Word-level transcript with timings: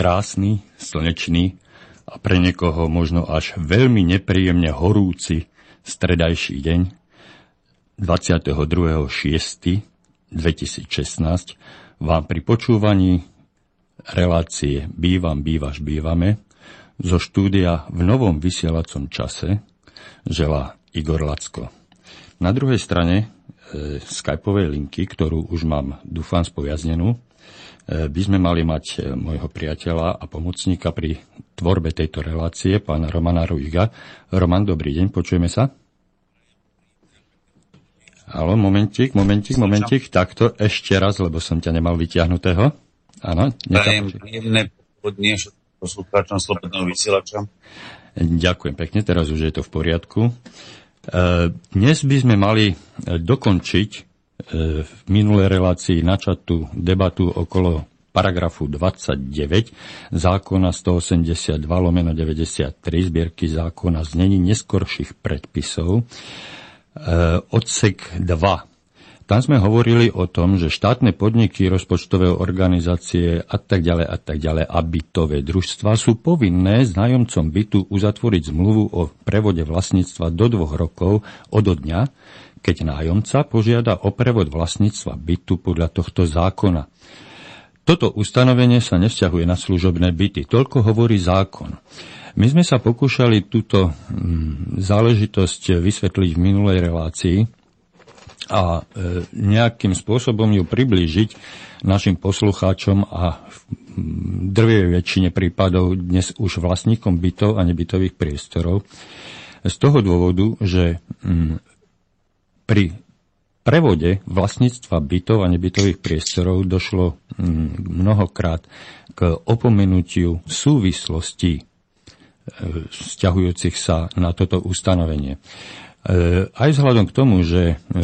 krásny, 0.00 0.64
slnečný 0.80 1.60
a 2.08 2.16
pre 2.16 2.40
niekoho 2.40 2.88
možno 2.88 3.28
až 3.28 3.52
veľmi 3.60 4.00
nepríjemne 4.16 4.72
horúci 4.72 5.52
stredajší 5.84 6.56
deň 6.64 6.80
22.6.2016 8.00 10.32
vám 12.00 12.22
pri 12.24 12.40
počúvaní 12.40 13.28
relácie 14.08 14.88
Bývam, 14.88 15.44
bývaš, 15.44 15.84
bývame 15.84 16.40
zo 16.96 17.20
štúdia 17.20 17.84
v 17.92 18.00
novom 18.00 18.40
vysielacom 18.40 19.12
čase 19.12 19.60
želá 20.24 20.80
Igor 20.96 21.20
Lacko. 21.20 21.68
Na 22.40 22.56
druhej 22.56 22.80
strane 22.80 23.28
e, 23.68 24.00
skypovej 24.00 24.72
linky, 24.72 25.04
ktorú 25.04 25.52
už 25.52 25.68
mám, 25.68 26.00
dúfam, 26.08 26.40
spojaznenú, 26.40 27.20
by 27.88 28.20
sme 28.20 28.38
mali 28.38 28.62
mať 28.62 28.84
e, 29.00 29.16
môjho 29.16 29.48
priateľa 29.48 30.20
a 30.20 30.24
pomocníka 30.28 30.92
pri 30.92 31.16
tvorbe 31.56 31.90
tejto 31.90 32.20
relácie, 32.20 32.78
pána 32.78 33.08
Romana 33.08 33.48
Ruiga. 33.48 33.90
Roman, 34.30 34.62
dobrý 34.62 34.94
deň, 35.00 35.10
počujeme 35.10 35.48
sa? 35.50 35.72
Halo, 38.30 38.54
momentík, 38.54 39.18
momentík, 39.18 39.58
momentík. 39.58 40.06
Takto 40.06 40.54
ešte 40.54 40.94
raz, 40.94 41.18
lebo 41.18 41.42
som 41.42 41.58
ťa 41.58 41.74
nemal 41.74 41.98
vyťahnutého. 41.98 42.70
Áno, 43.26 43.44
príjemné 44.22 44.70
podnie 45.02 45.34
poslucháčom 45.82 46.38
Slobodného 46.38 46.86
vysielača. 46.86 47.48
Ďakujem 48.14 48.74
pekne, 48.78 49.00
teraz 49.02 49.32
už 49.32 49.50
je 49.50 49.52
to 49.52 49.62
v 49.66 49.70
poriadku. 49.72 50.20
E, 50.28 50.32
dnes 51.72 51.98
by 52.04 52.16
sme 52.20 52.36
mali 52.36 52.70
e, 52.70 52.74
dokončiť 53.18 53.90
e, 53.96 54.00
v 54.86 55.00
minulej 55.12 55.52
relácii 55.52 56.00
načatú 56.00 56.70
debatu 56.72 57.28
okolo 57.28 57.84
paragrafu 58.10 58.66
29 58.66 60.10
zákona 60.10 60.70
182 60.74 61.62
lomeno 61.66 62.10
93 62.10 62.80
zbierky 62.82 63.46
zákona 63.46 64.02
znení 64.02 64.42
neskorších 64.42 65.20
predpisov 65.22 66.02
Eh, 66.90 67.38
odsek 67.54 68.18
2. 68.18 68.66
Tam 69.30 69.38
sme 69.38 69.62
hovorili 69.62 70.10
o 70.10 70.26
tom, 70.26 70.58
že 70.58 70.74
štátne 70.74 71.14
podniky, 71.14 71.70
rozpočtové 71.70 72.26
organizácie 72.26 73.38
a 73.38 73.56
tak 73.62 73.86
ďalej 73.86 74.06
a 74.10 74.16
tak 74.18 74.42
ďalej 74.42 74.66
a 74.66 74.78
bytové 74.82 75.38
družstva 75.46 75.94
sú 75.94 76.18
povinné 76.18 76.82
s 76.82 76.98
nájomcom 76.98 77.46
bytu 77.54 77.86
uzatvoriť 77.86 78.50
zmluvu 78.50 78.90
o 78.90 79.06
prevode 79.22 79.62
vlastníctva 79.62 80.34
do 80.34 80.50
dvoch 80.50 80.74
rokov 80.74 81.22
od 81.54 81.62
dňa, 81.62 82.00
keď 82.60 82.76
nájomca 82.84 83.44
požiada 83.48 83.96
o 83.96 84.12
prevod 84.12 84.52
vlastníctva 84.52 85.16
bytu 85.16 85.60
podľa 85.60 85.88
tohto 85.90 86.28
zákona. 86.28 86.86
Toto 87.84 88.12
ustanovenie 88.12 88.78
sa 88.78 89.00
nevzťahuje 89.00 89.44
na 89.48 89.56
služobné 89.56 90.12
byty. 90.12 90.46
Toľko 90.46 90.84
hovorí 90.84 91.18
zákon. 91.18 91.80
My 92.38 92.46
sme 92.46 92.62
sa 92.62 92.78
pokúšali 92.78 93.50
túto 93.50 93.90
mm, 93.90 94.78
záležitosť 94.78 95.82
vysvetliť 95.82 96.30
v 96.36 96.38
minulej 96.38 96.78
relácii 96.86 97.38
a 98.50 98.78
e, 98.78 99.26
nejakým 99.34 99.94
spôsobom 99.94 100.50
ju 100.54 100.62
priblížiť 100.62 101.34
našim 101.82 102.14
poslucháčom 102.14 103.02
a 103.10 103.42
v 103.42 103.58
mm, 103.66 104.54
drvej 104.54 104.82
väčšine 104.94 105.28
prípadov 105.34 105.98
dnes 105.98 106.30
už 106.38 106.62
vlastníkom 106.62 107.18
bytov 107.18 107.58
a 107.58 107.66
nebytových 107.66 108.14
priestorov. 108.14 108.86
Z 109.60 109.74
toho 109.76 109.98
dôvodu, 109.98 110.54
že 110.62 111.02
mm, 111.26 111.69
pri 112.70 112.94
prevode 113.66 114.22
vlastníctva 114.30 115.02
bytov 115.02 115.42
a 115.42 115.50
nebytových 115.50 115.98
priestorov 115.98 116.62
došlo 116.70 117.18
mnohokrát 117.82 118.62
k 119.18 119.34
opomenutiu 119.34 120.38
súvislosti 120.46 121.66
vzťahujúcich 122.90 123.74
sa 123.74 124.10
na 124.18 124.32
toto 124.32 124.58
ustanovenie. 124.62 125.36
E, 125.36 125.38
aj 126.48 126.70
vzhľadom 126.72 127.04
k 127.12 127.14
tomu, 127.14 127.44
že 127.44 127.62
e, 127.62 128.02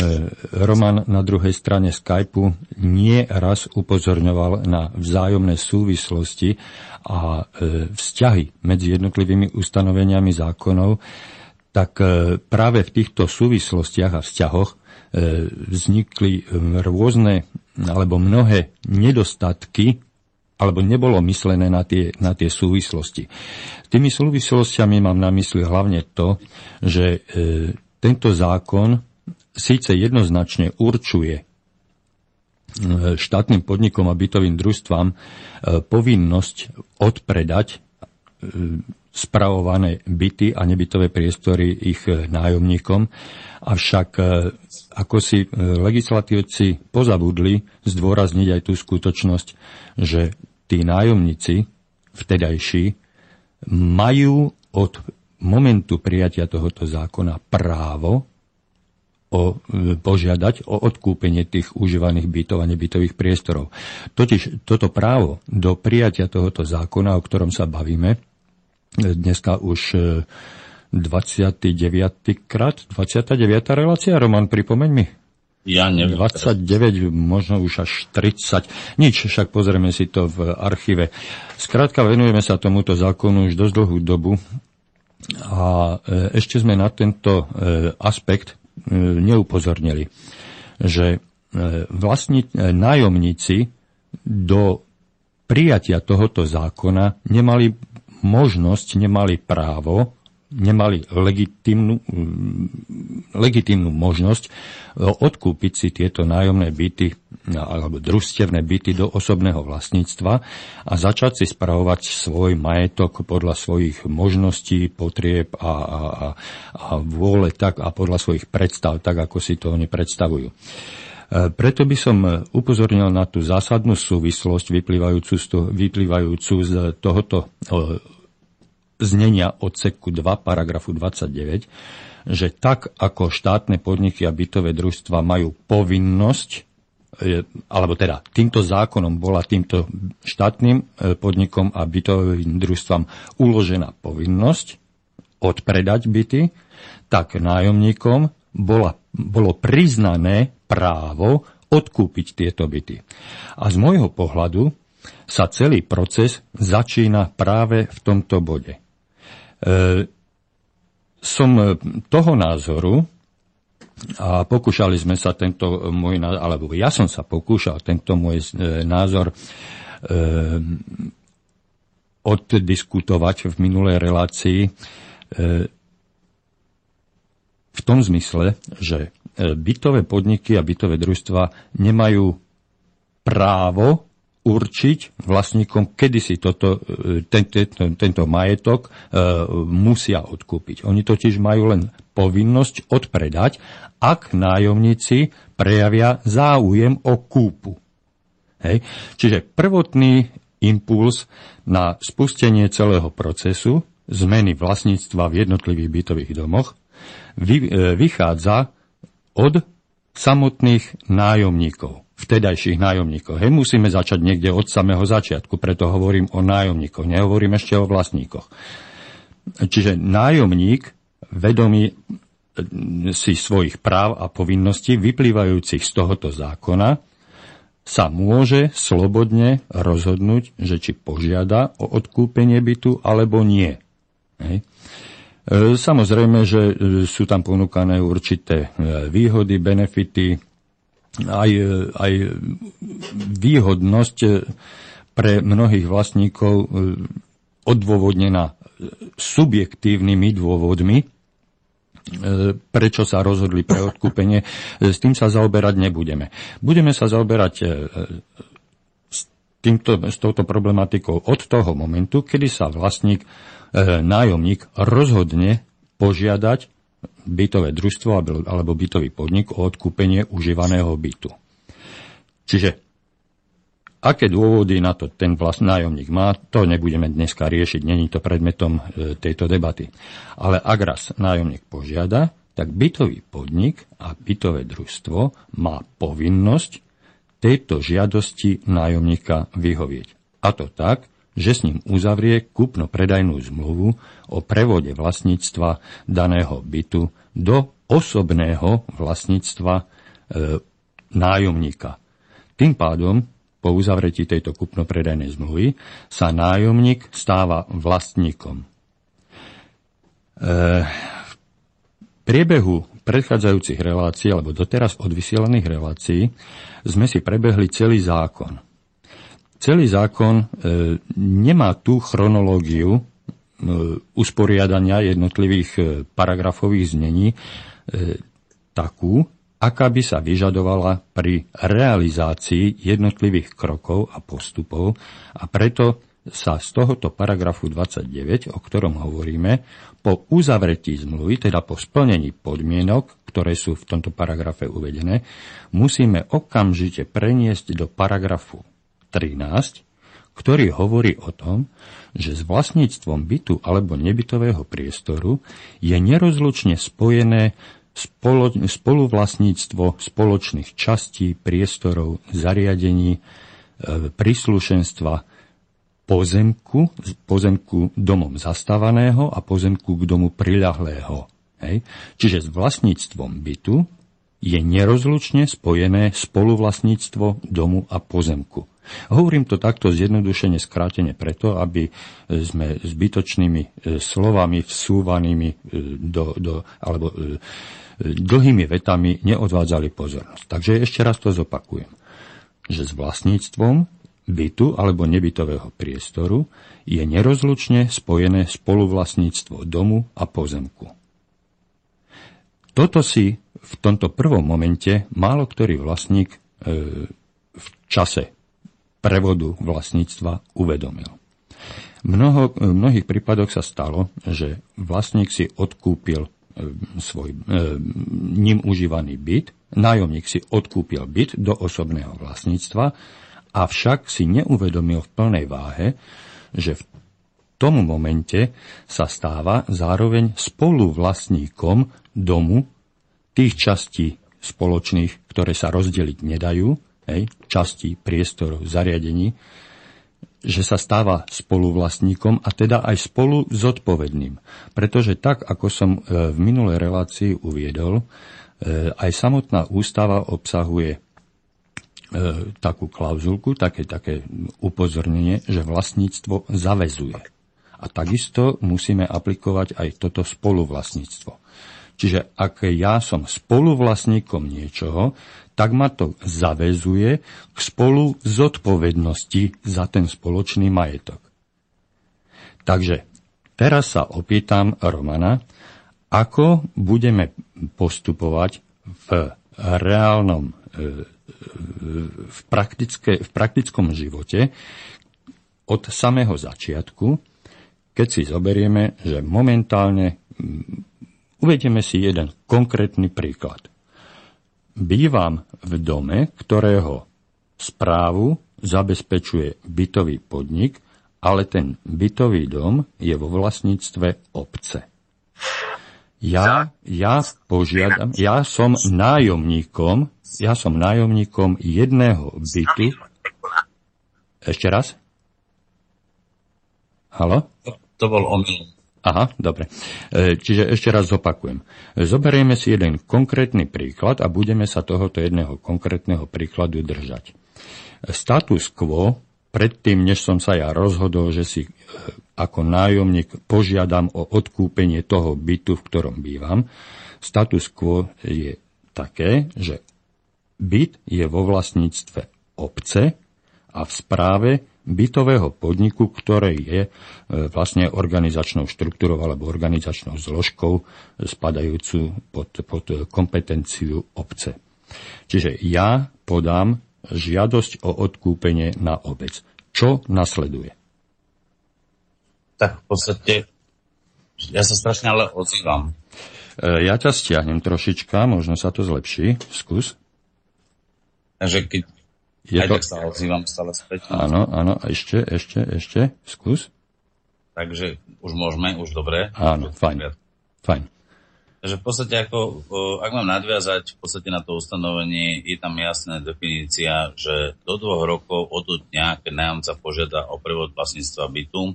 Roman 0.52 1.08
na 1.08 1.24
druhej 1.24 1.56
strane 1.56 1.90
Skypeu 1.90 2.52
nie 2.76 3.24
raz 3.24 3.66
upozorňoval 3.72 4.68
na 4.68 4.92
vzájomné 4.92 5.56
súvislosti 5.56 6.60
a 7.08 7.42
e, 7.42 7.88
vzťahy 7.88 8.60
medzi 8.68 8.92
jednotlivými 8.92 9.56
ustanoveniami 9.56 10.30
zákonov, 10.30 11.00
tak 11.76 12.00
práve 12.48 12.80
v 12.80 12.94
týchto 12.94 13.28
súvislostiach 13.28 14.16
a 14.16 14.24
vzťahoch 14.24 14.70
vznikli 15.68 16.48
rôzne 16.80 17.44
alebo 17.84 18.16
mnohé 18.16 18.72
nedostatky 18.88 20.00
alebo 20.56 20.80
nebolo 20.80 21.20
myslené 21.20 21.68
na 21.68 21.84
tie, 21.84 22.16
na 22.16 22.32
tie 22.32 22.48
súvislosti. 22.48 23.28
Tými 23.92 24.08
súvislostiami 24.08 25.04
mám 25.04 25.20
na 25.20 25.28
mysli 25.28 25.60
hlavne 25.60 26.00
to, 26.16 26.40
že 26.80 27.04
e, 27.04 27.18
tento 28.00 28.32
zákon 28.32 29.04
síce 29.52 29.92
jednoznačne 29.92 30.72
určuje 30.80 31.34
e, 31.36 31.42
štátnym 33.20 33.68
podnikom 33.68 34.08
a 34.08 34.16
bytovým 34.16 34.56
družstvám 34.56 35.12
e, 35.12 35.14
povinnosť 35.84 36.56
odpredať 37.04 37.68
e, 37.76 37.78
spravované 39.16 40.04
byty 40.04 40.52
a 40.52 40.68
nebytové 40.68 41.08
priestory 41.08 41.72
ich 41.72 42.04
e, 42.04 42.28
nájomníkom, 42.28 43.08
avšak 43.64 44.08
e, 44.20 44.24
ako 44.92 45.16
si 45.24 45.42
e, 45.42 45.48
legislatívci 45.56 46.92
pozabudli 46.92 47.64
zdôrazniť 47.88 48.48
aj 48.52 48.60
tú 48.60 48.76
skutočnosť, 48.76 49.48
že 49.96 50.36
tí 50.68 50.84
nájomníci 50.84 51.64
vtedajší 52.12 52.84
majú 53.72 54.52
od 54.76 54.92
momentu 55.40 55.96
prijatia 55.96 56.44
tohoto 56.44 56.84
zákona 56.84 57.40
právo 57.48 58.28
o, 59.32 59.56
požiadať 59.96 60.68
o 60.68 60.76
odkúpenie 60.80 61.48
tých 61.48 61.72
užívaných 61.72 62.28
bytov 62.28 62.60
a 62.60 62.68
nebytových 62.68 63.16
priestorov. 63.16 63.72
Totiž 64.12 64.64
toto 64.68 64.92
právo 64.92 65.40
do 65.48 65.76
prijatia 65.76 66.28
tohoto 66.28 66.64
zákona, 66.64 67.16
o 67.16 67.24
ktorom 67.24 67.50
sa 67.52 67.68
bavíme, 67.68 68.16
dneska 68.96 69.60
už 69.60 69.96
29. 70.92 72.28
E, 72.28 72.34
krát, 72.48 72.80
29. 72.88 73.36
relácia. 73.76 74.16
Roman, 74.16 74.48
pripomeň 74.48 74.90
mi. 74.90 75.06
Ja 75.66 75.90
neviem. 75.90 76.14
29, 76.14 77.10
možno 77.10 77.58
už 77.58 77.84
až 77.84 77.92
30. 78.14 78.70
Nič, 79.02 79.26
však 79.26 79.50
pozrieme 79.50 79.90
si 79.90 80.06
to 80.06 80.30
v 80.30 80.54
archíve. 80.54 81.10
Skrátka, 81.58 82.06
venujeme 82.06 82.38
sa 82.38 82.54
tomuto 82.54 82.94
zákonu 82.94 83.50
už 83.50 83.58
dosť 83.58 83.74
dlhú 83.74 83.98
dobu 83.98 84.38
a 85.42 85.98
e, 86.06 86.38
ešte 86.38 86.62
sme 86.62 86.78
na 86.78 86.86
tento 86.88 87.50
e, 87.50 87.90
aspekt 87.98 88.54
neupozornili, 88.86 90.12
že 90.76 91.24
vlastní 91.88 92.44
nájomníci 92.52 93.72
do 94.20 94.84
prijatia 95.48 96.04
tohoto 96.04 96.44
zákona 96.44 97.22
nemali 97.32 97.72
možnosť, 98.22 99.00
nemali 99.00 99.36
právo, 99.40 100.16
nemali 100.46 101.02
legitimnú, 101.10 101.98
legitimnú 103.34 103.90
možnosť 103.90 104.46
e, 104.46 104.50
odkúpiť 105.02 105.72
si 105.74 105.88
tieto 105.90 106.22
nájomné 106.22 106.70
byty 106.70 107.18
alebo 107.50 108.02
družstevné 108.02 108.62
byty 108.62 108.94
do 108.94 109.06
osobného 109.06 109.62
vlastníctva 109.62 110.34
a 110.86 110.92
začať 110.94 111.42
si 111.42 111.46
spravovať 111.50 112.00
svoj 112.10 112.58
majetok 112.58 113.26
podľa 113.26 113.54
svojich 113.54 114.06
možností, 114.06 114.90
potrieb 114.90 115.54
a, 115.58 115.66
a, 115.66 115.72
a, 115.98 116.28
a 116.74 116.86
vôle 117.02 117.50
tak 117.50 117.82
a 117.82 117.90
podľa 117.90 118.18
svojich 118.18 118.46
predstav, 118.46 118.98
tak 119.02 119.18
ako 119.18 119.38
si 119.38 119.58
to 119.58 119.74
oni 119.74 119.86
predstavujú. 119.90 120.50
E, 121.26 121.50
preto 121.50 121.82
by 121.82 121.96
som 121.98 122.16
upozornil 122.54 123.10
na 123.10 123.26
tú 123.26 123.42
zásadnú 123.42 123.98
súvislosť 123.98 124.70
vyplývajúcu 124.70 125.34
z, 125.34 125.44
to, 125.50 125.58
vyplývajúcu 125.74 126.54
z 126.62 126.72
tohoto 127.02 127.46
e, 127.46 127.46
znenia 129.02 129.50
odseku 129.58 130.14
2 130.14 130.22
paragrafu 130.46 130.94
29, 130.94 131.66
že 132.26 132.46
tak 132.54 132.94
ako 132.94 133.30
štátne 133.34 133.82
podniky 133.82 134.22
a 134.22 134.30
bytové 134.30 134.70
družstva 134.70 135.18
majú 135.22 135.50
povinnosť 135.66 136.50
e, 137.18 137.42
alebo 137.66 137.98
teda 137.98 138.22
týmto 138.30 138.62
zákonom 138.62 139.18
bola 139.18 139.42
týmto 139.42 139.90
štátnym 140.22 140.86
podnikom 141.18 141.74
a 141.74 141.82
bytovým 141.82 142.62
družstvám 142.62 143.02
uložená 143.42 143.98
povinnosť 143.98 144.78
odpredať 145.42 146.08
byty, 146.08 146.40
tak 147.12 147.36
nájomníkom 147.36 148.32
bola, 148.56 148.96
bolo 149.12 149.52
priznané 149.52 150.55
právo 150.66 151.46
odkúpiť 151.70 152.26
tieto 152.34 152.66
byty. 152.70 153.02
A 153.58 153.64
z 153.70 153.76
môjho 153.78 154.10
pohľadu 154.10 154.70
sa 155.26 155.50
celý 155.50 155.82
proces 155.82 156.42
začína 156.54 157.30
práve 157.34 157.86
v 157.86 157.98
tomto 158.02 158.42
bode. 158.42 158.74
E, 158.74 158.80
som 161.22 161.50
toho 162.06 162.32
názoru, 162.38 163.02
a 164.20 164.44
pokúšali 164.44 165.00
sme 165.00 165.16
sa 165.16 165.32
tento 165.32 165.88
môj, 165.88 166.20
alebo 166.20 166.68
ja 166.76 166.92
som 166.92 167.08
sa 167.08 167.24
pokúšal 167.24 167.80
tento 167.80 168.12
môj 168.12 168.44
e, 168.52 168.84
názor 168.84 169.32
e, 169.32 169.34
oddiskutovať 172.20 173.48
v 173.48 173.54
minulej 173.56 173.96
relácii 173.96 174.60
e, 174.66 174.70
v 177.72 177.80
tom 177.84 178.04
zmysle, 178.04 178.60
že 178.84 179.16
bytové 179.36 180.02
podniky 180.08 180.56
a 180.56 180.64
bytové 180.64 180.96
družstva 180.96 181.74
nemajú 181.76 182.36
právo 183.20 184.06
určiť 184.46 185.18
vlastníkom, 185.26 185.98
kedy 185.98 186.18
si 186.22 186.38
toto, 186.38 186.78
e, 186.78 187.26
ten, 187.26 187.50
tento, 187.50 187.82
tento 187.98 188.22
majetok 188.30 188.86
e, 188.86 188.90
musia 189.66 190.22
odkúpiť. 190.22 190.86
Oni 190.86 191.02
totiž 191.02 191.42
majú 191.42 191.74
len 191.74 191.90
povinnosť 192.14 192.86
odpredať, 192.86 193.58
ak 193.98 194.30
nájomníci 194.38 195.34
prejavia 195.58 196.22
záujem 196.22 197.02
o 197.02 197.18
kúpu. 197.18 197.74
Hej. 198.62 198.86
Čiže 199.18 199.42
prvotný 199.42 200.30
impuls 200.62 201.26
na 201.66 201.98
spustenie 201.98 202.70
celého 202.70 203.10
procesu 203.10 203.82
zmeny 204.06 204.54
vlastníctva 204.54 205.26
v 205.26 205.42
jednotlivých 205.42 205.90
bytových 205.90 206.32
domoch 206.38 206.78
vy, 207.34 207.66
e, 207.66 207.98
vychádza 207.98 208.70
od 209.36 209.60
samotných 210.16 211.12
nájomníkov, 211.12 212.08
vtedajších 212.16 212.80
nájomníkov. 212.80 213.36
Hej, 213.36 213.52
musíme 213.52 213.92
začať 213.92 214.24
niekde 214.24 214.48
od 214.48 214.66
samého 214.66 215.04
začiatku, 215.04 215.60
preto 215.60 215.92
hovorím 215.92 216.32
o 216.32 216.40
nájomníkoch, 216.40 217.04
nehovorím 217.04 217.60
ešte 217.60 217.76
o 217.76 217.84
vlastníkoch. 217.84 218.48
Čiže 219.60 220.00
nájomník, 220.00 220.90
vedomý 221.30 221.92
e, 221.92 221.94
si 223.12 223.36
svojich 223.36 223.78
práv 223.78 224.16
a 224.18 224.26
povinností 224.32 224.96
vyplývajúcich 224.96 225.84
z 225.84 225.90
tohoto 225.92 226.32
zákona, 226.32 226.98
sa 227.86 228.10
môže 228.10 228.74
slobodne 228.74 229.62
rozhodnúť, 229.70 230.58
že 230.58 230.82
či 230.82 230.90
požiada 230.90 231.70
o 231.78 231.86
odkúpenie 231.86 232.58
bytu 232.58 232.98
alebo 233.06 233.46
nie. 233.46 233.78
Hej. 234.42 234.66
E, 235.46 235.78
samozrejme, 235.78 236.42
že 236.42 236.74
e, 236.74 236.74
sú 237.06 237.22
tam 237.22 237.46
ponúkané 237.46 238.02
určité 238.02 238.74
e, 238.74 239.06
výhody, 239.06 239.62
benefity, 239.62 240.34
aj, 241.16 241.50
aj 241.96 242.12
výhodnosť 243.40 244.18
pre 245.16 245.40
mnohých 245.40 245.88
vlastníkov 245.88 246.68
odôvodnená 247.64 248.52
subjektívnymi 249.16 250.36
dôvodmi, 250.36 251.08
prečo 252.68 253.08
sa 253.08 253.24
rozhodli 253.24 253.64
pre 253.64 253.80
odkúpenie. 253.80 254.44
S 254.76 255.00
tým 255.00 255.16
sa 255.16 255.32
zaoberať 255.32 255.88
nebudeme. 255.88 256.28
Budeme 256.60 256.92
sa 256.92 257.08
zaoberať 257.08 257.54
s, 259.08 259.20
týmto, 259.64 259.96
s 260.04 260.20
touto 260.20 260.44
problematikou 260.44 261.24
od 261.32 261.40
toho 261.48 261.72
momentu, 261.72 262.28
kedy 262.28 262.44
sa 262.44 262.68
vlastník 262.68 263.24
nájomník 264.02 264.68
rozhodne 264.76 265.66
požiadať 265.96 266.68
bytové 267.26 267.74
družstvo 267.74 268.10
alebo 268.46 268.72
bytový 268.78 269.10
podnik 269.10 269.50
o 269.54 269.66
odkúpenie 269.66 270.28
užívaného 270.30 270.94
bytu. 270.94 271.30
Čiže 272.46 272.78
aké 274.06 274.30
dôvody 274.30 274.78
na 274.78 274.94
to 274.94 275.10
ten 275.10 275.34
vlast 275.34 275.66
nájomník 275.66 276.06
má, 276.14 276.38
to 276.38 276.62
nebudeme 276.62 277.10
dneska 277.10 277.50
riešiť, 277.50 277.82
není 277.82 278.06
to 278.06 278.22
predmetom 278.22 278.78
e, 278.78 279.18
tejto 279.18 279.50
debaty. 279.50 279.90
Ale 280.38 280.62
ak 280.62 280.80
raz 280.86 281.02
nájomník 281.18 281.66
požiada, 281.66 282.30
tak 282.54 282.70
bytový 282.70 283.20
podnik 283.26 283.84
a 283.98 284.14
bytové 284.14 284.62
družstvo 284.64 285.34
má 285.58 285.82
povinnosť 285.98 286.80
tejto 287.42 287.84
žiadosti 287.84 288.64
nájomníka 288.64 289.52
vyhovieť. 289.52 290.08
A 290.40 290.48
to 290.54 290.70
tak, 290.70 291.04
že 291.36 291.52
s 291.52 291.60
ním 291.68 291.84
uzavrie 291.84 292.48
kúpno-predajnú 292.48 293.36
zmluvu 293.44 293.92
o 294.32 294.38
prevode 294.40 294.96
vlastníctva 294.96 295.78
daného 296.08 296.64
bytu 296.64 297.12
do 297.36 297.76
osobného 297.86 298.88
vlastníctva 298.96 299.74
e, 299.76 299.84
nájomníka. 301.12 302.00
Tým 302.56 302.72
pádom 302.74 303.22
po 303.60 303.70
uzavretí 303.76 304.24
tejto 304.24 304.56
kúpno-predajnej 304.56 305.36
zmluvy 305.36 305.76
sa 306.08 306.32
nájomník 306.32 307.12
stáva 307.12 307.68
vlastníkom. 307.68 308.64
E, 308.64 308.66
v 310.88 311.32
priebehu 312.24 312.88
predchádzajúcich 313.06 313.78
relácií, 313.78 314.34
alebo 314.34 314.50
doteraz 314.50 314.98
odvysielaných 314.98 315.66
relácií, 315.68 316.22
sme 316.82 317.06
si 317.06 317.22
prebehli 317.22 317.70
celý 317.70 318.02
zákon 318.02 318.65
celý 319.58 319.88
zákon 319.88 320.34
e, 320.40 320.44
nemá 321.18 321.74
tú 321.76 321.98
chronológiu 321.98 322.96
e, 322.96 323.00
usporiadania 324.14 325.02
jednotlivých 325.02 325.70
e, 325.76 325.82
paragrafových 326.06 326.86
znení 326.92 327.28
takú, 328.74 329.22
aká 329.62 329.86
by 329.86 330.02
sa 330.02 330.18
vyžadovala 330.18 331.06
pri 331.14 331.46
realizácii 331.54 332.82
jednotlivých 332.82 333.54
krokov 333.54 334.10
a 334.10 334.18
postupov. 334.18 334.98
A 335.38 335.46
preto 335.46 336.02
sa 336.26 336.58
z 336.58 336.74
tohoto 336.74 337.14
paragrafu 337.14 337.70
29, 337.70 338.50
o 338.50 338.58
ktorom 338.58 338.98
hovoríme, 338.98 339.62
po 340.02 340.26
uzavretí 340.34 340.98
zmluvy, 340.98 341.46
teda 341.46 341.62
po 341.62 341.78
splnení 341.78 342.34
podmienok, 342.34 343.30
ktoré 343.30 343.54
sú 343.54 343.78
v 343.78 343.86
tomto 343.86 344.10
paragrafe 344.10 344.66
uvedené, 344.66 345.22
musíme 345.70 346.26
okamžite 346.26 347.06
preniesť 347.06 347.78
do 347.78 347.86
paragrafu 347.86 348.66
13, 349.16 349.80
ktorý 350.36 350.76
hovorí 350.76 351.16
o 351.16 351.32
tom, 351.32 351.72
že 352.12 352.36
s 352.36 352.44
vlastníctvom 352.44 353.24
bytu 353.24 353.64
alebo 353.64 353.96
nebytového 353.96 354.68
priestoru 354.68 355.40
je 355.80 355.96
nerozlučne 355.96 356.76
spojené 356.76 357.56
spolo, 357.96 358.52
spoluvlastníctvo 358.52 359.96
spoločných 359.96 360.76
častí, 360.76 361.32
priestorov, 361.32 362.20
zariadení, 362.36 363.16
e, 363.16 363.20
príslušenstva 364.12 365.24
pozemku, 366.04 366.92
pozemku 367.24 367.96
domom 367.96 368.36
zastávaného 368.36 369.32
a 369.32 369.40
pozemku 369.40 369.96
k 369.96 370.02
domu 370.04 370.28
priľahlého. 370.28 371.26
Hej. 371.64 371.80
Čiže 372.20 372.38
s 372.44 372.48
vlastníctvom 372.52 373.40
bytu 373.40 373.88
je 374.44 374.60
nerozlučne 374.60 375.48
spojené 375.48 376.12
spoluvlastníctvo 376.12 377.48
domu 377.48 377.88
a 377.88 377.96
pozemku. 377.98 378.68
Hovorím 379.10 379.44
to 379.46 379.58
takto 379.58 379.90
zjednodušene 379.90 380.58
skrátene 380.62 381.12
preto, 381.12 381.58
aby 381.58 381.90
sme 382.30 382.78
zbytočnými 382.78 383.62
e, 383.62 383.68
slovami 383.98 384.62
vsúvanými 384.62 385.48
e, 385.50 385.56
do, 385.98 386.34
do, 386.38 386.62
alebo 386.82 387.10
e, 387.10 387.38
dlhými 388.02 388.64
vetami 388.66 389.22
neodvádzali 389.22 389.88
pozornosť. 389.90 390.44
Takže 390.46 390.72
ešte 390.82 391.00
raz 391.02 391.18
to 391.18 391.34
zopakujem, 391.34 391.90
že 392.70 392.86
s 392.86 392.92
vlastníctvom 392.94 393.88
bytu 394.26 394.74
alebo 394.74 395.06
nebytového 395.06 395.70
priestoru 395.74 396.50
je 396.82 397.02
nerozlučne 397.02 397.86
spojené 397.90 398.50
spoluvlastníctvo 398.50 399.62
domu 399.66 400.10
a 400.18 400.26
pozemku. 400.26 400.90
Toto 402.74 403.00
si 403.00 403.38
v 403.56 403.72
tomto 403.80 404.12
prvom 404.12 404.44
momente 404.44 405.08
málo 405.14 405.48
ktorý 405.48 405.80
vlastník 405.80 406.36
v 407.56 407.66
čase 407.88 408.35
prevodu 409.06 409.54
vlastníctva 409.62 410.42
uvedomil. 410.58 411.10
Mnoho, 412.06 412.54
v 412.54 412.74
mnohých 412.74 413.06
prípadoch 413.06 413.50
sa 413.50 413.62
stalo, 413.62 414.14
že 414.22 414.62
vlastník 414.78 415.30
si 415.30 415.50
odkúpil 415.50 416.26
e, 416.26 416.30
svoj 417.02 417.34
e, 417.34 417.36
ním 418.36 418.62
užívaný 418.62 419.18
byt, 419.18 419.74
nájomník 419.74 420.26
si 420.26 420.38
odkúpil 420.38 421.02
byt 421.10 421.34
do 421.34 421.54
osobného 421.54 422.14
vlastníctva, 422.18 422.94
avšak 423.56 424.06
si 424.06 424.28
neuvedomil 424.30 425.02
v 425.02 425.12
plnej 425.18 425.44
váhe, 425.50 425.86
že 426.54 426.78
v 426.78 426.82
tomu 427.56 427.82
momente 427.82 428.52
sa 428.84 429.08
stáva 429.08 429.64
zároveň 429.66 430.36
spoluvlastníkom 430.36 431.88
domu 432.12 432.68
tých 433.32 433.56
častí 433.56 434.06
spoločných, 434.38 435.26
ktoré 435.32 435.56
sa 435.56 435.72
rozdeliť 435.72 436.22
nedajú, 436.22 436.68
hej, 437.06 437.30
častí, 437.46 437.94
priestorov, 437.94 438.66
zariadení, 438.66 439.34
že 440.46 440.62
sa 440.62 440.78
stáva 440.78 441.26
spoluvlastníkom 441.26 442.38
a 442.44 442.48
teda 442.54 442.84
aj 442.86 443.10
spolu 443.10 443.50
zodpovedným. 443.50 444.38
Pretože 444.76 445.18
tak, 445.18 445.42
ako 445.42 445.66
som 445.66 445.90
e, 445.98 446.30
v 446.30 446.38
minulej 446.38 446.78
relácii 446.78 447.32
uviedol, 447.42 448.02
e, 448.02 448.94
aj 448.94 449.10
samotná 449.10 449.66
ústava 449.66 450.22
obsahuje 450.22 450.92
e, 450.94 450.98
takú 452.62 452.86
klauzulku, 452.86 453.58
také, 453.58 453.82
také 453.88 454.22
upozornenie, 454.62 455.42
že 455.50 455.66
vlastníctvo 455.66 456.46
zavezuje. 456.52 457.18
A 457.76 457.84
takisto 457.90 458.56
musíme 458.62 459.04
aplikovať 459.04 459.76
aj 459.76 459.88
toto 459.98 460.22
spoluvlastníctvo. 460.22 461.42
Čiže 461.96 462.36
ak 462.36 462.68
ja 462.76 463.00
som 463.00 463.24
spoluvlastníkom 463.24 464.44
niečoho, 464.44 465.16
tak 465.56 465.72
ma 465.72 465.88
to 465.88 466.12
zavezuje 466.20 467.24
k 467.24 467.58
spolu 467.58 468.20
zodpovednosti 468.20 469.64
za 469.64 469.88
ten 469.88 470.04
spoločný 470.04 470.68
majetok. 470.68 471.18
Takže 472.68 473.08
teraz 473.56 473.96
sa 473.96 474.04
opýtam 474.04 474.76
Romana, 474.84 475.40
ako 476.12 476.68
budeme 476.76 477.32
postupovať 477.74 478.60
v 479.08 479.32
reálnom, 479.56 480.52
e, 480.76 481.08
v, 482.28 482.40
praktické, 482.52 483.18
v 483.18 483.30
praktickom 483.32 483.90
živote 483.96 484.52
od 485.66 485.82
samého 485.90 486.36
začiatku, 486.36 487.18
keď 487.96 488.06
si 488.12 488.22
zoberieme, 488.28 488.94
že 489.00 489.24
momentálne 489.24 490.20
uvedieme 491.40 491.80
si 491.80 492.04
jeden 492.04 492.28
konkrétny 492.44 493.08
príklad. 493.08 493.72
Bývam 494.76 495.40
v 495.64 495.80
dome, 495.80 496.28
ktorého 496.36 497.08
správu 497.56 498.36
zabezpečuje 498.60 499.64
bytový 499.64 500.20
podnik, 500.20 500.84
ale 501.24 501.48
ten 501.48 501.80
bytový 501.88 502.44
dom 502.44 502.84
je 503.00 503.16
vo 503.16 503.32
vlastníctve 503.32 504.36
obce. 504.36 504.84
Ja, 506.20 506.72
ja 506.84 507.24
požiadam, 507.48 508.12
ja 508.20 508.44
som 508.44 508.76
nájomníkom, 508.76 510.12
ja 510.44 510.52
som 510.52 510.76
nájomníkom 510.76 511.56
jedného 511.56 512.36
bytu. 512.36 512.92
Ešte 514.44 514.68
raz? 514.68 514.92
Halo? 517.16 517.48
To 517.96 518.04
bol 518.12 518.28
omyl. 518.28 518.75
Aha, 519.06 519.30
dobre. 519.38 519.70
E, 520.10 520.34
čiže 520.34 520.66
ešte 520.66 520.90
raz 520.90 521.06
zopakujem. 521.06 521.62
Zoberieme 521.94 522.58
si 522.58 522.74
jeden 522.74 522.98
konkrétny 522.98 523.70
príklad 523.70 524.18
a 524.18 524.26
budeme 524.26 524.66
sa 524.66 524.82
tohoto 524.82 525.22
jedného 525.22 525.62
konkrétneho 525.62 526.26
príkladu 526.26 526.82
držať. 526.82 527.30
Status 528.10 528.66
quo, 528.74 529.22
predtým, 529.54 530.02
než 530.02 530.26
som 530.26 530.42
sa 530.42 530.58
ja 530.58 530.74
rozhodol, 530.74 531.30
že 531.30 531.46
si 531.46 531.62
e, 531.62 531.70
ako 532.34 532.66
nájomník 532.66 533.46
požiadam 533.46 534.10
o 534.10 534.26
odkúpenie 534.26 535.06
toho 535.06 535.38
bytu, 535.38 535.78
v 535.78 535.86
ktorom 535.86 536.18
bývam, 536.18 536.66
status 537.22 537.70
quo 537.70 538.10
je 538.26 538.58
také, 538.90 539.54
že 539.54 539.86
byt 540.58 540.98
je 541.06 541.24
vo 541.30 541.46
vlastníctve 541.46 542.26
obce 542.58 543.14
a 543.70 543.80
v 543.84 543.90
správe 543.92 544.50
bytového 544.86 545.50
podniku, 545.50 546.08
ktoré 546.08 546.54
je 546.54 546.80
e, 546.86 546.88
vlastne 547.50 547.90
organizačnou 547.90 548.70
štruktúrou 548.70 549.18
alebo 549.18 549.50
organizačnou 549.50 550.14
zložkou 550.14 550.86
spadajúcu 551.18 552.14
pod, 552.30 552.50
pod 552.62 552.86
kompetenciu 553.10 554.06
obce. 554.14 554.54
Čiže 555.26 555.58
ja 555.66 556.06
podám 556.22 556.78
žiadosť 557.10 557.82
o 557.82 557.90
odkúpenie 558.06 558.78
na 558.78 558.94
obec. 558.94 559.42
Čo 559.74 560.06
nasleduje? 560.06 560.72
Tak 562.56 562.80
v 562.80 562.84
podstate 562.86 563.34
ja 564.54 564.62
sa 564.62 564.74
strašne 564.78 565.10
ale 565.10 565.28
ozývam. 565.34 565.92
E, 566.62 566.86
ja 566.86 566.94
ťa 566.94 567.10
stiahnem 567.10 567.58
trošička, 567.58 568.30
možno 568.30 568.54
sa 568.54 568.70
to 568.70 568.86
zlepší. 568.86 569.36
Skús. 569.50 569.98
Takže 571.36 571.68
keď 571.68 571.82
je 572.46 572.58
Aj 572.62 572.68
to... 572.70 572.78
tak 572.78 572.84
sa 572.86 572.96
ozývam 573.06 573.42
stále 573.44 573.74
späť. 573.74 574.06
Áno, 574.08 574.46
áno, 574.46 574.78
ešte, 574.86 575.20
ešte, 575.22 575.66
ešte, 575.66 576.14
skús. 576.22 576.70
Takže 577.58 577.98
už 578.22 578.32
môžeme, 578.36 578.76
už 578.78 578.92
dobre. 578.92 579.32
Áno, 579.34 579.72
fajn, 579.72 580.14
fajn. 580.62 580.82
Takže 581.66 581.82
v 581.82 581.82
podstate 581.82 582.14
ako, 582.22 582.62
ak 583.02 583.10
mám 583.10 583.26
nadviazať 583.26 583.96
v 583.96 583.98
podstate 583.98 584.30
na 584.30 584.44
to 584.44 584.54
ustanovenie, 584.54 585.42
je 585.42 585.56
tam 585.58 585.74
jasná 585.74 586.22
definícia, 586.22 587.10
že 587.18 587.58
do 587.66 587.74
dvoch 587.80 588.06
rokov 588.06 588.46
od 588.52 588.86
dňa, 588.92 589.24
keď 589.24 589.32
nájomca 589.34 589.72
požiada 589.80 590.30
o 590.30 590.38
prevod 590.38 590.76
vlastníctva 590.78 591.26
bytu, 591.26 591.74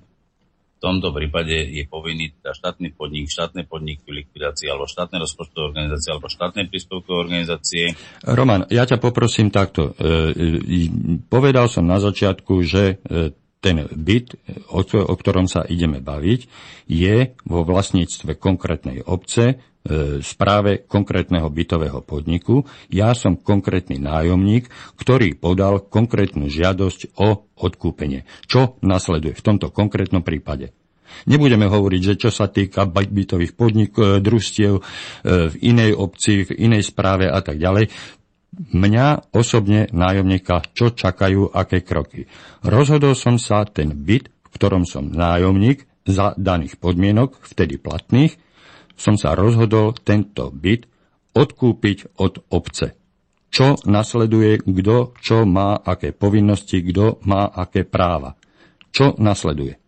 v 0.82 0.90
tomto 0.90 1.14
prípade 1.14 1.54
je 1.54 1.86
povinný 1.86 2.34
teda 2.42 2.58
štátny 2.58 2.98
podnik, 2.98 3.30
štátne 3.30 3.70
podniky 3.70 4.02
v 4.02 4.26
likvidácii 4.26 4.66
alebo 4.66 4.90
štátne 4.90 5.22
rozpočtové 5.22 5.78
organizácie 5.78 6.10
alebo 6.10 6.26
štátne 6.26 6.66
príspevkové 6.74 7.18
organizácie. 7.22 7.94
Roman, 8.26 8.66
ja 8.66 8.90
ťa 8.90 8.98
poprosím 8.98 9.54
takto. 9.54 9.94
E, 9.94 10.34
e, 10.34 10.90
povedal 11.30 11.70
som 11.70 11.86
na 11.86 12.02
začiatku, 12.02 12.66
že 12.66 12.98
e, 12.98 13.30
ten 13.62 13.86
byt, 13.88 14.42
o, 14.74 14.82
o 14.84 15.14
ktorom 15.14 15.46
sa 15.46 15.62
ideme 15.64 16.02
baviť, 16.02 16.42
je 16.90 17.38
vo 17.46 17.62
vlastníctve 17.62 18.36
konkrétnej 18.42 19.06
obce, 19.06 19.62
správe 20.22 20.86
konkrétneho 20.86 21.50
bytového 21.50 22.06
podniku. 22.06 22.70
Ja 22.94 23.18
som 23.18 23.34
konkrétny 23.34 23.98
nájomník, 23.98 24.70
ktorý 25.02 25.34
podal 25.34 25.82
konkrétnu 25.82 26.54
žiadosť 26.54 27.18
o 27.18 27.50
odkúpenie. 27.58 28.30
Čo 28.46 28.78
nasleduje 28.86 29.34
v 29.34 29.46
tomto 29.46 29.74
konkrétnom 29.74 30.22
prípade? 30.22 30.78
Nebudeme 31.28 31.68
hovoriť, 31.68 32.02
že 32.02 32.16
čo 32.16 32.30
sa 32.32 32.48
týka 32.48 32.88
bytových 32.88 33.54
podnik, 33.60 33.92
e, 34.00 34.24
družstiev 34.24 34.80
e, 34.80 34.82
v 35.52 35.56
inej 35.60 35.92
obci, 36.00 36.48
v 36.48 36.56
inej 36.56 36.88
správe 36.88 37.28
a 37.28 37.44
tak 37.44 37.60
ďalej. 37.60 37.92
Mňa 38.52 39.32
osobne 39.32 39.88
nájomníka, 39.96 40.60
čo 40.76 40.92
čakajú, 40.92 41.56
aké 41.56 41.88
kroky. 41.88 42.28
Rozhodol 42.68 43.16
som 43.16 43.40
sa 43.40 43.64
ten 43.64 43.96
byt, 43.96 44.28
v 44.28 44.48
ktorom 44.52 44.84
som 44.84 45.08
nájomník, 45.08 45.88
za 46.04 46.36
daných 46.36 46.76
podmienok, 46.82 47.40
vtedy 47.48 47.80
platných, 47.80 48.36
som 49.00 49.16
sa 49.16 49.38
rozhodol 49.38 49.96
tento 49.96 50.52
byt 50.52 50.90
odkúpiť 51.32 52.20
od 52.20 52.44
obce. 52.52 52.98
Čo 53.52 53.80
nasleduje, 53.88 54.64
kto 54.64 55.16
čo 55.20 55.48
má 55.48 55.80
aké 55.80 56.12
povinnosti, 56.12 56.84
kto 56.84 57.24
má 57.24 57.48
aké 57.48 57.88
práva. 57.88 58.36
Čo 58.92 59.16
nasleduje? 59.16 59.80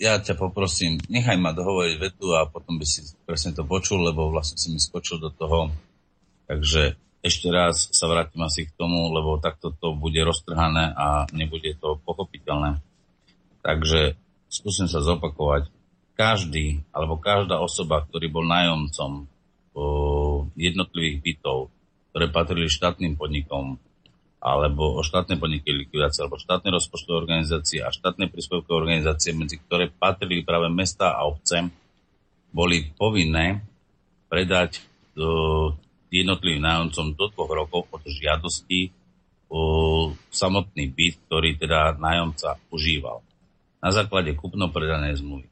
Ja 0.00 0.16
ťa 0.16 0.40
poprosím, 0.40 0.96
nechaj 1.12 1.36
ma 1.36 1.52
dohovoriť 1.52 1.96
vetu 2.00 2.32
a 2.32 2.48
potom 2.48 2.80
by 2.80 2.86
si 2.88 3.04
presne 3.28 3.52
to 3.52 3.68
počul, 3.68 4.00
lebo 4.00 4.32
vlastne 4.32 4.56
si 4.56 4.72
mi 4.72 4.80
skočil 4.80 5.20
do 5.20 5.28
toho. 5.28 5.68
Takže 6.48 6.96
ešte 7.20 7.52
raz 7.52 7.92
sa 7.92 8.08
vrátim 8.08 8.40
asi 8.40 8.64
k 8.64 8.72
tomu, 8.80 9.12
lebo 9.12 9.36
takto 9.36 9.76
to 9.76 9.92
bude 9.92 10.16
roztrhané 10.24 10.96
a 10.96 11.28
nebude 11.36 11.76
to 11.76 12.00
pochopiteľné. 12.04 12.80
Takže 13.60 14.16
skúsim 14.48 14.88
sa 14.88 15.04
zopakovať 15.04 15.68
každý 16.16 16.80
alebo 16.92 17.20
každá 17.20 17.60
osoba, 17.60 18.04
ktorý 18.08 18.32
bol 18.32 18.44
nájomcom 18.48 19.28
jednotlivých 20.56 21.18
bytov, 21.20 21.68
ktoré 22.12 22.26
patrili 22.32 22.68
štátnym 22.68 23.14
podnikom, 23.14 23.78
alebo 24.40 24.96
o 24.96 25.04
štátne 25.04 25.36
podniky 25.36 25.68
likvidácie, 25.68 26.24
alebo 26.24 26.40
štátne 26.40 26.72
rozpočtové 26.72 27.28
organizácie 27.28 27.84
a 27.84 27.92
štátne 27.92 28.32
príspevkové 28.32 28.72
organizácie, 28.72 29.36
medzi 29.36 29.60
ktoré 29.60 29.92
patrili 29.92 30.40
práve 30.40 30.72
mesta 30.72 31.12
a 31.12 31.28
obce, 31.28 31.68
boli 32.50 32.90
povinné 32.96 33.62
predať 34.26 34.82
jednotlivým 36.10 36.66
nájomcom 36.66 37.14
do 37.14 37.26
dvoch 37.30 37.52
rokov 37.54 37.86
od 37.94 38.02
žiadosti 38.02 38.90
o 39.50 39.62
samotný 40.30 40.90
byt, 40.90 41.14
ktorý 41.30 41.58
teda 41.58 41.94
nájomca 41.98 42.58
užíval 42.74 43.22
na 43.80 43.90
základe 43.94 44.34
kupno-predanej 44.34 45.22
zmluvy 45.22 45.50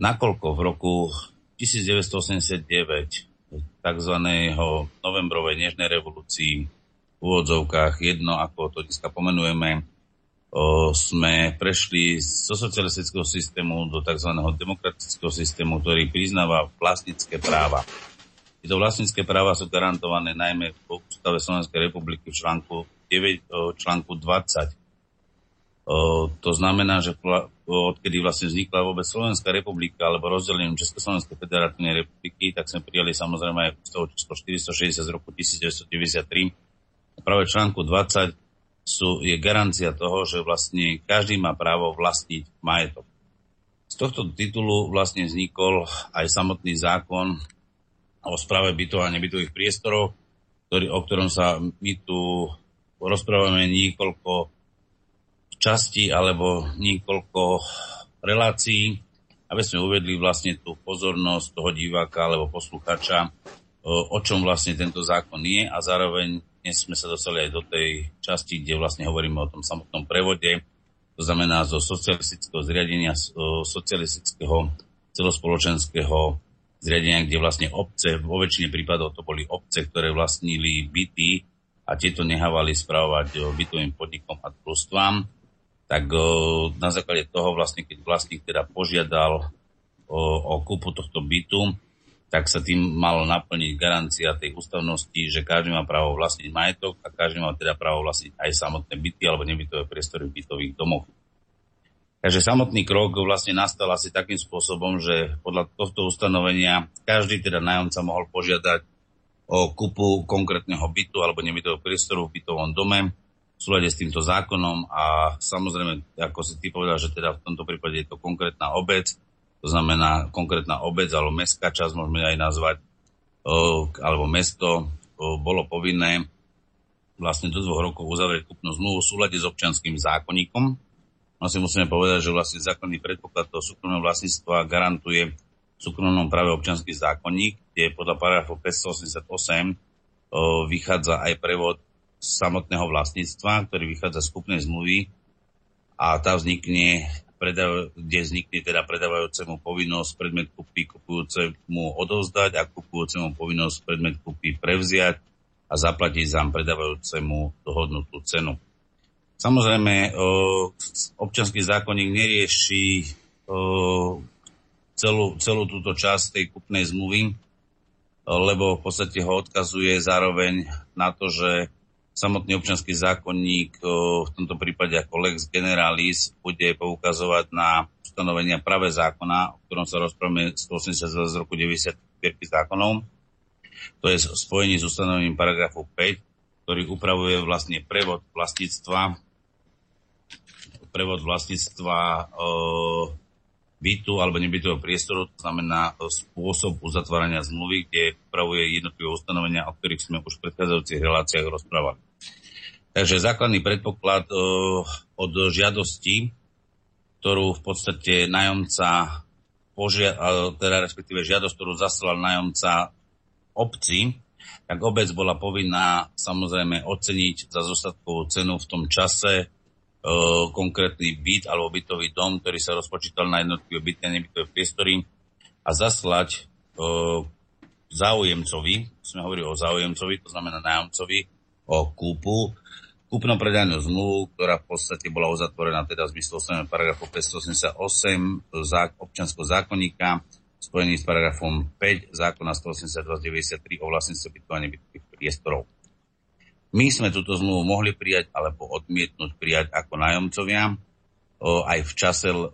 nakoľko 0.00 0.56
v 0.56 0.60
roku 0.64 1.12
1989 1.60 2.64
tzv. 3.84 4.14
novembrovej 5.04 5.54
nežnej 5.60 5.88
revolúcii 5.92 6.64
v 6.64 7.20
úvodzovkách 7.20 8.00
jedno, 8.00 8.40
ako 8.40 8.72
to 8.72 8.80
dneska 8.88 9.12
pomenujeme, 9.12 9.84
sme 10.96 11.52
prešli 11.60 12.16
zo 12.18 12.56
socialistického 12.56 13.28
systému 13.28 13.92
do 13.92 14.00
tzv. 14.00 14.32
demokratického 14.56 15.28
systému, 15.28 15.84
ktorý 15.84 16.08
priznáva 16.08 16.72
vlastnícke 16.80 17.36
práva. 17.36 17.84
Tieto 18.60 18.76
vlastnícke 18.76 19.24
práva 19.24 19.56
sú 19.56 19.72
garantované 19.72 20.36
najmä 20.36 20.76
v 20.76 21.00
ústave 21.00 21.40
Slovenskej 21.40 21.88
republiky 21.88 22.28
v 22.28 22.36
článku, 22.36 22.84
9, 23.08 23.76
článku 23.80 24.12
20 24.20 24.80
to 26.38 26.50
znamená, 26.54 27.02
že 27.02 27.18
odkedy 27.66 28.22
vlastne 28.22 28.46
vznikla 28.46 28.86
vôbec 28.86 29.02
Slovenská 29.02 29.50
republika 29.50 30.06
alebo 30.06 30.30
rozdelením 30.30 30.78
Československej 30.78 31.34
federatívnej 31.34 32.06
republiky, 32.06 32.54
tak 32.54 32.70
sme 32.70 32.84
prijali 32.84 33.10
samozrejme 33.10 33.58
aj 33.58 33.70
toho 33.90 34.06
číslo 34.14 34.38
460 34.70 35.02
z 35.02 35.10
roku 35.10 35.34
1993. 35.34 36.54
Práve 37.26 37.42
v 37.42 37.52
článku 37.52 37.82
20 37.82 38.38
sú, 38.86 39.26
je 39.26 39.34
garancia 39.42 39.90
toho, 39.90 40.22
že 40.22 40.46
vlastne 40.46 41.02
každý 41.10 41.42
má 41.42 41.58
právo 41.58 41.90
vlastniť 41.98 42.46
majetok. 42.62 43.06
Z 43.90 43.94
tohto 43.98 44.30
titulu 44.30 44.94
vlastne 44.94 45.26
vznikol 45.26 45.90
aj 46.14 46.26
samotný 46.30 46.78
zákon 46.78 47.42
o 48.24 48.36
správe 48.36 48.76
bytov 48.76 49.00
a 49.04 49.12
nebytových 49.12 49.52
priestorov, 49.54 50.12
ktorý, 50.68 50.86
o 50.92 50.98
ktorom 51.02 51.28
sa 51.32 51.58
my 51.58 51.92
tu 52.04 52.46
rozprávame 53.00 53.64
niekoľko 53.68 54.52
časti 55.60 56.12
alebo 56.12 56.68
niekoľko 56.76 57.42
relácií, 58.20 58.96
aby 59.48 59.62
sme 59.64 59.82
uvedli 59.82 60.20
vlastne 60.20 60.56
tú 60.60 60.76
pozornosť 60.84 61.56
toho 61.56 61.70
diváka 61.72 62.28
alebo 62.28 62.52
posluchača, 62.52 63.32
o 63.88 64.18
čom 64.20 64.44
vlastne 64.44 64.76
tento 64.76 65.00
zákon 65.00 65.40
je 65.40 65.64
a 65.64 65.80
zároveň 65.80 66.44
dnes 66.60 66.76
sme 66.76 66.92
sa 66.92 67.08
dostali 67.08 67.48
aj 67.48 67.50
do 67.56 67.64
tej 67.64 68.12
časti, 68.20 68.60
kde 68.60 68.76
vlastne 68.76 69.08
hovoríme 69.08 69.40
o 69.40 69.48
tom 69.48 69.64
samotnom 69.64 70.04
prevode, 70.04 70.60
to 71.16 71.22
znamená 71.24 71.64
zo 71.64 71.80
socialistického 71.80 72.60
zriadenia, 72.60 73.16
socialistického 73.64 74.68
celospoločenského 75.16 76.36
zriadenia, 76.80 77.28
kde 77.28 77.36
vlastne 77.36 77.68
obce, 77.70 78.16
vo 78.16 78.40
väčšine 78.40 78.72
prípadov 78.72 79.12
to 79.12 79.20
boli 79.20 79.44
obce, 79.44 79.84
ktoré 79.84 80.10
vlastnili 80.10 80.88
byty 80.88 81.44
a 81.84 81.94
tieto 82.00 82.24
nehávali 82.24 82.72
spravovať 82.72 83.52
bytovým 83.52 83.92
podnikom 83.92 84.40
a 84.40 84.48
družstvám, 84.48 85.28
tak 85.90 86.06
na 86.78 86.90
základe 86.94 87.28
toho 87.28 87.52
vlastne, 87.52 87.84
keď 87.84 87.98
vlastník 88.00 88.46
teda 88.46 88.64
požiadal 88.64 89.50
o, 90.06 90.20
o 90.22 90.54
kúpu 90.64 90.94
tohto 90.94 91.20
bytu, 91.20 91.76
tak 92.30 92.46
sa 92.46 92.62
tým 92.62 92.78
malo 92.78 93.26
naplniť 93.26 93.74
garancia 93.74 94.38
tej 94.38 94.54
ústavnosti, 94.54 95.18
že 95.34 95.42
každý 95.42 95.74
má 95.74 95.82
právo 95.82 96.14
vlastniť 96.14 96.48
majetok 96.54 96.94
a 97.02 97.10
každý 97.10 97.42
má 97.42 97.50
teda 97.58 97.74
právo 97.74 98.06
vlastniť 98.06 98.38
aj 98.38 98.50
samotné 98.54 98.94
byty 98.94 99.22
alebo 99.26 99.42
nebytové 99.42 99.82
priestory 99.90 100.30
v 100.30 100.38
bytových 100.38 100.78
domoch. 100.78 101.10
Takže 102.20 102.44
samotný 102.44 102.84
krok 102.84 103.16
vlastne 103.16 103.56
nastal 103.56 103.88
asi 103.88 104.12
takým 104.12 104.36
spôsobom, 104.36 105.00
že 105.00 105.40
podľa 105.40 105.72
tohto 105.72 106.04
ustanovenia 106.04 106.92
každý 107.08 107.40
teda 107.40 107.64
nájomca 107.64 108.00
mohol 108.04 108.28
požiadať 108.28 108.84
o 109.48 109.72
kúpu 109.72 110.28
konkrétneho 110.28 110.84
bytu 110.84 111.24
alebo 111.24 111.40
nebytového 111.40 111.80
priestoru 111.80 112.28
v 112.28 112.38
bytovom 112.38 112.76
dome 112.76 113.10
v 113.10 113.60
súlade 113.60 113.88
s 113.92 113.96
týmto 113.96 114.24
zákonom 114.24 114.88
a 114.88 115.36
samozrejme, 115.36 116.16
ako 116.16 116.40
si 116.40 116.56
ty 116.60 116.72
povedal, 116.72 116.96
že 116.96 117.12
teda 117.12 117.36
v 117.36 117.44
tomto 117.44 117.68
prípade 117.68 118.04
je 118.04 118.08
to 118.08 118.16
konkrétna 118.16 118.72
obec, 118.72 119.10
to 119.60 119.68
znamená 119.68 120.32
konkrétna 120.32 120.80
obec 120.80 121.12
alebo 121.12 121.32
mestská 121.36 121.68
časť, 121.68 121.92
môžeme 121.92 122.24
aj 122.24 122.36
nazvať, 122.40 122.76
alebo 124.00 124.24
mesto, 124.24 124.88
bolo 125.18 125.68
povinné 125.68 126.24
vlastne 127.20 127.52
do 127.52 127.60
dvoch 127.60 127.92
rokov 127.92 128.08
uzavrieť 128.08 128.48
kúpnu 128.48 128.72
zmluvu 128.72 129.04
v 129.04 129.08
súlade 129.08 129.36
s 129.36 129.44
občanským 129.44 130.00
zákonníkom. 130.00 130.80
No 131.40 131.48
si 131.48 131.56
musíme 131.56 131.88
povedať, 131.88 132.28
že 132.28 132.36
vlastne 132.36 132.60
zákonný 132.60 133.00
predpoklad 133.00 133.48
toho 133.48 133.64
súkromného 133.64 134.04
vlastníctva 134.04 134.68
garantuje 134.68 135.32
v 135.32 135.80
súkromnom 135.80 136.28
práve 136.28 136.52
občanský 136.52 136.92
zákonník, 136.92 137.56
kde 137.72 137.96
podľa 137.96 138.20
paragrafu 138.20 138.60
588 138.60 139.24
vychádza 140.68 141.24
aj 141.24 141.40
prevod 141.40 141.80
samotného 142.20 142.84
vlastníctva, 142.84 143.72
ktorý 143.72 143.96
vychádza 143.96 144.20
z 144.20 144.28
kúpnej 144.36 144.60
zmluvy 144.60 145.08
a 145.96 146.20
tá 146.20 146.36
vznikne 146.36 147.08
kde 147.40 148.18
vznikne 148.20 148.60
teda 148.60 148.84
predávajúcemu 148.84 149.64
povinnosť 149.64 150.10
predmet 150.20 150.52
kúpy 150.52 150.84
kupujúcemu 150.84 151.96
odovzdať 151.96 152.60
a 152.60 152.68
kupujúcemu 152.68 153.32
povinnosť 153.32 153.88
predmet 153.88 154.20
kúpy 154.20 154.60
prevziať 154.60 155.16
a 155.72 155.74
zaplatiť 155.80 156.26
za 156.28 156.44
predávajúcemu 156.44 157.64
dohodnutú 157.64 158.20
cenu. 158.28 158.60
Samozrejme, 159.40 160.12
občanský 161.16 161.64
zákonník 161.64 162.12
nerieši 162.12 163.08
celú, 165.00 165.40
celú 165.40 165.62
túto 165.64 165.96
časť 165.96 166.36
tej 166.36 166.44
kupnej 166.52 166.84
zmluvy, 166.84 167.32
lebo 168.28 168.76
v 168.76 168.82
podstate 168.84 169.24
ho 169.24 169.40
odkazuje 169.40 169.96
zároveň 169.96 170.68
na 170.92 171.16
to, 171.16 171.32
že 171.32 171.72
samotný 172.12 172.60
občanský 172.60 172.92
zákonník 172.92 173.80
v 173.80 174.30
tomto 174.36 174.60
prípade 174.60 175.00
ako 175.00 175.24
lex 175.24 175.48
generalis 175.48 176.36
bude 176.44 176.76
poukazovať 176.76 177.48
na 177.48 177.88
ustanovenia 178.04 178.60
práve 178.60 178.92
zákona, 178.92 179.56
o 179.56 179.58
ktorom 179.64 179.88
sa 179.88 180.04
rozprávame 180.04 180.52
182 180.52 181.32
z 181.32 181.34
roku 181.40 181.56
95 181.56 181.96
zákonov. 182.44 183.08
To 184.04 184.06
je 184.12 184.20
spojenie 184.20 184.76
s 184.76 184.84
ustanovením 184.84 185.32
paragrafu 185.32 185.88
5, 185.96 186.68
ktorý 186.68 186.92
upravuje 186.92 187.40
vlastne 187.40 187.80
prevod 187.80 188.20
vlastníctva 188.36 189.16
prevod 190.90 191.22
vlastníctva 191.22 192.28
bytu 193.80 194.20
alebo 194.20 194.36
nebytového 194.36 194.76
priestoru, 194.76 195.24
to 195.32 195.38
znamená 195.40 195.96
spôsob 195.96 196.84
uzatvárania 196.84 197.40
zmluvy, 197.40 197.88
kde 197.88 198.20
upravuje 198.28 198.76
jednotlivé 198.76 199.08
ustanovenia, 199.08 199.64
o 199.64 199.72
ktorých 199.72 200.04
sme 200.04 200.20
už 200.20 200.36
v 200.36 200.42
predchádzajúcich 200.46 201.00
reláciách 201.00 201.46
rozprávali. 201.48 201.96
Takže 202.92 203.24
základný 203.24 203.64
predpoklad 203.64 204.28
uh, 204.28 204.84
od 205.16 205.32
žiadosti, 205.48 206.34
ktorú 207.24 207.56
v 207.56 207.62
podstate 207.64 208.28
nájomca 208.28 209.22
požia- 209.72 210.18
teda 210.60 210.84
respektíve 210.84 211.24
žiadosť, 211.24 211.54
ktorú 211.56 211.72
zaslal 211.80 212.20
nájomca 212.20 212.92
obci, 213.56 214.20
tak 214.68 214.76
obec 214.84 215.08
bola 215.16 215.40
povinná 215.40 216.12
samozrejme 216.20 216.84
oceniť 216.84 217.48
za 217.48 217.64
zostatkovú 217.64 218.28
cenu 218.28 218.60
v 218.60 218.68
tom 218.68 218.82
čase 218.92 219.48
konkrétny 220.56 221.20
byt 221.20 221.44
alebo 221.44 221.68
bytový 221.68 222.16
dom, 222.16 222.40
ktorý 222.40 222.56
sa 222.56 222.72
rozpočítal 222.72 223.28
na 223.28 223.44
jednotlivé 223.44 223.80
byty 223.84 224.02
a 224.08 224.14
nebytové 224.16 224.44
priestory 224.48 225.04
a 225.60 225.70
zaslať 225.76 226.48
uh, 226.80 227.20
záujemcovi, 227.92 228.88
sme 229.04 229.20
hovorili 229.20 229.44
o 229.44 229.58
záujemcovi, 229.58 230.24
to 230.24 230.32
znamená 230.32 230.64
nájomcovi, 230.64 231.28
o 231.70 231.92
kúpu, 231.92 232.56
kúpno-predajnú 233.10 233.82
zmluvu, 233.82 234.30
ktorá 234.34 234.62
v 234.62 234.66
podstate 234.70 235.10
bola 235.10 235.28
uzatvorená 235.34 235.82
teda 235.84 236.06
v 236.06 236.18
zmysle 236.18 236.64
8. 236.64 236.70
paragrafu 236.70 237.10
588 237.10 237.76
zák- 238.62 238.98
občanského 239.02 239.46
zákonníka, 239.46 240.22
spojený 240.62 241.02
s 241.02 241.04
paragrafom 241.04 241.66
5 241.76 242.14
zákona 242.14 242.52
182 242.54 243.58
93 243.58 243.82
o 243.82 243.86
vlastníctve 243.90 244.28
bytovania 244.38 244.68
bytových 244.70 245.04
priestorov. 245.10 245.66
My 246.70 246.86
sme 246.86 247.10
túto 247.10 247.34
zmluvu 247.34 247.66
mohli 247.66 247.90
prijať 247.90 248.30
alebo 248.30 248.70
odmietnúť 248.70 249.34
prijať 249.36 249.66
ako 249.74 249.94
nájomcovia 249.98 250.78
o, 251.42 251.66
aj 251.66 251.80
v 251.82 251.92
čase 251.98 252.30
o, 252.30 252.46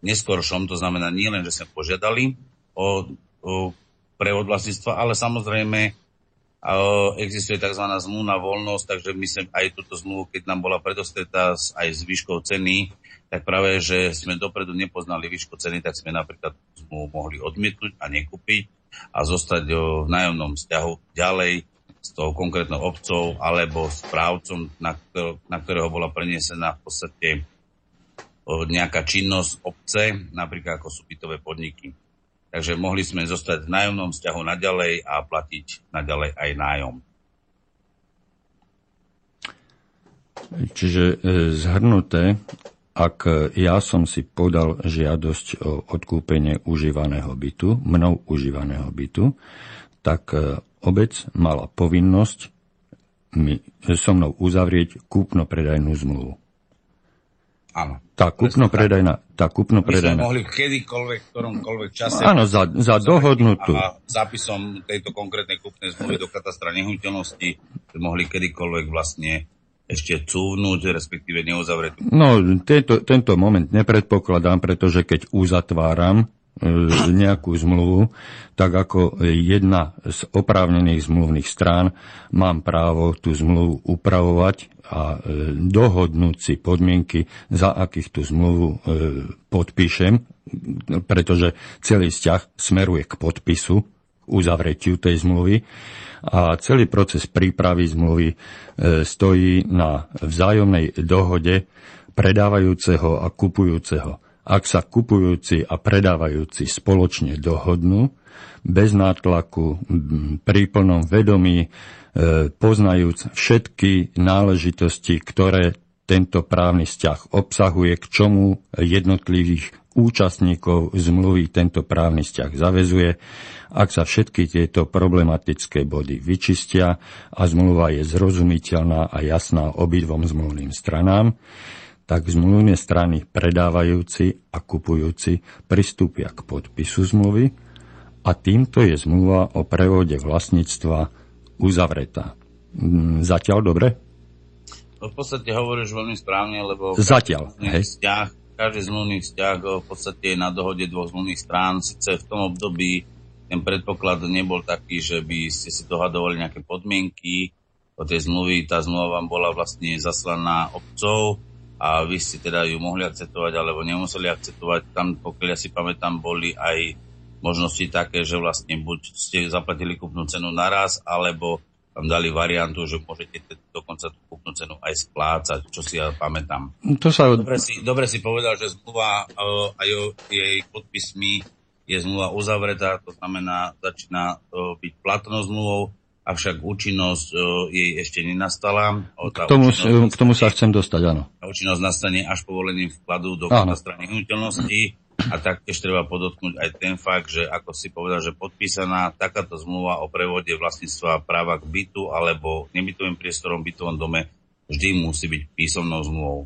neskoršom, 0.00 0.64
to 0.64 0.80
znamená 0.80 1.12
nie 1.12 1.28
len, 1.28 1.44
že 1.44 1.60
sme 1.60 1.72
požiadali 1.76 2.36
o, 2.72 3.08
o 3.44 3.52
prevod 4.16 4.48
vlastníctva, 4.48 4.96
ale 4.96 5.12
samozrejme 5.12 5.92
existuje 7.20 7.60
tzv. 7.60 7.84
zmluvná 7.84 8.40
voľnosť, 8.40 8.84
takže 8.88 9.10
my 9.12 9.26
sme 9.28 9.42
aj 9.52 9.76
túto 9.76 10.00
zmluvu, 10.00 10.32
keď 10.32 10.48
nám 10.48 10.64
bola 10.64 10.80
predostretá 10.80 11.52
aj 11.52 11.88
s 11.92 12.00
výškou 12.08 12.40
ceny, 12.40 12.88
tak 13.28 13.44
práve, 13.44 13.76
že 13.84 14.16
sme 14.16 14.40
dopredu 14.40 14.72
nepoznali 14.72 15.28
výšku 15.28 15.60
ceny, 15.60 15.84
tak 15.84 15.92
sme 15.92 16.16
napríklad 16.16 16.56
zmluvu 16.80 17.06
mohli 17.12 17.36
odmietnúť 17.36 18.00
a 18.00 18.08
nekúpiť 18.08 18.64
a 19.12 19.28
zostať 19.28 19.64
v 19.68 20.08
nájomnom 20.08 20.56
vzťahu 20.56 21.12
ďalej 21.12 21.68
s 22.04 22.12
tou 22.12 22.36
konkrétnou 22.36 22.84
obcov 22.84 23.40
alebo 23.40 23.88
správcom, 23.88 24.68
na, 24.76 24.92
ktorého, 24.92 25.40
na 25.48 25.56
ktorého 25.56 25.88
bola 25.88 26.12
prenesená 26.12 26.76
v 26.76 26.80
podstate 26.84 27.28
nejaká 28.44 29.08
činnosť 29.08 29.64
obce, 29.64 30.12
napríklad 30.36 30.76
ako 30.76 30.92
sú 30.92 31.08
bytové 31.08 31.40
podniky. 31.40 31.96
Takže 32.52 32.76
mohli 32.76 33.00
sme 33.00 33.24
zostať 33.24 33.64
v 33.64 33.72
nájomnom 33.72 34.12
vzťahu 34.12 34.40
naďalej 34.44 34.92
a 35.00 35.24
platiť 35.24 35.90
naďalej 35.90 36.30
aj 36.36 36.50
nájom. 36.54 36.94
Čiže 40.76 41.04
e, 41.08 41.16
zhrnuté, 41.56 42.36
ak 42.94 43.50
ja 43.58 43.80
som 43.82 44.06
si 44.06 44.22
podal 44.22 44.78
žiadosť 44.86 45.46
o 45.66 45.82
odkúpenie 45.88 46.62
užívaného 46.62 47.32
bytu, 47.34 47.80
mnou 47.80 48.22
užívaného 48.28 48.86
bytu, 48.92 49.34
tak 50.04 50.30
e, 50.36 50.60
obec 50.84 51.26
mala 51.32 51.66
povinnosť 51.72 52.52
mi, 53.34 53.58
so 53.82 54.12
mnou 54.14 54.36
uzavrieť 54.38 55.02
kúpno-predajnú 55.10 55.90
zmluvu. 55.90 56.32
Áno. 57.74 57.98
Tá 58.14 58.30
kúpno-predajná, 58.30 59.34
tá 59.34 59.50
kúpno-predajná. 59.50 60.14
My 60.14 60.22
sme 60.22 60.28
mohli 60.30 60.42
kedykoľvek, 60.46 61.18
v 61.18 61.28
ktoromkoľvek 61.34 61.90
čase. 61.90 62.22
Áno, 62.22 62.46
za, 62.46 62.70
za 62.70 63.02
dohodnutú. 63.02 63.74
A 63.74 63.98
zápisom 64.06 64.86
tejto 64.86 65.10
konkrétnej 65.10 65.58
kúpnej 65.58 65.90
zmluvy 65.98 66.22
do 66.22 66.30
katastra 66.30 66.70
nehnuteľnosti 66.70 67.58
mohli 67.98 68.30
kedykoľvek 68.30 68.86
vlastne 68.86 69.50
ešte 69.90 70.22
cúvnuť, 70.22 70.94
respektíve 70.94 71.42
neuzavrieť. 71.42 72.06
No, 72.14 72.38
tento, 72.62 73.02
tento 73.02 73.34
moment 73.34 73.66
nepredpokladám, 73.66 74.62
pretože 74.62 75.02
keď 75.02 75.34
uzatváram 75.34 76.30
nejakú 77.10 77.50
zmluvu, 77.58 78.14
tak 78.54 78.70
ako 78.70 79.18
jedna 79.26 79.98
z 80.06 80.30
oprávnených 80.30 81.10
zmluvných 81.10 81.48
strán 81.50 81.98
mám 82.30 82.62
právo 82.62 83.18
tú 83.18 83.34
zmluvu 83.34 83.82
upravovať 83.82 84.70
a 84.86 85.18
e, 85.18 85.18
dohodnúť 85.58 86.36
si 86.38 86.54
podmienky, 86.54 87.26
za 87.50 87.74
akých 87.74 88.08
tú 88.14 88.20
zmluvu 88.22 88.66
e, 88.70 88.76
podpíšem, 89.50 90.22
pretože 91.10 91.58
celý 91.82 92.14
vzťah 92.14 92.54
smeruje 92.54 93.02
k 93.02 93.18
podpisu, 93.18 93.82
uzavretiu 94.24 94.96
tej 94.96 95.20
zmluvy 95.20 95.60
a 96.24 96.56
celý 96.56 96.88
proces 96.88 97.28
prípravy 97.28 97.84
zmluvy 97.90 98.28
e, 98.32 98.34
stojí 99.04 99.68
na 99.68 100.08
vzájomnej 100.22 100.96
dohode 101.02 101.68
predávajúceho 102.14 103.20
a 103.20 103.28
kupujúceho. 103.28 104.22
Ak 104.44 104.68
sa 104.68 104.84
kupujúci 104.84 105.64
a 105.64 105.80
predávajúci 105.80 106.68
spoločne 106.68 107.40
dohodnú, 107.40 108.12
bez 108.64 108.96
nátlaku, 108.96 109.80
pri 110.44 110.62
plnom 110.68 111.04
vedomí, 111.04 111.68
E, 112.14 112.46
poznajúc 112.46 113.34
všetky 113.34 114.14
náležitosti, 114.14 115.18
ktoré 115.18 115.74
tento 116.06 116.46
právny 116.46 116.86
vzťah 116.86 117.34
obsahuje, 117.34 117.98
k 117.98 118.04
čomu 118.06 118.62
jednotlivých 118.70 119.74
účastníkov 119.98 120.94
zmluvy 120.94 121.50
tento 121.50 121.82
právny 121.82 122.22
vzťah 122.22 122.50
zavezuje. 122.54 123.18
Ak 123.74 123.90
sa 123.90 124.06
všetky 124.06 124.46
tieto 124.46 124.86
problematické 124.86 125.82
body 125.82 126.22
vyčistia 126.22 127.02
a 127.34 127.42
zmluva 127.50 127.90
je 127.90 128.06
zrozumiteľná 128.06 129.10
a 129.10 129.18
jasná 129.18 129.74
obidvom 129.74 130.22
zmluvným 130.22 130.70
stranám, 130.70 131.34
tak 132.04 132.28
zmluvné 132.28 132.76
strany 132.76 133.24
predávajúci 133.24 134.52
a 134.52 134.60
kupujúci 134.60 135.40
pristúpia 135.64 136.28
k 136.32 136.44
podpisu 136.44 137.04
zmluvy 137.08 137.44
a 138.24 138.30
týmto 138.32 138.84
je 138.84 138.96
zmluva 138.96 139.52
o 139.56 139.64
prevode 139.64 140.16
vlastníctva 140.20 141.08
uzavretá. 141.60 142.36
Mm, 142.76 143.24
zatiaľ 143.24 143.60
dobre? 143.64 143.88
v 145.04 145.12
podstate 145.12 145.52
hovoríš 145.52 145.92
veľmi 145.92 146.16
správne, 146.16 146.64
lebo 146.64 146.96
Zatiaľ, 146.96 147.52
hej. 147.60 147.84
Vzťah, 147.84 148.56
každý 148.56 148.80
zmluvný 148.88 149.20
vzťah 149.20 149.56
v 149.60 149.84
podstate 149.84 150.24
je 150.32 150.36
na 150.40 150.48
dohode 150.48 150.88
dvoch 150.88 151.12
zmluvných 151.12 151.40
strán. 151.40 151.84
Sice 151.84 152.16
v 152.16 152.24
tom 152.24 152.40
období 152.48 153.04
ten 153.50 153.60
predpoklad 153.60 154.24
nebol 154.24 154.64
taký, 154.64 155.04
že 155.04 155.20
by 155.20 155.52
ste 155.52 155.68
si 155.68 155.84
dohadovali 155.84 156.40
nejaké 156.40 156.64
podmienky 156.64 157.52
o 158.00 158.02
tej 158.08 158.24
zmluvy. 158.24 158.64
Tá 158.64 158.80
zmluva 158.80 159.20
vám 159.20 159.26
bola 159.28 159.52
vlastne 159.52 159.92
zaslaná 160.00 160.72
obcov 160.72 161.36
a 161.84 162.00
vy 162.08 162.16
ste 162.16 162.40
teda 162.40 162.64
ju 162.64 162.80
mohli 162.80 163.04
akceptovať 163.04 163.52
alebo 163.60 163.84
nemuseli 163.84 164.32
akceptovať. 164.32 164.96
Tam, 164.96 165.20
pokiaľ 165.20 165.48
ja 165.52 165.58
si 165.60 165.68
pamätám, 165.68 166.16
boli 166.16 166.56
aj 166.56 166.96
možnosti 167.44 167.84
také, 167.92 168.24
že 168.24 168.40
vlastne 168.40 168.80
buď 168.80 169.00
ste 169.12 169.52
zaplatili 169.52 170.00
kúpnu 170.00 170.24
cenu 170.24 170.48
naraz, 170.48 171.04
alebo 171.04 171.60
tam 171.92 172.08
dali 172.08 172.32
variantu, 172.32 172.88
že 172.88 173.04
môžete 173.04 173.44
dokonca 173.68 174.08
tú 174.08 174.18
kúpnu 174.32 174.56
cenu 174.56 174.80
aj 174.80 174.94
splácať, 174.96 175.60
čo 175.68 175.84
si 175.84 176.00
ja 176.00 176.08
pamätám. 176.16 176.72
To 177.04 177.12
sa... 177.12 177.28
dobre, 177.36 177.60
si, 177.60 177.84
dobre 177.84 178.08
si 178.08 178.24
povedal, 178.24 178.56
že 178.56 178.72
zmluva 178.72 179.28
uh, 179.28 179.76
aj 179.76 179.88
o 179.92 180.02
jej 180.32 180.64
podpismi 180.72 181.44
je 181.84 182.00
zmluva 182.00 182.32
uzavretá, 182.32 182.96
to 183.04 183.12
znamená, 183.12 183.76
začína 183.84 184.40
uh, 184.40 184.72
byť 184.80 184.92
platnou 185.04 185.44
zmluvou, 185.44 185.92
avšak 186.24 186.64
účinnosť 186.64 187.28
uh, 187.36 187.68
jej 187.68 188.00
ešte 188.00 188.24
nenastala. 188.24 189.04
K 189.16 189.44
tomu, 189.44 189.68
k 190.08 190.16
tomu 190.16 190.32
sa 190.32 190.48
chcem 190.48 190.72
dostať, 190.72 191.02
áno. 191.04 191.28
Účinnosť 191.44 191.80
nastane 191.84 192.24
až 192.24 192.48
povolením 192.48 192.88
vkladu 192.88 193.36
do 193.36 193.46
katastra 193.52 194.00
nehnuteľnosti 194.00 195.04
a 195.14 195.36
taktiež 195.38 195.78
treba 195.78 196.02
podotknúť 196.08 196.58
aj 196.58 196.68
ten 196.80 196.94
fakt, 196.98 197.30
že 197.30 197.46
ako 197.46 197.70
si 197.70 197.92
povedal, 197.92 198.18
že 198.24 198.34
podpísaná 198.34 199.14
takáto 199.14 199.54
zmluva 199.60 200.02
o 200.02 200.10
prevode 200.10 200.50
vlastníctva 200.58 201.22
práva 201.22 201.60
k 201.60 201.68
bytu 201.70 202.10
alebo 202.10 202.66
nebytovým 202.74 203.14
priestorom 203.14 203.62
v 203.62 203.70
bytovom 203.70 203.96
dome 204.00 204.26
vždy 204.66 204.88
musí 204.96 205.28
byť 205.28 205.42
písomnou 205.54 206.00
zmluvou. 206.02 206.42